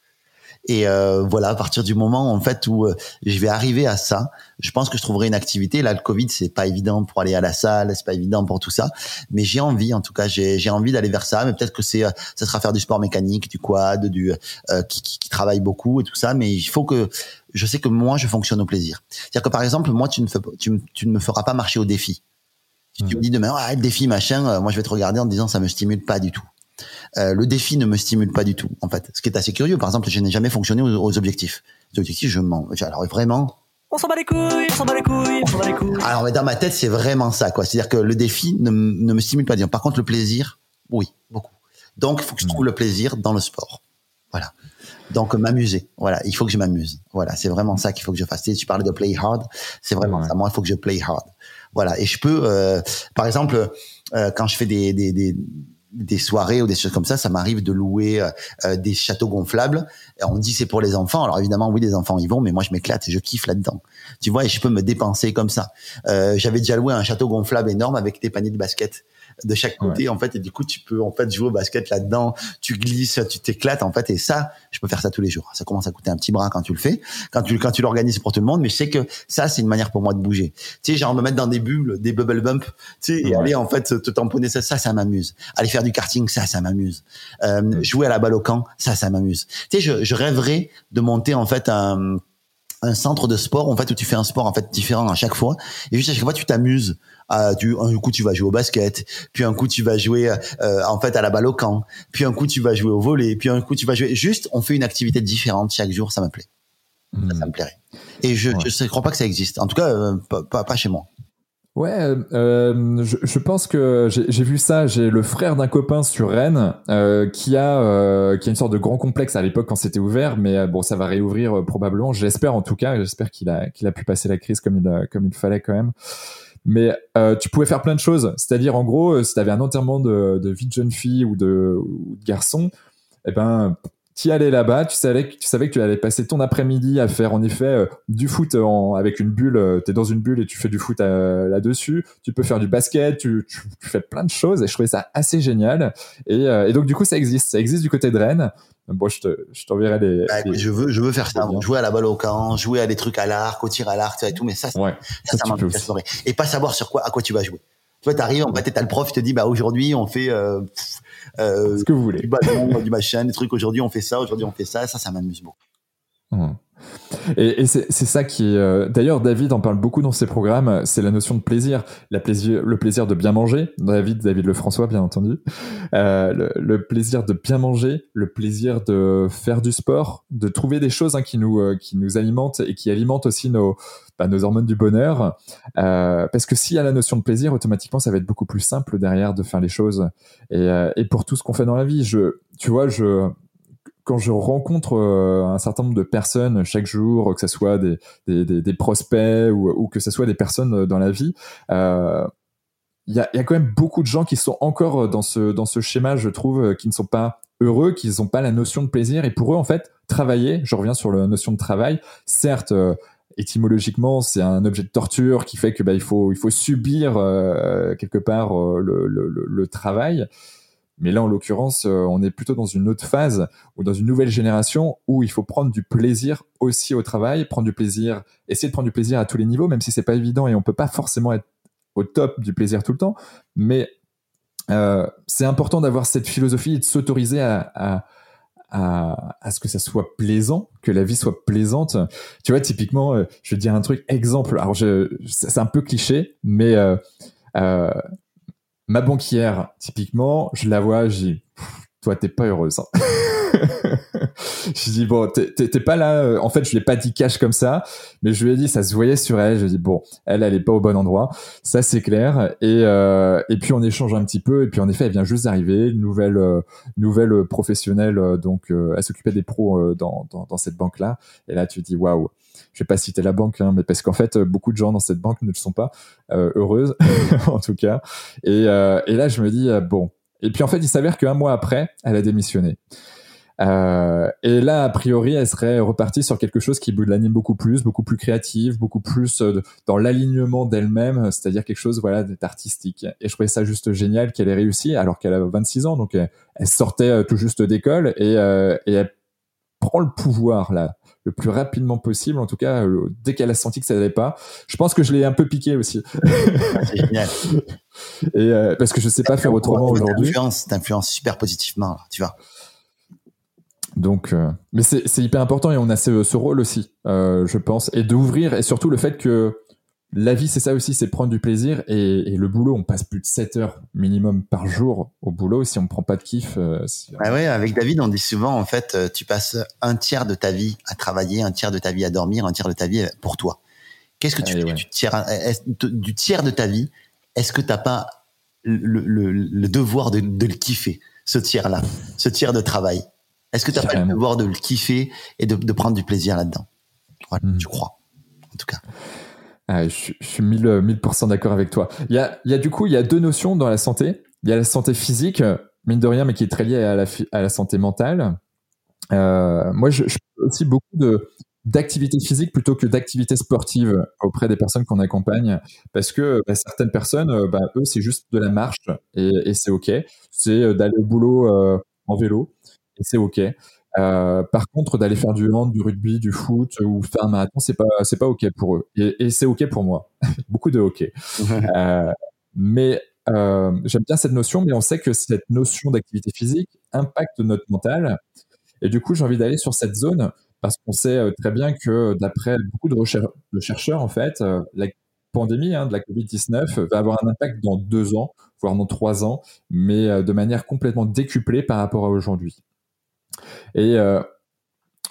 [0.69, 2.95] et euh, voilà, à partir du moment en fait où euh,
[3.25, 5.81] je vais arriver à ça, je pense que je trouverai une activité.
[5.81, 8.61] Là, le Covid, c'est pas évident pour aller à la salle, c'est pas évident pour
[8.61, 8.91] tout ça,
[9.31, 11.45] mais j'ai envie, en tout cas, j'ai envie d'aller vers ça.
[11.47, 14.33] Mais peut-être que c'est, euh, ça sera faire du sport mécanique, du quad, du
[14.89, 16.35] qui, qui, qui, travaille beaucoup et tout ça.
[16.35, 17.09] Mais il faut que
[17.55, 19.03] je sais que moi, je fonctionne au plaisir.
[19.09, 21.81] C'est-à-dire que par exemple, moi, tu ne, fais, tu, tu ne me feras pas marcher
[21.81, 22.23] au défi.
[22.93, 23.19] Si tu mmh.
[23.19, 25.49] me dis demain, ah, le défi, machin, moi, je vais te regarder en te disant,
[25.49, 26.43] ça me stimule pas du tout.
[27.17, 29.11] Euh, le défi ne me stimule pas du tout, en fait.
[29.15, 29.79] Ce qui est assez curieux.
[29.79, 31.63] Par exemple, je n'ai jamais fonctionné aux, objectifs.
[31.93, 32.69] Les objectifs, je mens.
[32.81, 33.57] Alors vraiment.
[33.91, 35.99] On s'en bat les couilles, on s'en bat les couilles, on s'en bat les couilles.
[36.05, 37.65] Alors, dans ma tête, c'est vraiment ça, quoi.
[37.65, 39.57] C'est-à-dire que le défi ne, ne me stimule pas.
[39.57, 39.69] du tout.
[39.69, 40.61] Par contre, le plaisir,
[40.91, 41.55] oui, beaucoup.
[41.97, 43.83] Donc, il faut que je trouve le plaisir dans le sport.
[44.31, 44.53] Voilà.
[45.11, 45.89] Donc, m'amuser.
[45.99, 46.25] Voilà.
[46.25, 47.01] Il faut que je m'amuse.
[47.13, 47.35] Voilà.
[47.35, 48.43] C'est vraiment ça qu'il faut que je fasse.
[48.43, 49.47] Tu parlais de play hard.
[49.83, 50.35] C'est vraiment ça.
[50.35, 51.27] Moi, il faut que je play hard.
[51.75, 51.99] Voilà.
[51.99, 52.81] Et je peux, euh,
[53.15, 53.71] par exemple,
[54.15, 55.37] euh, quand je fais des, des, des
[55.93, 58.31] des soirées ou des choses comme ça, ça m'arrive de louer euh,
[58.65, 59.87] euh, des châteaux gonflables.
[60.21, 61.25] Et on dit c'est pour les enfants.
[61.25, 63.83] Alors évidemment, oui, les enfants y vont, mais moi je m'éclate et je kiffe là-dedans.
[64.21, 65.73] Tu vois, et je peux me dépenser comme ça.
[66.07, 69.05] Euh, J'avais déjà loué un château gonflable énorme avec des paniers de basket
[69.45, 71.91] de chaque côté en fait et du coup tu peux en fait jouer au basket
[71.91, 72.35] là-dedans.
[72.61, 75.51] Tu glisses tu t'éclates en fait et ça je peux faire ça tous les jours.
[75.55, 77.83] Ça commence à coûter un petit bras quand tu le fais quand tu quand tu
[77.83, 80.15] l'organises pour tout le monde mais je sais que ça c'est une manière pour moi
[80.15, 80.53] de bouger.
[80.83, 82.71] Tu sais genre me mettre dans des bulles des bubble bump tu
[83.01, 85.35] sais et aller en fait te tamponner ça ça ça m'amuse.
[85.57, 87.05] Aller faire du karting ça ça m'amuse.
[87.43, 89.47] Euh, jouer à la balle au camp ça ça m'amuse.
[89.71, 92.19] Tu sais je, je rêverais de monter en fait un
[92.83, 95.15] un centre de sport en fait où tu fais un sport en fait différent à
[95.15, 95.57] chaque fois
[95.93, 96.99] et juste à chaque fois tu t'amuses
[97.31, 101.01] un coup tu vas jouer au basket, puis un coup tu vas jouer euh, en
[101.01, 103.49] fait à la balle au camp, puis un coup tu vas jouer au volet, puis
[103.49, 104.15] un coup tu vas jouer.
[104.15, 106.47] Juste, on fait une activité différente chaque jour, ça me plaît.
[107.13, 107.53] Ça, ça, me hmm.
[107.53, 107.79] plairait.
[108.23, 109.59] Et je ne crois pas que ça existe.
[109.59, 111.07] En tout cas, euh, pas, pas, chez moi.
[111.77, 114.89] Ouais, euh, je, je, pense que j'ai vu ça.
[114.89, 118.73] J'ai le frère d'un copain sur Rennes euh, qui a euh, qui a une sorte
[118.73, 122.13] de grand complexe à l'époque quand c'était ouvert, mais euh, bon, ça va réouvrir probablement.
[122.13, 122.97] J'espère en tout cas.
[122.97, 125.73] J'espère qu'il a qu'il a pu passer la crise comme il comme il fallait quand
[125.73, 125.93] même.
[126.65, 128.35] Mais euh, tu pouvais faire plein de choses.
[128.37, 131.25] C'est-à-dire, en gros, euh, si tu avais un enterrement de, de, vie de jeune fille
[131.25, 132.71] ou de, ou de garçon,
[133.27, 133.77] eh ben,
[134.15, 137.09] tu allais là-bas, tu savais, que, tu savais que tu allais passer ton après-midi à
[137.09, 139.83] faire en effet euh, du foot en, avec une bulle.
[139.85, 142.05] tu es dans une bulle et tu fais du foot là-dessus.
[142.23, 145.09] Tu peux faire du basket, tu, tu, fais plein de choses et je trouvais ça
[145.15, 145.95] assez génial.
[146.27, 147.51] Et, et donc, du coup, ça existe.
[147.51, 148.51] Ça existe du côté de Rennes.
[148.93, 151.49] Bon, je, te, je t'enverrai les, bah, Je veux, je veux faire ça.
[151.61, 153.97] Jouer à la balle au camp, jouer à des trucs à l'arc, au tir à
[153.97, 154.45] l'arc, et tout.
[154.45, 155.45] Mais ça, ouais, ça, ça,
[155.79, 155.95] ça
[156.27, 157.61] Et pas savoir sur quoi, à quoi tu vas jouer.
[158.01, 160.31] Tu vois, t'arrives, en fait, t'as le prof, il te dit, bah, aujourd'hui, on fait,
[160.31, 160.63] euh,
[161.39, 162.21] euh, ce que vous voulez.
[162.21, 163.53] Du ballon, du machin, des trucs.
[163.53, 164.19] Aujourd'hui, on fait ça.
[164.19, 164.87] Aujourd'hui, on fait ça.
[164.87, 165.59] Ça, ça m'amuse beaucoup.
[166.33, 166.53] Mmh.
[167.37, 168.57] Et, c'est ça qui est.
[168.57, 170.83] Euh, d'ailleurs, David en parle beaucoup dans ses programmes.
[170.85, 173.71] C'est la notion de plaisir, la plaisir, le plaisir de bien manger.
[173.79, 175.39] David, David Le François, bien entendu.
[175.95, 180.91] Euh, le, plaisir de bien manger, le plaisir de faire du sport, de trouver des
[180.91, 183.77] choses hein, qui nous euh, qui nous alimentent et qui alimentent aussi nos
[184.19, 185.37] bah, hormones du bonheur.
[185.75, 188.61] Parce que s'il y a la notion de plaisir, automatiquement, ça va être beaucoup plus
[188.61, 190.09] simple derrière de faire les choses.
[190.51, 192.09] Et, pour tout ce qu'on fait dans la vie,
[192.59, 193.31] tu vois, je
[194.05, 197.99] quand je rencontre euh, un certain nombre de personnes chaque jour, que ce soit des,
[198.27, 201.35] des, des, des prospects ou, ou, que ce soit des personnes euh, dans la vie,
[201.71, 202.27] euh,
[203.07, 205.53] il y, a, y, a, quand même beaucoup de gens qui sont encore dans ce,
[205.53, 208.83] dans ce schéma, je trouve, qui ne sont pas heureux, qui n'ont pas la notion
[208.83, 209.25] de plaisir.
[209.25, 212.73] Et pour eux, en fait, travailler, je reviens sur la notion de travail, certes,
[213.37, 217.17] étymologiquement, c'est un objet de torture qui fait que bah, il faut il faut subir
[217.17, 220.27] euh, quelque part euh, le, le, le, travail.
[221.01, 224.07] Mais là, en l'occurrence, euh, on est plutôt dans une autre phase ou dans une
[224.07, 228.69] nouvelle génération où il faut prendre du plaisir aussi au travail, prendre du plaisir, essayer
[228.69, 230.63] de prendre du plaisir à tous les niveaux, même si c'est pas évident et on
[230.63, 231.47] peut pas forcément être
[231.95, 233.17] au top du plaisir tout le temps,
[233.57, 233.89] mais
[234.71, 238.05] euh, c'est important d'avoir cette philosophie et de s'autoriser à, à,
[238.71, 241.97] à, à, ce que ça soit plaisant, que la vie soit plaisante.
[242.45, 246.37] Tu vois, typiquement, euh, je vais dire un truc, exemple, alors c'est un peu cliché,
[246.45, 246.97] mais euh,
[247.57, 247.91] euh,
[248.91, 251.43] ma banquière, typiquement, je la vois, je dis,
[252.03, 252.81] toi, t'es pas heureuse.
[252.81, 252.99] Hein.
[254.75, 256.23] je dis bon, t'es pas là.
[256.23, 257.85] Euh, en fait, je lui ai pas dit cash comme ça,
[258.23, 259.59] mais je lui ai dit ça se voyait sur elle.
[259.59, 261.31] Je lui ai dit bon, elle, elle est pas au bon endroit.
[261.63, 262.57] Ça c'est clair.
[262.61, 264.65] Et euh, et puis on échange un petit peu.
[264.65, 266.63] Et puis en effet, elle vient juste d'arriver, nouvelle euh,
[266.97, 268.21] nouvelle professionnelle.
[268.43, 271.19] donc elle s'occupait des pros dans, dans, dans cette banque là.
[271.49, 272.31] Et là tu dis waouh.
[272.73, 275.01] Je vais pas citer la banque, hein, mais parce qu'en fait, beaucoup de gens dans
[275.01, 275.91] cette banque ne le sont pas
[276.31, 276.95] heureuses,
[277.47, 278.01] en tout cas.
[278.45, 280.11] Et, et là, je me dis bon.
[280.43, 282.79] Et puis en fait, il s'avère qu'un mois après, elle a démissionné.
[283.61, 287.83] Euh, et là, a priori, elle serait repartie sur quelque chose qui l'anime beaucoup plus,
[287.83, 293.05] beaucoup plus créative, beaucoup plus euh, dans l'alignement d'elle-même, c'est-à-dire quelque chose voilà d'artistique.
[293.21, 296.15] Et je trouvais ça juste génial qu'elle ait réussi, alors qu'elle a 26 ans, donc
[296.15, 296.31] elle,
[296.67, 299.13] sortait euh, tout juste d'école et, euh, et elle
[299.79, 302.39] prend le pouvoir là le plus rapidement possible.
[302.39, 302.85] En tout cas,
[303.23, 304.37] dès qu'elle a senti que ça n'allait pas,
[304.67, 306.03] je pense que je l'ai un peu piqué aussi.
[306.25, 307.29] C'est génial.
[308.35, 310.33] et parce que je sais pas faire autrement aujourd'hui.
[310.69, 312.37] T'influences super positivement, tu vois.
[313.97, 317.59] Donc, euh, mais c'est hyper important et on a ce, ce rôle aussi, euh, je
[317.59, 319.59] pense, et d'ouvrir et surtout le fait que
[320.13, 323.05] la vie, c'est ça aussi, c'est prendre du plaisir et, et, le boulot, on passe
[323.05, 325.63] plus de 7 heures minimum par jour au boulot.
[325.63, 326.57] Si on ne prend pas de kiff.
[326.57, 326.85] Euh,
[327.21, 330.35] ah ouais, avec David, on dit souvent, en fait, euh, tu passes un tiers de
[330.35, 332.89] ta vie à travailler, un tiers de ta vie à dormir, un tiers de ta
[332.89, 333.61] vie pour toi.
[334.19, 334.73] Qu'est-ce que tu fais?
[334.73, 335.25] du, tiers,
[335.67, 336.91] du tiers de ta vie
[337.37, 338.07] Est-ce que tu n'as pas
[338.65, 341.83] le, le, le, devoir de, de le kiffer, ce tiers-là,
[342.17, 343.03] ce tiers de travail?
[343.53, 346.03] Est-ce que tu as pas le devoir de le kiffer et de, de prendre du
[346.03, 346.67] plaisir là-dedans?
[347.31, 347.61] Voilà, hmm.
[347.61, 348.01] Je crois,
[348.53, 348.81] en tout cas.
[349.73, 351.89] Ah, je, je, suis 1000%, 1000 d'accord avec toi.
[352.09, 354.23] Il y, a, du coup, il y a deux notions dans la santé.
[354.43, 355.45] Il y a la santé physique,
[355.87, 358.37] mine de rien, mais qui est très liée à la, santé mentale.
[359.13, 360.99] Euh, moi, je, je aussi beaucoup
[361.65, 365.61] d'activité physique plutôt que d'activité sportive auprès des personnes qu'on accompagne
[365.93, 369.53] parce que bah, certaines personnes euh, bah, eux c'est juste de la marche et, et
[369.53, 369.91] c'est ok
[370.31, 372.55] c'est euh, d'aller au boulot euh, en vélo
[373.03, 373.41] c'est ok.
[373.99, 377.59] Euh, par contre, d'aller faire du hand, du rugby, du foot ou faire un marathon,
[377.59, 378.89] c'est pas c'est pas ok pour eux.
[378.97, 380.09] Et, c'est ok pour moi.
[380.49, 381.05] Beaucoup de ok.
[381.77, 382.13] euh,
[382.55, 387.39] mais euh, j'aime bien cette notion, mais on sait que cette notion d'activité physique impacte
[387.39, 388.19] notre mental.
[388.83, 391.73] Et du coup, j'ai envie d'aller sur cette zone parce qu'on sait euh, très bien
[391.73, 392.97] que d'après beaucoup de,
[393.53, 394.87] de, chercheurs, en fait, euh, la
[395.33, 399.25] pandémie hein, de la Covid-19 va avoir un impact dans deux ans, voire dans trois
[399.25, 402.57] ans, mais de manière complètement décuplée par rapport à aujourd'hui.
[403.75, 404.23] Et euh,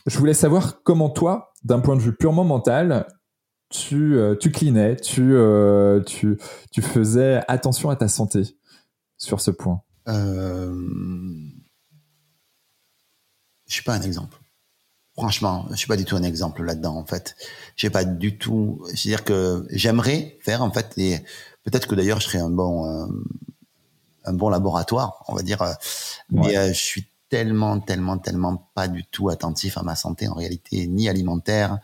[0.05, 3.07] je voulais savoir comment toi, d'un point de vue purement mental,
[3.69, 6.39] tu, euh, tu clinais, tu, euh, tu,
[6.71, 8.57] tu faisais attention à ta santé
[9.17, 9.81] sur ce point.
[10.07, 10.73] Euh...
[13.67, 14.37] Je suis pas un exemple.
[15.13, 16.95] Franchement, je suis pas du tout un exemple là-dedans.
[16.95, 17.35] En fait,
[17.75, 18.83] j'ai pas du tout.
[18.87, 21.19] C'est-à-dire que j'aimerais faire en fait, et
[21.63, 23.11] peut-être que d'ailleurs je serais un bon,
[24.23, 25.61] un bon laboratoire, on va dire.
[26.31, 30.87] Mais je suis tellement, tellement, tellement pas du tout attentif à ma santé en réalité,
[30.87, 31.79] ni alimentaire,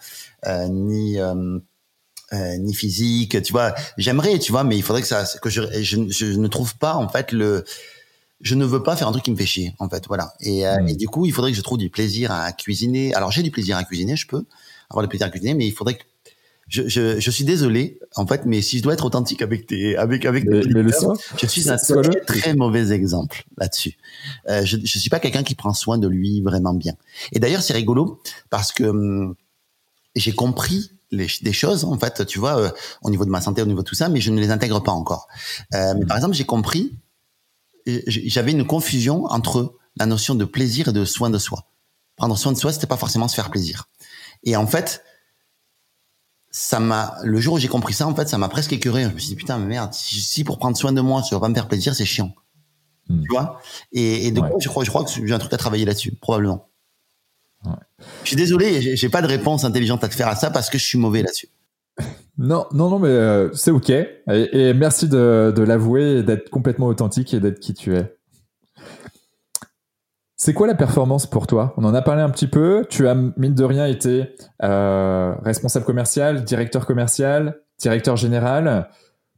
[0.46, 1.60] euh, ni euh,
[2.34, 3.42] euh, ni physique.
[3.44, 6.48] Tu vois, j'aimerais, tu vois, mais il faudrait que ça, que je, je, je, ne
[6.48, 7.64] trouve pas en fait le.
[8.42, 10.34] Je ne veux pas faire un truc qui me fait chier, en fait, voilà.
[10.42, 10.88] Et, euh, hmm.
[10.90, 13.14] et du coup, il faudrait que je trouve du plaisir à cuisiner.
[13.14, 14.44] Alors, j'ai du plaisir à cuisiner, je peux
[14.90, 16.04] avoir du plaisir à cuisiner, mais il faudrait que
[16.68, 19.96] je, je, je, suis désolé, en fait, mais si je dois être authentique avec tes,
[19.98, 20.92] avec, avec mais, mais
[21.40, 23.98] je suis un très, très mauvais exemple là-dessus.
[24.50, 26.94] Euh, je, je suis pas quelqu'un qui prend soin de lui vraiment bien.
[27.34, 28.20] Et d'ailleurs, c'est rigolo
[28.50, 29.36] parce que hum,
[30.16, 32.72] j'ai compris les, des choses, en fait, tu vois, euh,
[33.04, 34.82] au niveau de ma santé, au niveau de tout ça, mais je ne les intègre
[34.82, 35.28] pas encore.
[35.76, 36.94] Euh, mais par exemple, j'ai compris,
[37.86, 41.68] j'avais une confusion entre la notion de plaisir et de soin de soi.
[42.16, 43.88] Prendre soin de soi, c'était pas forcément se faire plaisir.
[44.44, 45.04] Et en fait,
[46.58, 49.04] ça m'a le jour où j'ai compris ça en fait ça m'a presque écœuré.
[49.04, 51.42] Je me suis dit putain mais merde si, pour prendre soin de moi ça va
[51.42, 52.34] pas me faire plaisir c'est chiant.
[53.10, 53.22] Hmm.
[53.24, 53.60] tu vois?
[53.92, 56.70] Et, et donc je crois je crois que j'ai un truc à travailler là-dessus probablement.
[57.66, 57.74] Ouais.
[58.24, 60.78] je suis désolé j'ai pas de réponse intelligente à te faire à ça parce que
[60.78, 61.50] je suis mauvais là-dessus.
[62.38, 63.90] Non non non mais euh, c'est ok.
[63.90, 68.15] Et, et, merci de, de l'avouer et d'être complètement authentique et d'être qui tu es
[70.46, 71.74] c'est quoi la performance pour toi?
[71.76, 72.86] On en a parlé un petit peu.
[72.88, 78.92] Tu as, mine de rien, été euh, responsable commercial, directeur commercial, directeur général.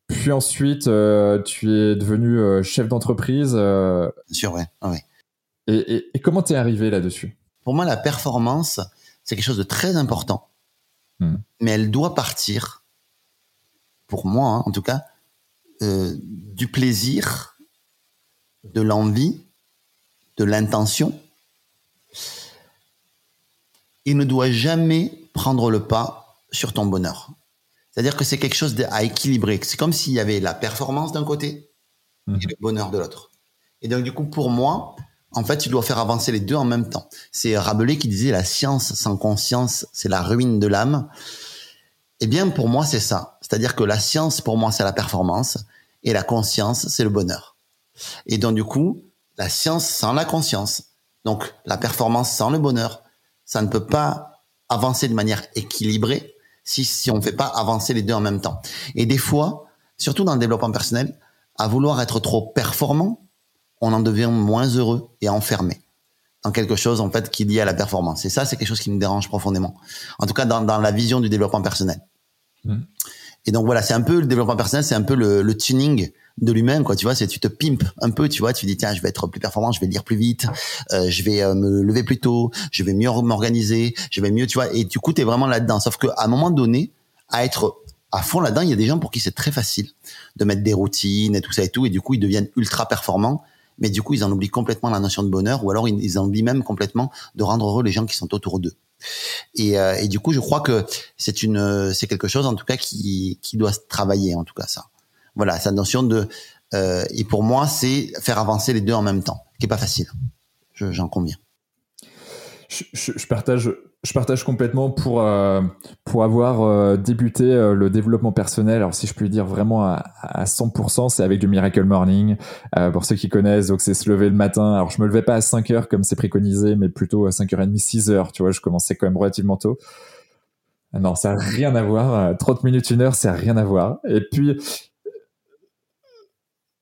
[0.08, 3.54] Puis ensuite, euh, tu es devenu euh, chef d'entreprise.
[3.54, 4.66] Bien sûr, ouais.
[4.82, 5.02] Ouais.
[5.68, 7.38] Et, et, et comment t'es arrivé là-dessus?
[7.64, 8.82] Pour moi, la performance,
[9.24, 10.50] c'est quelque chose de très important.
[11.22, 11.38] Hmm.
[11.62, 12.84] Mais elle doit partir,
[14.08, 15.06] pour moi hein, en tout cas,
[15.80, 17.56] du plaisir,
[18.66, 19.47] de l'envie,
[20.38, 21.20] de l'intention,
[24.06, 27.30] il ne doit jamais prendre le pas sur ton bonheur.
[27.92, 29.60] C'est-à-dire que c'est quelque chose à équilibrer.
[29.64, 31.72] C'est comme s'il y avait la performance d'un côté
[32.28, 33.32] et le bonheur de l'autre.
[33.82, 34.96] Et donc, du coup, pour moi,
[35.32, 37.10] en fait, tu dois faire avancer les deux en même temps.
[37.32, 41.10] C'est Rabelais qui disait la science sans conscience, c'est la ruine de l'âme.
[42.20, 43.38] Eh bien, pour moi, c'est ça.
[43.42, 45.58] C'est-à-dire que la science, pour moi, c'est la performance
[46.04, 47.56] et la conscience, c'est le bonheur.
[48.26, 49.02] Et donc, du coup,
[49.38, 50.84] la science sans la conscience,
[51.26, 53.04] donc la performance sans le bonheur,
[53.46, 56.34] ça ne peut pas avancer de manière équilibrée
[56.64, 58.62] si, on ne fait pas avancer les deux en même temps.
[58.96, 61.18] Et des fois, surtout dans le développement personnel,
[61.58, 63.26] à vouloir être trop performant,
[63.80, 65.82] on en devient moins heureux et enfermé
[66.44, 68.26] dans quelque chose en fait qui est lié à la performance.
[68.26, 69.76] Et ça, c'est quelque chose qui me dérange profondément.
[70.20, 72.02] En tout cas, dans, dans la vision du développement personnel.
[72.66, 72.80] Mmh.
[73.48, 76.12] Et donc voilà, c'est un peu le développement personnel, c'est un peu le, le tuning
[76.38, 76.96] de l'humain, quoi.
[76.96, 78.54] Tu vois, c'est tu te pimpes un peu, tu vois.
[78.54, 80.46] Tu dis tiens, je vais être plus performant, je vais lire plus vite,
[80.92, 84.46] euh, je vais euh, me lever plus tôt, je vais mieux m'organiser, je vais mieux,
[84.46, 84.72] tu vois.
[84.74, 85.80] Et du coup, t'es vraiment là-dedans.
[85.80, 86.92] Sauf qu'à un moment donné,
[87.30, 89.90] à être à fond là-dedans, il y a des gens pour qui c'est très facile
[90.36, 92.88] de mettre des routines et tout ça et tout, et du coup, ils deviennent ultra
[92.88, 93.44] performants
[93.80, 96.26] mais du coup, ils en oublient complètement la notion de bonheur, ou alors ils en
[96.26, 98.74] oublient même complètement de rendre heureux les gens qui sont autour d'eux.
[99.56, 100.86] Et, euh, du coup, je crois que
[101.18, 104.68] c'est une, c'est quelque chose en tout cas qui, qui doit travailler, en tout cas
[104.68, 104.86] ça.
[105.36, 106.28] Voilà, cette notion de,
[106.74, 109.78] euh, et pour moi, c'est faire avancer les deux en même temps, qui est pas
[109.78, 110.08] facile.
[110.74, 111.38] J'en conviens.
[112.70, 113.72] Je, je, je, partage
[114.08, 115.62] je partage complètement pour euh,
[116.06, 118.78] pour avoir euh, débuté euh, le développement personnel.
[118.78, 122.38] Alors si je puis dire vraiment à, à 100%, c'est avec du Miracle Morning.
[122.94, 124.76] Pour ceux qui connaissent, donc c'est se lever le matin.
[124.76, 127.78] Alors je me levais pas à 5 heures comme c'est préconisé, mais plutôt à 5h30,
[127.78, 128.32] 6 heures.
[128.32, 129.78] Tu vois, je commençais quand même relativement tôt.
[130.94, 132.38] Non, ça a rien à voir.
[132.38, 133.98] 30 minutes, une heure, ça a rien à voir.
[134.08, 134.58] Et puis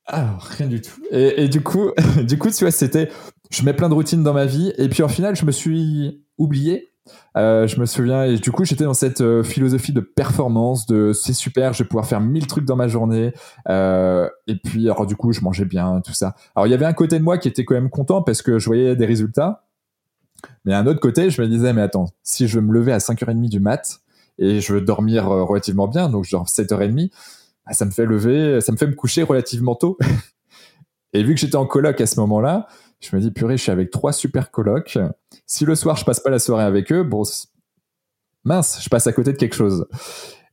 [0.08, 1.02] ah, rien du tout.
[1.10, 1.90] Et, et du coup,
[2.24, 3.10] du coup, tu vois, c'était,
[3.50, 6.24] je mets plein de routines dans ma vie, et puis au final, je me suis
[6.38, 6.95] oublié
[7.38, 11.14] euh, je me souviens et du coup j'étais dans cette euh, philosophie de performance, de
[11.14, 13.34] c'est super, je vais pouvoir faire mille trucs dans ma journée.
[13.70, 16.36] Euh, et puis alors du coup je mangeais bien, tout ça.
[16.56, 18.60] Alors il y avait un côté de moi qui était quand même content parce que
[18.60, 19.64] je voyais des résultats.
[20.64, 23.00] Mais un autre côté, je me disais mais attends, si je veux me lever à
[23.00, 24.00] 5h30 du mat
[24.38, 27.10] et je veux dormir relativement bien, donc genre 7h30,
[27.66, 29.98] bah, ça me fait lever, ça me fait me coucher relativement tôt.
[31.14, 32.68] et vu que j'étais en coloc à ce moment-là,
[33.00, 34.98] je me dis, purée, je suis avec trois super colocs.
[35.46, 37.24] Si le soir, je passe pas la soirée avec eux, bon,
[38.44, 39.88] mince, je passe à côté de quelque chose.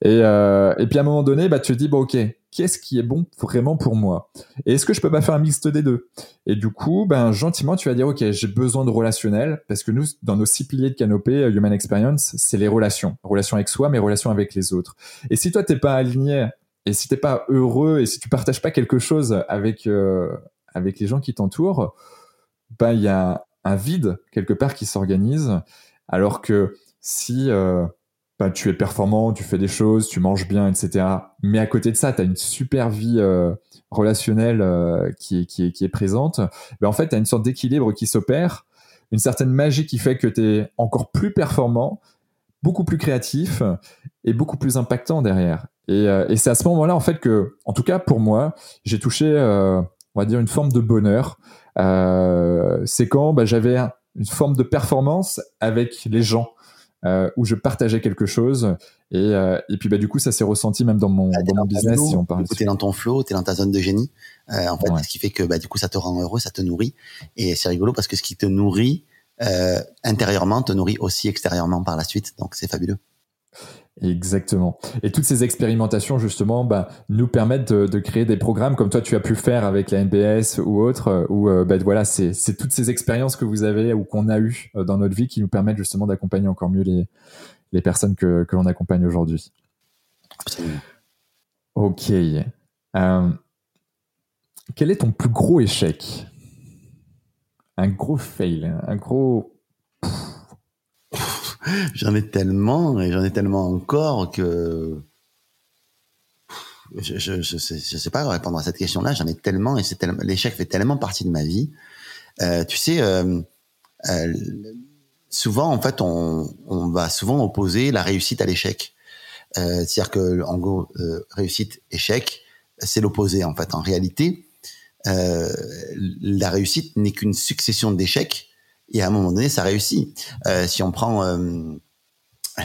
[0.04, 2.16] Et, euh, et puis à un moment donné, bah, tu te dis, bon, ok,
[2.50, 4.30] qu'est-ce qui est bon vraiment pour moi?
[4.66, 6.08] Et est-ce que je peux pas faire un mixte des deux?
[6.44, 9.92] Et du coup, ben, gentiment, tu vas dire, ok, j'ai besoin de relationnel, parce que
[9.92, 13.16] nous, dans nos six piliers de canopée, euh, Human Experience, c'est les relations.
[13.22, 14.96] Relations avec soi, mais relations avec les autres.
[15.30, 16.48] Et si toi, t'es pas aligné,
[16.84, 20.36] et si t'es pas heureux, et si tu partages pas quelque chose avec, euh,
[20.74, 21.94] avec les gens qui t'entourent,
[22.78, 25.60] bah, il y a un vide quelque part qui s'organise,
[26.08, 27.86] alors que si euh,
[28.38, 31.04] bah, tu es performant, tu fais des choses, tu manges bien, etc.
[31.42, 33.54] Mais à côté de ça, tu as une super vie euh,
[33.90, 36.40] relationnelle euh, qui, est, qui, est, qui est présente.
[36.80, 38.66] Bah, en fait, tu as une sorte d'équilibre qui s'opère,
[39.10, 42.00] une certaine magie qui fait que tu es encore plus performant,
[42.62, 43.62] beaucoup plus créatif
[44.24, 45.66] et beaucoup plus impactant derrière.
[45.88, 48.54] Et, et c'est à ce moment-là, en fait, que, en tout cas pour moi,
[48.84, 51.38] j'ai touché, on va dire, une forme de bonheur
[51.76, 53.78] c'est quand bah, j'avais
[54.16, 56.50] une forme de performance avec les gens.
[57.04, 58.76] Euh, où je partageais quelque chose.
[59.10, 61.56] Et, euh, et puis bah du coup ça s'est ressenti même dans mon, bah, dans
[61.56, 64.12] mon business si on parle t'es dans ton flow t'es dans ta zone de génie.
[64.50, 65.02] Euh, en fait ouais.
[65.02, 66.94] ce qui fait que bah du coup ça te rend heureux ça te nourrit.
[67.36, 69.04] Et c'est rigolo parce que ce qui te nourrit
[69.42, 72.34] euh, intérieurement te nourrit aussi extérieurement par la suite.
[72.38, 72.98] Donc c'est fabuleux
[74.02, 74.78] Exactement.
[75.04, 79.00] Et toutes ces expérimentations, justement, bah, nous permettent de, de, créer des programmes comme toi,
[79.00, 82.56] tu as pu faire avec la NBS ou autre, euh, où euh, bah, voilà, c'est
[82.58, 85.40] toutes ces expériences que vous avez ou qu'on a eues euh, dans notre vie qui
[85.40, 87.06] nous permettent justement d'accompagner encore mieux les,
[87.70, 89.52] les personnes que, que l'on accompagne aujourd'hui.
[91.76, 92.10] Ok.
[92.10, 93.30] Euh,
[94.74, 96.26] quel est ton plus gros échec?
[97.76, 99.54] Un gros fail, un gros
[101.94, 105.00] j'en ai tellement et j'en ai tellement encore que
[106.98, 109.14] je, je, sais, pas répondre à cette question-là.
[109.14, 111.70] J'en ai tellement et c'est tellement, l'échec fait tellement partie de ma vie.
[112.40, 113.40] Euh, tu sais, euh,
[114.08, 114.34] euh,
[115.30, 118.94] souvent en fait, on, on, va souvent opposer la réussite à l'échec.
[119.54, 120.88] C'est-à-dire que en gros,
[121.30, 122.40] réussite échec,
[122.78, 123.74] c'est l'opposé en fait.
[123.74, 124.48] En réalité,
[125.04, 128.48] la réussite n'est qu'une succession d'échecs
[128.92, 130.26] et à un moment donné, ça réussit.
[130.46, 131.74] Euh, si on prend, euh,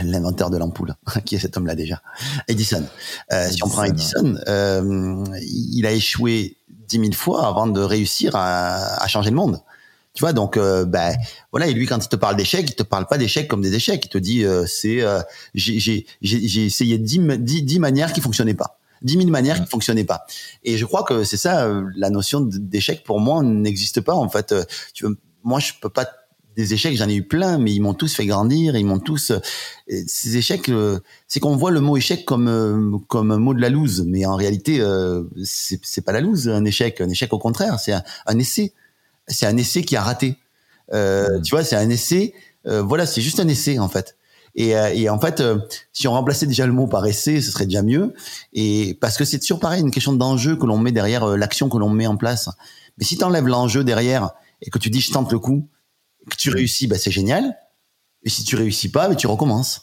[0.03, 0.95] l'inventeur de l'ampoule,
[1.25, 2.01] qui est cet homme-là déjà,
[2.47, 2.85] Edison.
[3.31, 8.35] Euh, si on prend Edison, euh, il a échoué dix mille fois avant de réussir
[8.35, 9.61] à, à changer le monde.
[10.13, 11.15] Tu vois, donc euh, ben
[11.51, 11.67] voilà.
[11.67, 14.03] Et lui, quand il te parle d'échecs, il te parle pas d'échecs comme des échecs.
[14.03, 15.21] Il te dit euh, c'est euh,
[15.53, 16.05] j'ai
[16.65, 18.79] essayé dix, dix, dix manières qui fonctionnaient pas.
[19.03, 20.25] dix mille manières qui fonctionnaient pas.
[20.63, 24.27] Et je crois que c'est ça euh, la notion d'échec pour moi n'existe pas en
[24.27, 24.55] fait.
[24.95, 26.07] Tu veux, moi je peux pas
[26.55, 29.31] des échecs, j'en ai eu plein, mais ils m'ont tous fait grandir, ils m'ont tous.
[29.87, 30.71] Ces échecs,
[31.27, 34.35] c'est qu'on voit le mot échec comme comme un mot de la loose, mais en
[34.35, 34.83] réalité,
[35.43, 36.99] c'est c'est pas la loose un échec.
[36.99, 38.73] Un échec au contraire, c'est un, un essai
[39.27, 40.37] c'est un essai qui a raté.
[40.93, 42.33] Euh, tu vois, c'est un essai.
[42.65, 44.15] Euh, voilà, c'est juste un essai en fait.
[44.55, 45.59] Et, euh, et en fait, euh,
[45.93, 48.13] si on remplaçait déjà le mot par essai, ce serait déjà mieux.
[48.53, 51.69] Et parce que c'est toujours pareil, une question d'enjeu que l'on met derrière euh, l'action
[51.69, 52.49] que l'on met en place.
[52.97, 54.31] Mais si tu enlèves l'enjeu derrière
[54.61, 55.69] et que tu dis je tente le coup,
[56.29, 57.57] que tu réussis, bah, c'est génial.
[58.23, 59.81] Et si tu réussis pas, bah, tu recommences.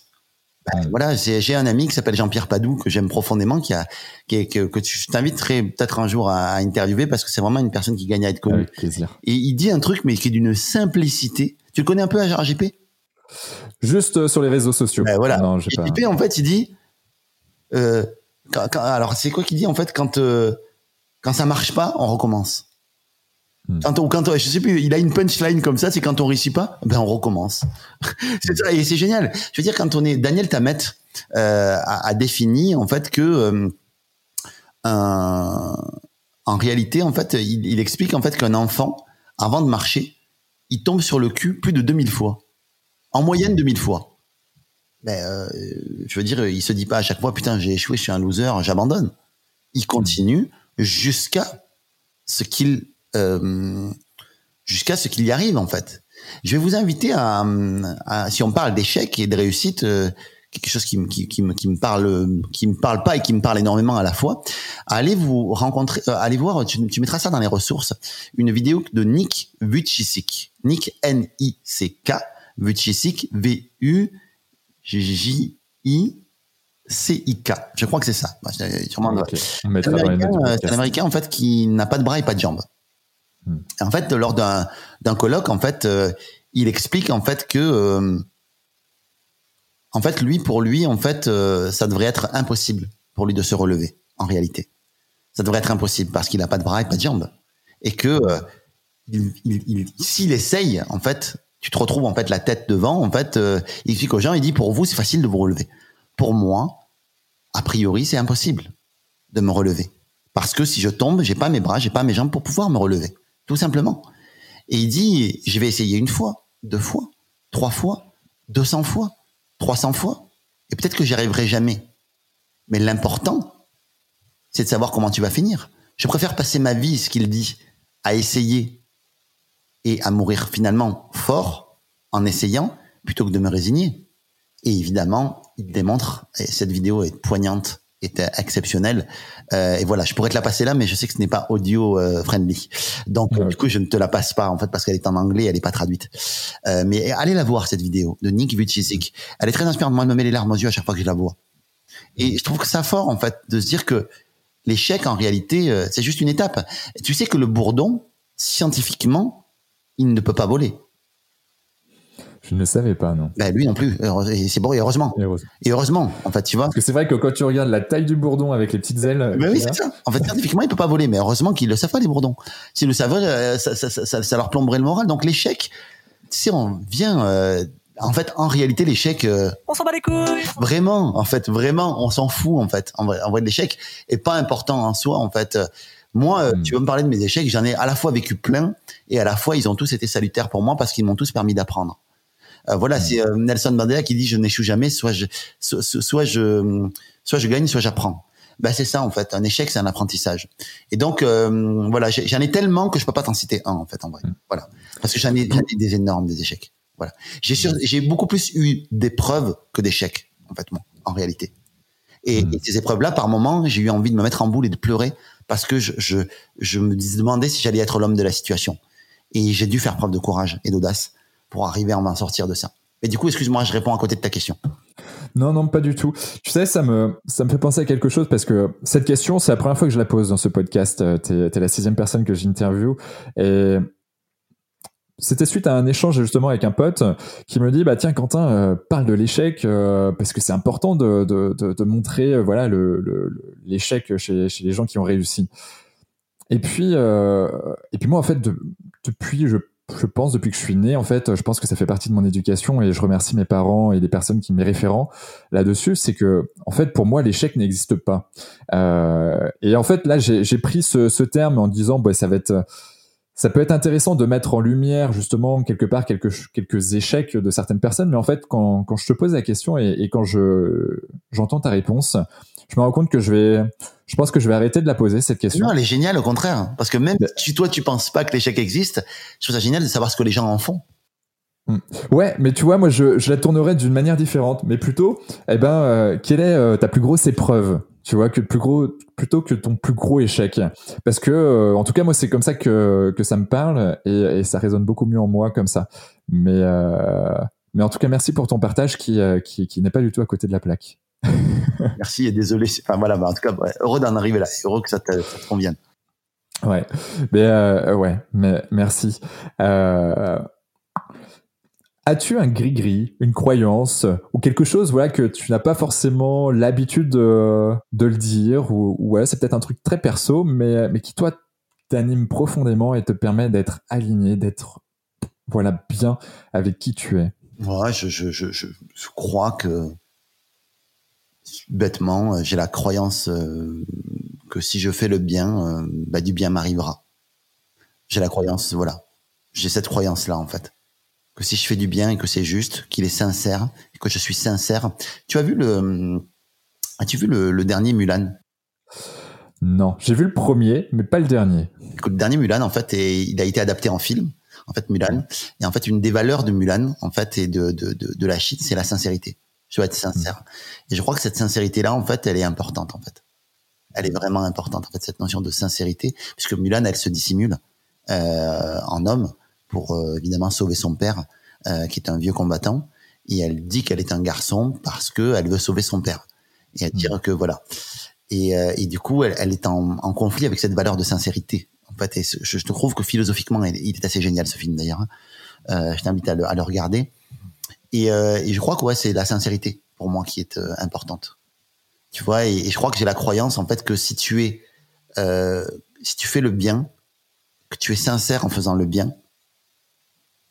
[0.72, 3.86] Ben, voilà, j'ai un ami qui s'appelle Jean-Pierre Padou que j'aime profondément, qui a,
[4.28, 7.60] qui que, que tu t'inviterai peut-être un jour à, à, interviewer parce que c'est vraiment
[7.60, 8.62] une personne qui gagne à être connue.
[8.62, 9.18] Avec plaisir.
[9.24, 11.58] Et il dit un truc mais qui est d'une simplicité.
[11.74, 12.74] Tu le connais un peu à RGP
[13.82, 15.04] Juste euh, sur les réseaux sociaux.
[15.04, 15.38] Ben voilà.
[15.38, 16.08] Non, pas...
[16.08, 16.76] en fait, il dit.
[17.74, 18.04] Euh,
[18.52, 20.54] quand, quand, alors c'est quoi qu'il dit en fait quand euh,
[21.22, 22.73] quand ça marche pas, on recommence.
[23.68, 23.80] Hmm.
[23.80, 26.26] Quand on, quand on, sais plus, il a une punchline comme ça, c'est quand on
[26.26, 27.64] réussit pas, ben on recommence.
[28.42, 29.32] c'est ça, c'est génial.
[29.52, 30.78] Je veux dire, quand on est, Daniel Tamet
[31.36, 33.70] euh, a, défini en fait que euh,
[36.46, 39.04] en réalité, en fait, il, il explique en fait qu'un enfant,
[39.38, 40.14] avant de marcher,
[40.70, 42.38] il tombe sur le cul plus de 2000 fois,
[43.12, 44.18] en moyenne 2000 fois.
[45.02, 45.48] Ben, euh,
[46.06, 48.12] je veux dire, il se dit pas à chaque fois, putain, j'ai échoué, je suis
[48.12, 49.10] un loser, j'abandonne.
[49.74, 51.66] Il continue jusqu'à
[52.26, 53.90] ce qu'il euh,
[54.64, 56.02] jusqu'à ce qu'il y arrive en fait.
[56.42, 57.44] Je vais vous inviter à,
[58.06, 60.10] à si on parle d'échecs et de réussite, euh,
[60.50, 63.32] quelque chose qui, qui, qui, me, qui me parle, qui me parle pas et qui
[63.32, 64.42] me parle énormément à la fois.
[64.86, 67.92] Allez vous rencontrer, euh, allez voir, tu, tu, mettras ça dans les ressources,
[68.36, 72.12] une vidéo de Nick Vujicic, Nick N I C K
[72.56, 74.08] Vujicic V U
[74.82, 76.16] J I
[76.86, 77.52] C-I-K.
[77.76, 78.38] Je crois que c'est ça.
[78.90, 79.36] Sûrement okay.
[79.38, 82.60] C'est un américain, en fait, qui n'a pas de bras et pas de jambes.
[83.80, 86.12] En fait, lors d'un colloque, en fait, euh,
[86.52, 88.18] il explique en fait que, euh,
[89.92, 93.42] en fait, lui pour lui, en fait, euh, ça devrait être impossible pour lui de
[93.42, 93.98] se relever.
[94.16, 94.70] En réalité,
[95.32, 97.30] ça devrait être impossible parce qu'il n'a pas de bras et pas de jambes,
[97.82, 98.20] et que
[99.08, 103.02] il, il, il, s'il essaye, en fait, tu te retrouves en fait la tête devant.
[103.02, 103.38] En fait,
[103.84, 105.68] il explique aux gens, il dit pour vous c'est facile de vous relever.
[106.16, 106.78] Pour moi,
[107.52, 108.72] a priori, c'est impossible
[109.32, 109.90] de me relever
[110.32, 112.70] parce que si je tombe, j'ai pas mes bras, j'ai pas mes jambes pour pouvoir
[112.70, 113.14] me relever
[113.46, 114.02] tout simplement.
[114.68, 117.10] Et il dit, je vais essayer une fois, deux fois,
[117.50, 118.14] trois fois,
[118.48, 119.10] deux cents fois,
[119.58, 120.30] trois cents fois,
[120.70, 121.86] et peut-être que j'y arriverai jamais.
[122.68, 123.66] Mais l'important,
[124.50, 125.70] c'est de savoir comment tu vas finir.
[125.96, 127.56] Je préfère passer ma vie, ce qu'il dit,
[128.02, 128.84] à essayer
[129.84, 134.10] et à mourir finalement fort en essayant, plutôt que de me résigner.
[134.62, 139.06] Et évidemment, il démontre, et cette vidéo est poignante, était exceptionnel.
[139.52, 141.26] Euh, et voilà, je pourrais te la passer là, mais je sais que ce n'est
[141.26, 142.68] pas audio euh, friendly.
[143.06, 143.46] Donc ouais.
[143.46, 145.44] du coup, je ne te la passe pas en fait parce qu'elle est en anglais,
[145.44, 146.08] elle n'est pas traduite.
[146.66, 149.14] Euh, mais allez la voir cette vidéo de Nick Vujicic.
[149.40, 149.92] Elle est très inspirante.
[149.94, 151.36] Moi, elle me met les larmes aux yeux à chaque fois que je la vois.
[152.16, 154.08] Et je trouve que ça fort en fait de se dire que
[154.66, 156.66] l'échec en réalité c'est juste une étape.
[156.96, 158.02] Et tu sais que le bourdon
[158.36, 159.46] scientifiquement,
[159.98, 160.74] il ne peut pas voler.
[162.48, 163.30] Je ne savais pas, non.
[163.36, 163.96] Bah, lui non plus.
[164.48, 165.14] C'est bon, et heureusement.
[165.18, 165.48] et heureusement.
[165.64, 166.66] Et heureusement, en fait, tu vois.
[166.66, 169.02] Parce que c'est vrai que quand tu regardes la taille du bourdon avec les petites
[169.04, 169.36] ailes.
[169.38, 169.92] Mais oui, c'est ça.
[170.04, 172.36] En fait, scientifiquement, il peut pas voler, mais heureusement qu'ils le savent pas, les bourdons.
[172.74, 175.06] S'ils le savaient, ça, ça, ça, ça, leur plomberait le moral.
[175.06, 175.70] Donc, l'échec,
[176.30, 177.64] tu sais, on vient, euh,
[177.98, 179.24] en fait, en réalité, l'échec.
[179.24, 180.44] Euh, on s'en bat les couilles.
[180.60, 182.92] Vraiment, en fait, vraiment, on s'en fout, en fait.
[182.96, 185.58] En vrai, en vrai l'échec est pas important en soi, en fait.
[186.12, 186.62] Moi, mmh.
[186.62, 188.74] tu veux me parler de mes échecs, j'en ai à la fois vécu plein
[189.08, 191.32] et à la fois ils ont tous été salutaires pour moi parce qu'ils m'ont tous
[191.32, 191.98] permis d'apprendre.
[192.68, 195.26] Euh, voilà, c'est euh, Nelson Mandela qui dit je n'échoue jamais, soit je,
[195.60, 196.88] soit, soit je,
[197.24, 198.26] soit je gagne, soit j'apprends.
[198.60, 199.34] Ben c'est ça en fait.
[199.34, 200.48] Un échec, c'est un apprentissage.
[200.90, 203.86] Et donc euh, voilà, j'en ai tellement que je peux pas t'en citer un en
[203.86, 204.22] fait en vrai.
[204.24, 204.34] Mmh.
[204.48, 204.68] Voilà,
[205.02, 206.72] parce que j'en ai, ai, des énormes des échecs.
[206.96, 207.12] Voilà,
[207.42, 211.52] j'ai j'ai beaucoup plus eu d'épreuves que d'échecs en fait moi, en réalité.
[212.22, 212.54] Et, mmh.
[212.54, 214.76] et ces épreuves-là, par moments, j'ai eu envie de me mettre en boule et de
[214.76, 215.12] pleurer
[215.46, 216.18] parce que je, je,
[216.58, 218.78] je me demandais si j'allais être l'homme de la situation.
[219.32, 221.12] Et j'ai dû faire preuve de courage et d'audace
[221.54, 222.72] pour arriver à m'en sortir de ça.
[223.02, 224.56] Et du coup, excuse-moi, je réponds à côté de ta question.
[225.36, 226.12] Non, non, pas du tout.
[226.42, 229.38] Tu sais, ça me, ça me fait penser à quelque chose parce que cette question,
[229.38, 231.04] c'est la première fois que je la pose dans ce podcast.
[231.22, 232.96] T'es es la sixième personne que j'interview.
[233.36, 233.76] Et
[235.18, 237.04] c'était suite à un échange justement avec un pote
[237.46, 240.96] qui me dit bah tiens Quentin euh, parle de l'échec euh, parce que c'est important
[240.96, 245.04] de, de, de, montrer euh, voilà le, le- l'échec chez, chez les gens qui ont
[245.04, 245.48] réussi
[246.50, 247.48] et puis euh,
[247.92, 248.58] et puis moi en fait de-
[249.04, 249.56] depuis je
[250.00, 252.08] je pense depuis que je suis né en fait je pense que ça fait partie
[252.08, 255.10] de mon éducation et je remercie mes parents et les personnes qui mes référents
[255.52, 255.94] là-dessus.
[255.96, 258.30] C'est que en fait pour moi l'échec n'existe pas.
[258.72, 262.26] Euh, et en fait là j'ai j'ai pris ce, ce terme en disant bah ça
[262.26, 262.64] va être
[263.34, 267.50] ça peut être intéressant de mettre en lumière justement quelque part quelques, quelques échecs de
[267.50, 270.22] certaines personnes, mais en fait, quand, quand je te pose la question et, et quand
[270.22, 271.00] je
[271.32, 272.16] j'entends ta réponse,
[272.68, 273.64] je me rends compte que je vais,
[274.06, 275.66] je pense que je vais arrêter de la poser cette question.
[275.66, 276.74] Non, elle est géniale au contraire.
[276.76, 279.04] Parce que même si toi tu penses pas que l'échec existe,
[279.40, 280.80] je trouve ça génial de savoir ce que les gens en font.
[282.10, 285.56] Ouais, mais tu vois, moi, je, je la tournerais d'une manière différente, mais plutôt, eh
[285.56, 289.40] ben, euh, quelle est euh, ta plus grosse épreuve Tu vois, que plus gros, plutôt
[289.40, 290.60] que ton plus gros échec,
[291.04, 293.98] parce que, euh, en tout cas, moi, c'est comme ça que que ça me parle
[294.04, 295.88] et, et ça résonne beaucoup mieux en moi comme ça.
[296.28, 297.34] Mais euh,
[297.72, 300.20] mais en tout cas, merci pour ton partage qui qui, qui n'est pas du tout
[300.20, 300.98] à côté de la plaque.
[301.98, 302.66] Merci et désolé.
[302.82, 304.46] Enfin voilà, bah, en tout cas, ouais, heureux d'en arriver là.
[304.64, 305.76] Heureux que ça te, ça te convienne.
[306.62, 306.86] Ouais,
[307.32, 309.20] mais euh, ouais, mais merci.
[309.60, 310.38] Euh,
[312.06, 317.08] As-tu un gris-gris, une croyance ou quelque chose voilà que tu n'as pas forcément l'habitude
[317.08, 321.00] de, de le dire ou, ou voilà, c'est peut-être un truc très perso mais mais
[321.00, 321.32] qui toi
[321.88, 324.80] t'anime profondément et te permet d'être aligné, d'être
[325.48, 326.18] voilà bien
[326.52, 327.32] avec qui tu es?
[327.60, 329.88] Ouais, je, je, je, je crois que
[331.68, 333.84] bêtement, euh, j'ai la croyance euh,
[334.50, 337.04] que si je fais le bien, euh, bah, du bien m'arrivera.
[338.08, 339.04] J'ai la croyance, voilà.
[339.52, 340.72] J'ai cette croyance-là, en fait.
[341.34, 344.08] Que si je fais du bien et que c'est juste, qu'il est sincère, et que
[344.08, 344.92] je suis sincère.
[345.26, 346.20] Tu as vu le,
[346.98, 348.32] as-tu vu le, le dernier Mulan?
[349.62, 351.70] Non, j'ai vu le premier mais pas le dernier.
[351.94, 354.30] Écoute, le dernier Mulan, en fait, est- il a été adapté en film.
[354.66, 355.24] En fait, Mulan.
[355.60, 358.26] Et en fait, une des valeurs de Mulan, en fait, et de, de, de, de
[358.26, 359.38] la Chine, c'est la sincérité.
[359.68, 360.44] Je dois être sincère.
[360.90, 363.24] Et je crois que cette sincérité-là, en fait, elle est importante, en fait.
[363.94, 367.58] Elle est vraiment importante, en fait, cette notion de sincérité, puisque Mulan, elle se dissimule
[368.10, 369.32] euh, en homme
[369.68, 371.24] pour euh, évidemment sauver son père,
[371.66, 372.88] euh, qui est un vieux combattant.
[373.26, 376.26] Et elle dit qu'elle est un garçon parce que elle veut sauver son père.
[376.76, 377.62] Et elle dit que voilà.
[378.30, 381.68] Et, euh, et du coup, elle, est en, conflit avec cette valeur de sincérité.
[381.90, 385.00] En fait, et je, trouve que philosophiquement, il, est assez génial ce film d'ailleurs.
[385.00, 385.08] hein.
[385.70, 387.12] Euh, je t'invite à à le regarder.
[387.94, 390.74] Et, euh, et je crois que ouais, c'est la sincérité pour moi qui est euh,
[390.78, 391.38] importante.
[392.10, 394.44] Tu vois, et, et je crois que j'ai la croyance en fait que si tu
[394.44, 394.62] es,
[395.16, 395.64] euh,
[396.02, 396.90] si tu fais le bien,
[397.70, 399.14] que tu es sincère en faisant le bien,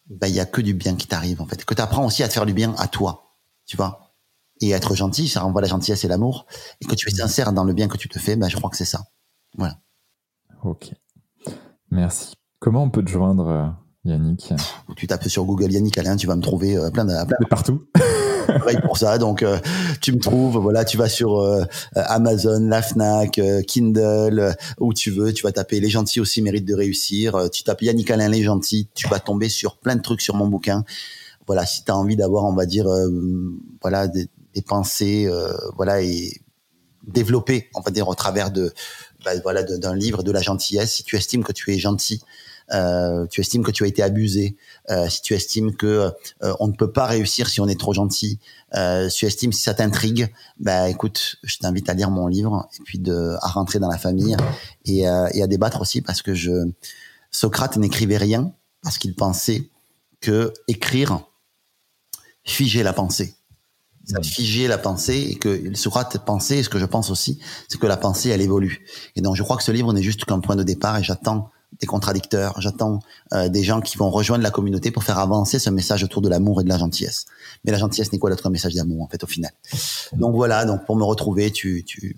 [0.10, 1.65] bah il y a que du bien qui t'arrive en fait.
[1.65, 3.34] Que tu apprends aussi à te faire du bien à toi,
[3.65, 4.14] tu vois.
[4.61, 6.45] Et être gentil, ça renvoie la gentillesse et l'amour.
[6.80, 8.70] Et que tu es sincère dans le bien que tu te fais, bah je crois
[8.70, 9.03] que c'est ça.
[9.57, 9.82] Voilà.
[10.64, 10.94] Ok,
[11.91, 12.36] merci.
[12.60, 13.76] Comment on peut te joindre,
[14.06, 14.54] Yannick
[14.98, 17.46] tu tapes sur Google Yannick Alain, tu vas me trouver euh, plein de plein De
[17.46, 17.86] partout.
[18.84, 19.18] pour ça.
[19.18, 19.58] Donc, euh,
[20.02, 21.64] tu me trouves, voilà, tu vas sur euh,
[21.96, 25.34] Amazon, la Fnac, euh, Kindle, où tu veux.
[25.34, 27.36] Tu vas taper Les gentils aussi méritent de réussir.
[27.36, 30.36] Euh, tu tapes Yannick Alain Les gentils, tu vas tomber sur plein de trucs sur
[30.36, 30.84] mon bouquin.
[31.48, 33.10] Voilà, si tu as envie d'avoir, on va dire, euh,
[33.82, 36.32] voilà, des, des pensées, euh, voilà, et
[37.06, 38.74] développer, on va dire, au travers de,
[39.26, 40.94] bah, voilà, d'un livre de la gentillesse.
[40.94, 42.22] Si tu estimes que tu es gentil,
[42.72, 44.56] euh, tu estimes que tu as été abusé,
[44.90, 46.11] euh, si tu estimes que
[46.44, 48.40] euh, on ne peut pas réussir si on est trop gentil,
[48.76, 52.68] euh, si tu estimes si ça t'intrigue, bah écoute, je t'invite à lire mon livre
[52.80, 54.35] et puis de à rentrer dans la famille
[54.85, 56.52] et, euh, et à débattre aussi parce que je
[57.31, 59.69] Socrate n'écrivait rien parce qu'il pensait
[60.22, 61.26] que écrire
[62.44, 63.35] figeait la pensée.
[64.06, 67.80] Ça figeait la pensée et que Socrate pensait, et ce que je pense aussi, c'est
[67.80, 68.85] que la pensée, elle évolue.
[69.15, 71.52] Et donc, je crois que ce livre n'est juste qu'un point de départ et j'attends
[71.80, 73.00] des contradicteurs, j'attends
[73.34, 76.30] euh, des gens qui vont rejoindre la communauté pour faire avancer ce message autour de
[76.30, 77.26] l'amour et de la gentillesse.
[77.66, 79.52] Mais la gentillesse n'est quoi d'autre qu'un message d'amour, en fait, au final?
[80.14, 82.16] Donc voilà, donc pour me retrouver, tu, tu,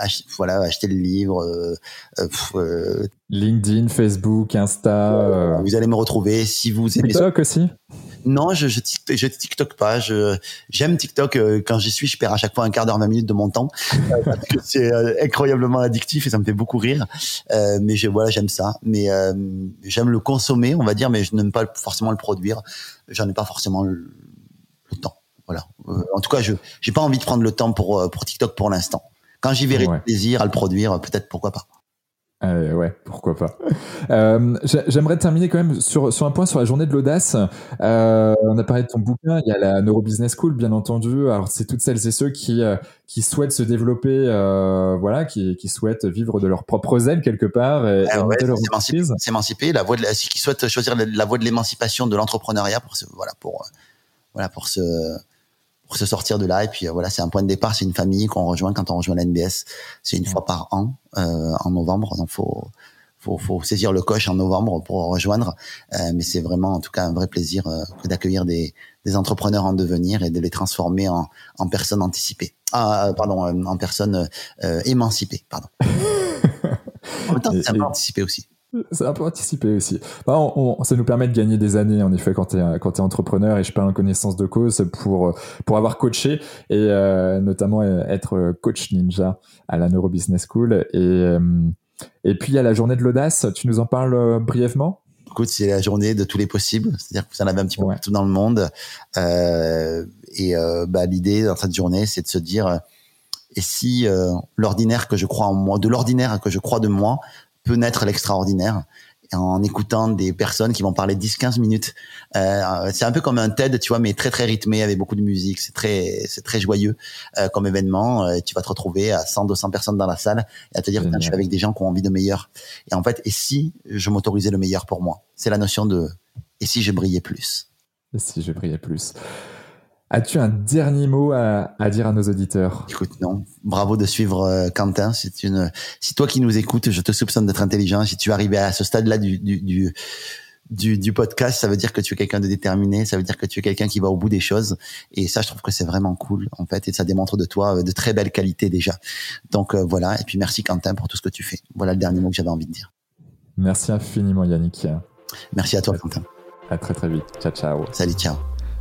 [0.00, 1.74] ach- voilà, acheter le livre, euh,
[2.18, 5.12] euh, euh, LinkedIn, Facebook, Insta,
[5.64, 7.68] vous allez me retrouver si vous aimez TikTok aussi?
[8.24, 10.00] Non, je, je, tic- je TikTok pas.
[10.00, 10.36] Je
[10.68, 11.36] j'aime TikTok.
[11.36, 13.32] euh, Quand j'y suis, je perds à chaque fois un quart d'heure, 20 minutes de
[13.32, 13.68] mon temps
[14.10, 14.32] euh,
[14.64, 17.06] c'est euh, incroyablement addictif et ça me fait beaucoup rire.
[17.80, 18.74] Mais je, voilà, j'aime ça.
[18.82, 19.08] Mais
[19.82, 22.62] j'aime le consommer, on va dire, mais je n'aime pas forcément le produire.
[23.08, 24.10] J'en ai pas forcément le.
[25.46, 25.66] Voilà.
[25.88, 28.24] Euh, en tout cas, je j'ai pas envie de prendre le temps pour euh, pour
[28.24, 29.02] TikTok pour l'instant.
[29.40, 29.98] Quand j'y verrai Ouais.
[29.98, 31.66] du plaisir à le produire, peut-être pourquoi pas.
[32.44, 33.56] Euh, ouais, pourquoi pas.
[34.10, 34.58] Euh,
[34.88, 37.34] j'aimerais terminer quand même sur, sur un point sur la journée de l'audace.
[37.80, 41.30] Euh, on a parlé de ton bouquin, il y a la Neurobusiness School, bien entendu.
[41.30, 42.62] Alors, c'est toutes celles et ceux qui,
[43.06, 44.26] qui souhaitent se développer,
[45.00, 48.26] voilà, qui, qui souhaitent vivre de leurs propres ailes quelque part et, ah
[49.16, 53.32] S'émanciper, la voie de qui souhaitent choisir la, voie de l'émancipation de l'entrepreneuriat pour, voilà,
[53.40, 53.64] pour,
[54.34, 54.80] voilà, pour se
[55.86, 56.64] pour se sortir de là.
[56.64, 58.96] Et puis voilà, c'est un point de départ, c'est une famille qu'on rejoint quand on
[58.96, 59.64] rejoint l'NBS.
[60.02, 62.68] C'est une fois par an euh, en novembre, donc faut,
[63.18, 65.56] faut faut saisir le coche en novembre pour rejoindre.
[65.94, 69.64] Euh, mais c'est vraiment en tout cas un vrai plaisir euh, d'accueillir des, des entrepreneurs
[69.64, 72.54] en devenir et de les transformer en, en personnes anticipées.
[72.72, 74.28] Ah, pardon, en personnes
[74.84, 75.68] émancipées, pardon.
[77.28, 78.48] en même temps, c'est un anticipé aussi.
[78.90, 80.00] C'est un peu anticipé aussi.
[80.26, 80.38] Bah,
[80.82, 83.58] ça nous permet de gagner des années, en effet, quand tu es, quand es entrepreneur,
[83.58, 86.40] et je parle en connaissance de cause pour, pour avoir coaché,
[86.70, 89.38] et euh, notamment euh, être coach ninja
[89.68, 90.86] à la Neurobusiness School.
[90.92, 91.40] Et, euh,
[92.24, 95.00] et puis, il y a la journée de l'audace, tu nous en parles brièvement?
[95.28, 97.78] Écoute, c'est la journée de tous les possibles, c'est-à-dire que vous en avez un petit
[97.78, 98.70] peu partout dans le monde.
[99.16, 100.54] et
[100.88, 102.80] bah, l'idée dans cette journée, c'est de se dire,
[103.54, 104.06] et si
[104.56, 107.18] l'ordinaire que je crois en moi, de l'ordinaire que je crois de moi,
[107.66, 108.84] peut naître l'extraordinaire
[109.32, 111.94] en écoutant des personnes qui vont parler 10-15 minutes.
[112.36, 115.16] Euh, c'est un peu comme un TED, tu vois, mais très très rythmé avec beaucoup
[115.16, 115.58] de musique.
[115.58, 116.96] C'est très c'est très joyeux
[117.38, 118.24] euh, comme événement.
[118.24, 121.02] Euh, tu vas te retrouver à 100-200 personnes dans la salle et à te dire
[121.12, 122.50] je suis avec des gens qui ont envie de meilleur.
[122.90, 125.22] Et en fait, et si je m'autorisais le meilleur pour moi?
[125.34, 126.08] C'est la notion de
[126.60, 127.68] et si je brillais plus?
[128.14, 129.12] Et si je brillais plus?
[130.08, 132.86] As-tu un dernier mot à, dire à nos auditeurs?
[132.88, 133.44] Écoute, non.
[133.64, 135.12] Bravo de suivre euh, Quentin.
[135.12, 135.72] C'est une.
[136.00, 138.04] Si toi qui nous écoutes, je te soupçonne d'être intelligent.
[138.04, 139.92] Si tu es arrivé à ce stade-là du, du,
[140.70, 143.04] du, du, podcast, ça veut dire que tu es quelqu'un de déterminé.
[143.04, 144.76] Ça veut dire que tu es quelqu'un qui va au bout des choses.
[145.10, 146.86] Et ça, je trouve que c'est vraiment cool, en fait.
[146.86, 148.96] Et ça démontre de toi euh, de très belles qualités déjà.
[149.50, 150.20] Donc euh, voilà.
[150.20, 151.58] Et puis merci Quentin pour tout ce que tu fais.
[151.74, 152.92] Voilà le dernier mot que j'avais envie de dire.
[153.56, 154.86] Merci infiniment Yannick.
[155.54, 156.22] Merci à toi Quentin.
[156.70, 157.24] À très très vite.
[157.40, 157.84] Ciao ciao.
[157.92, 158.36] Salut ciao.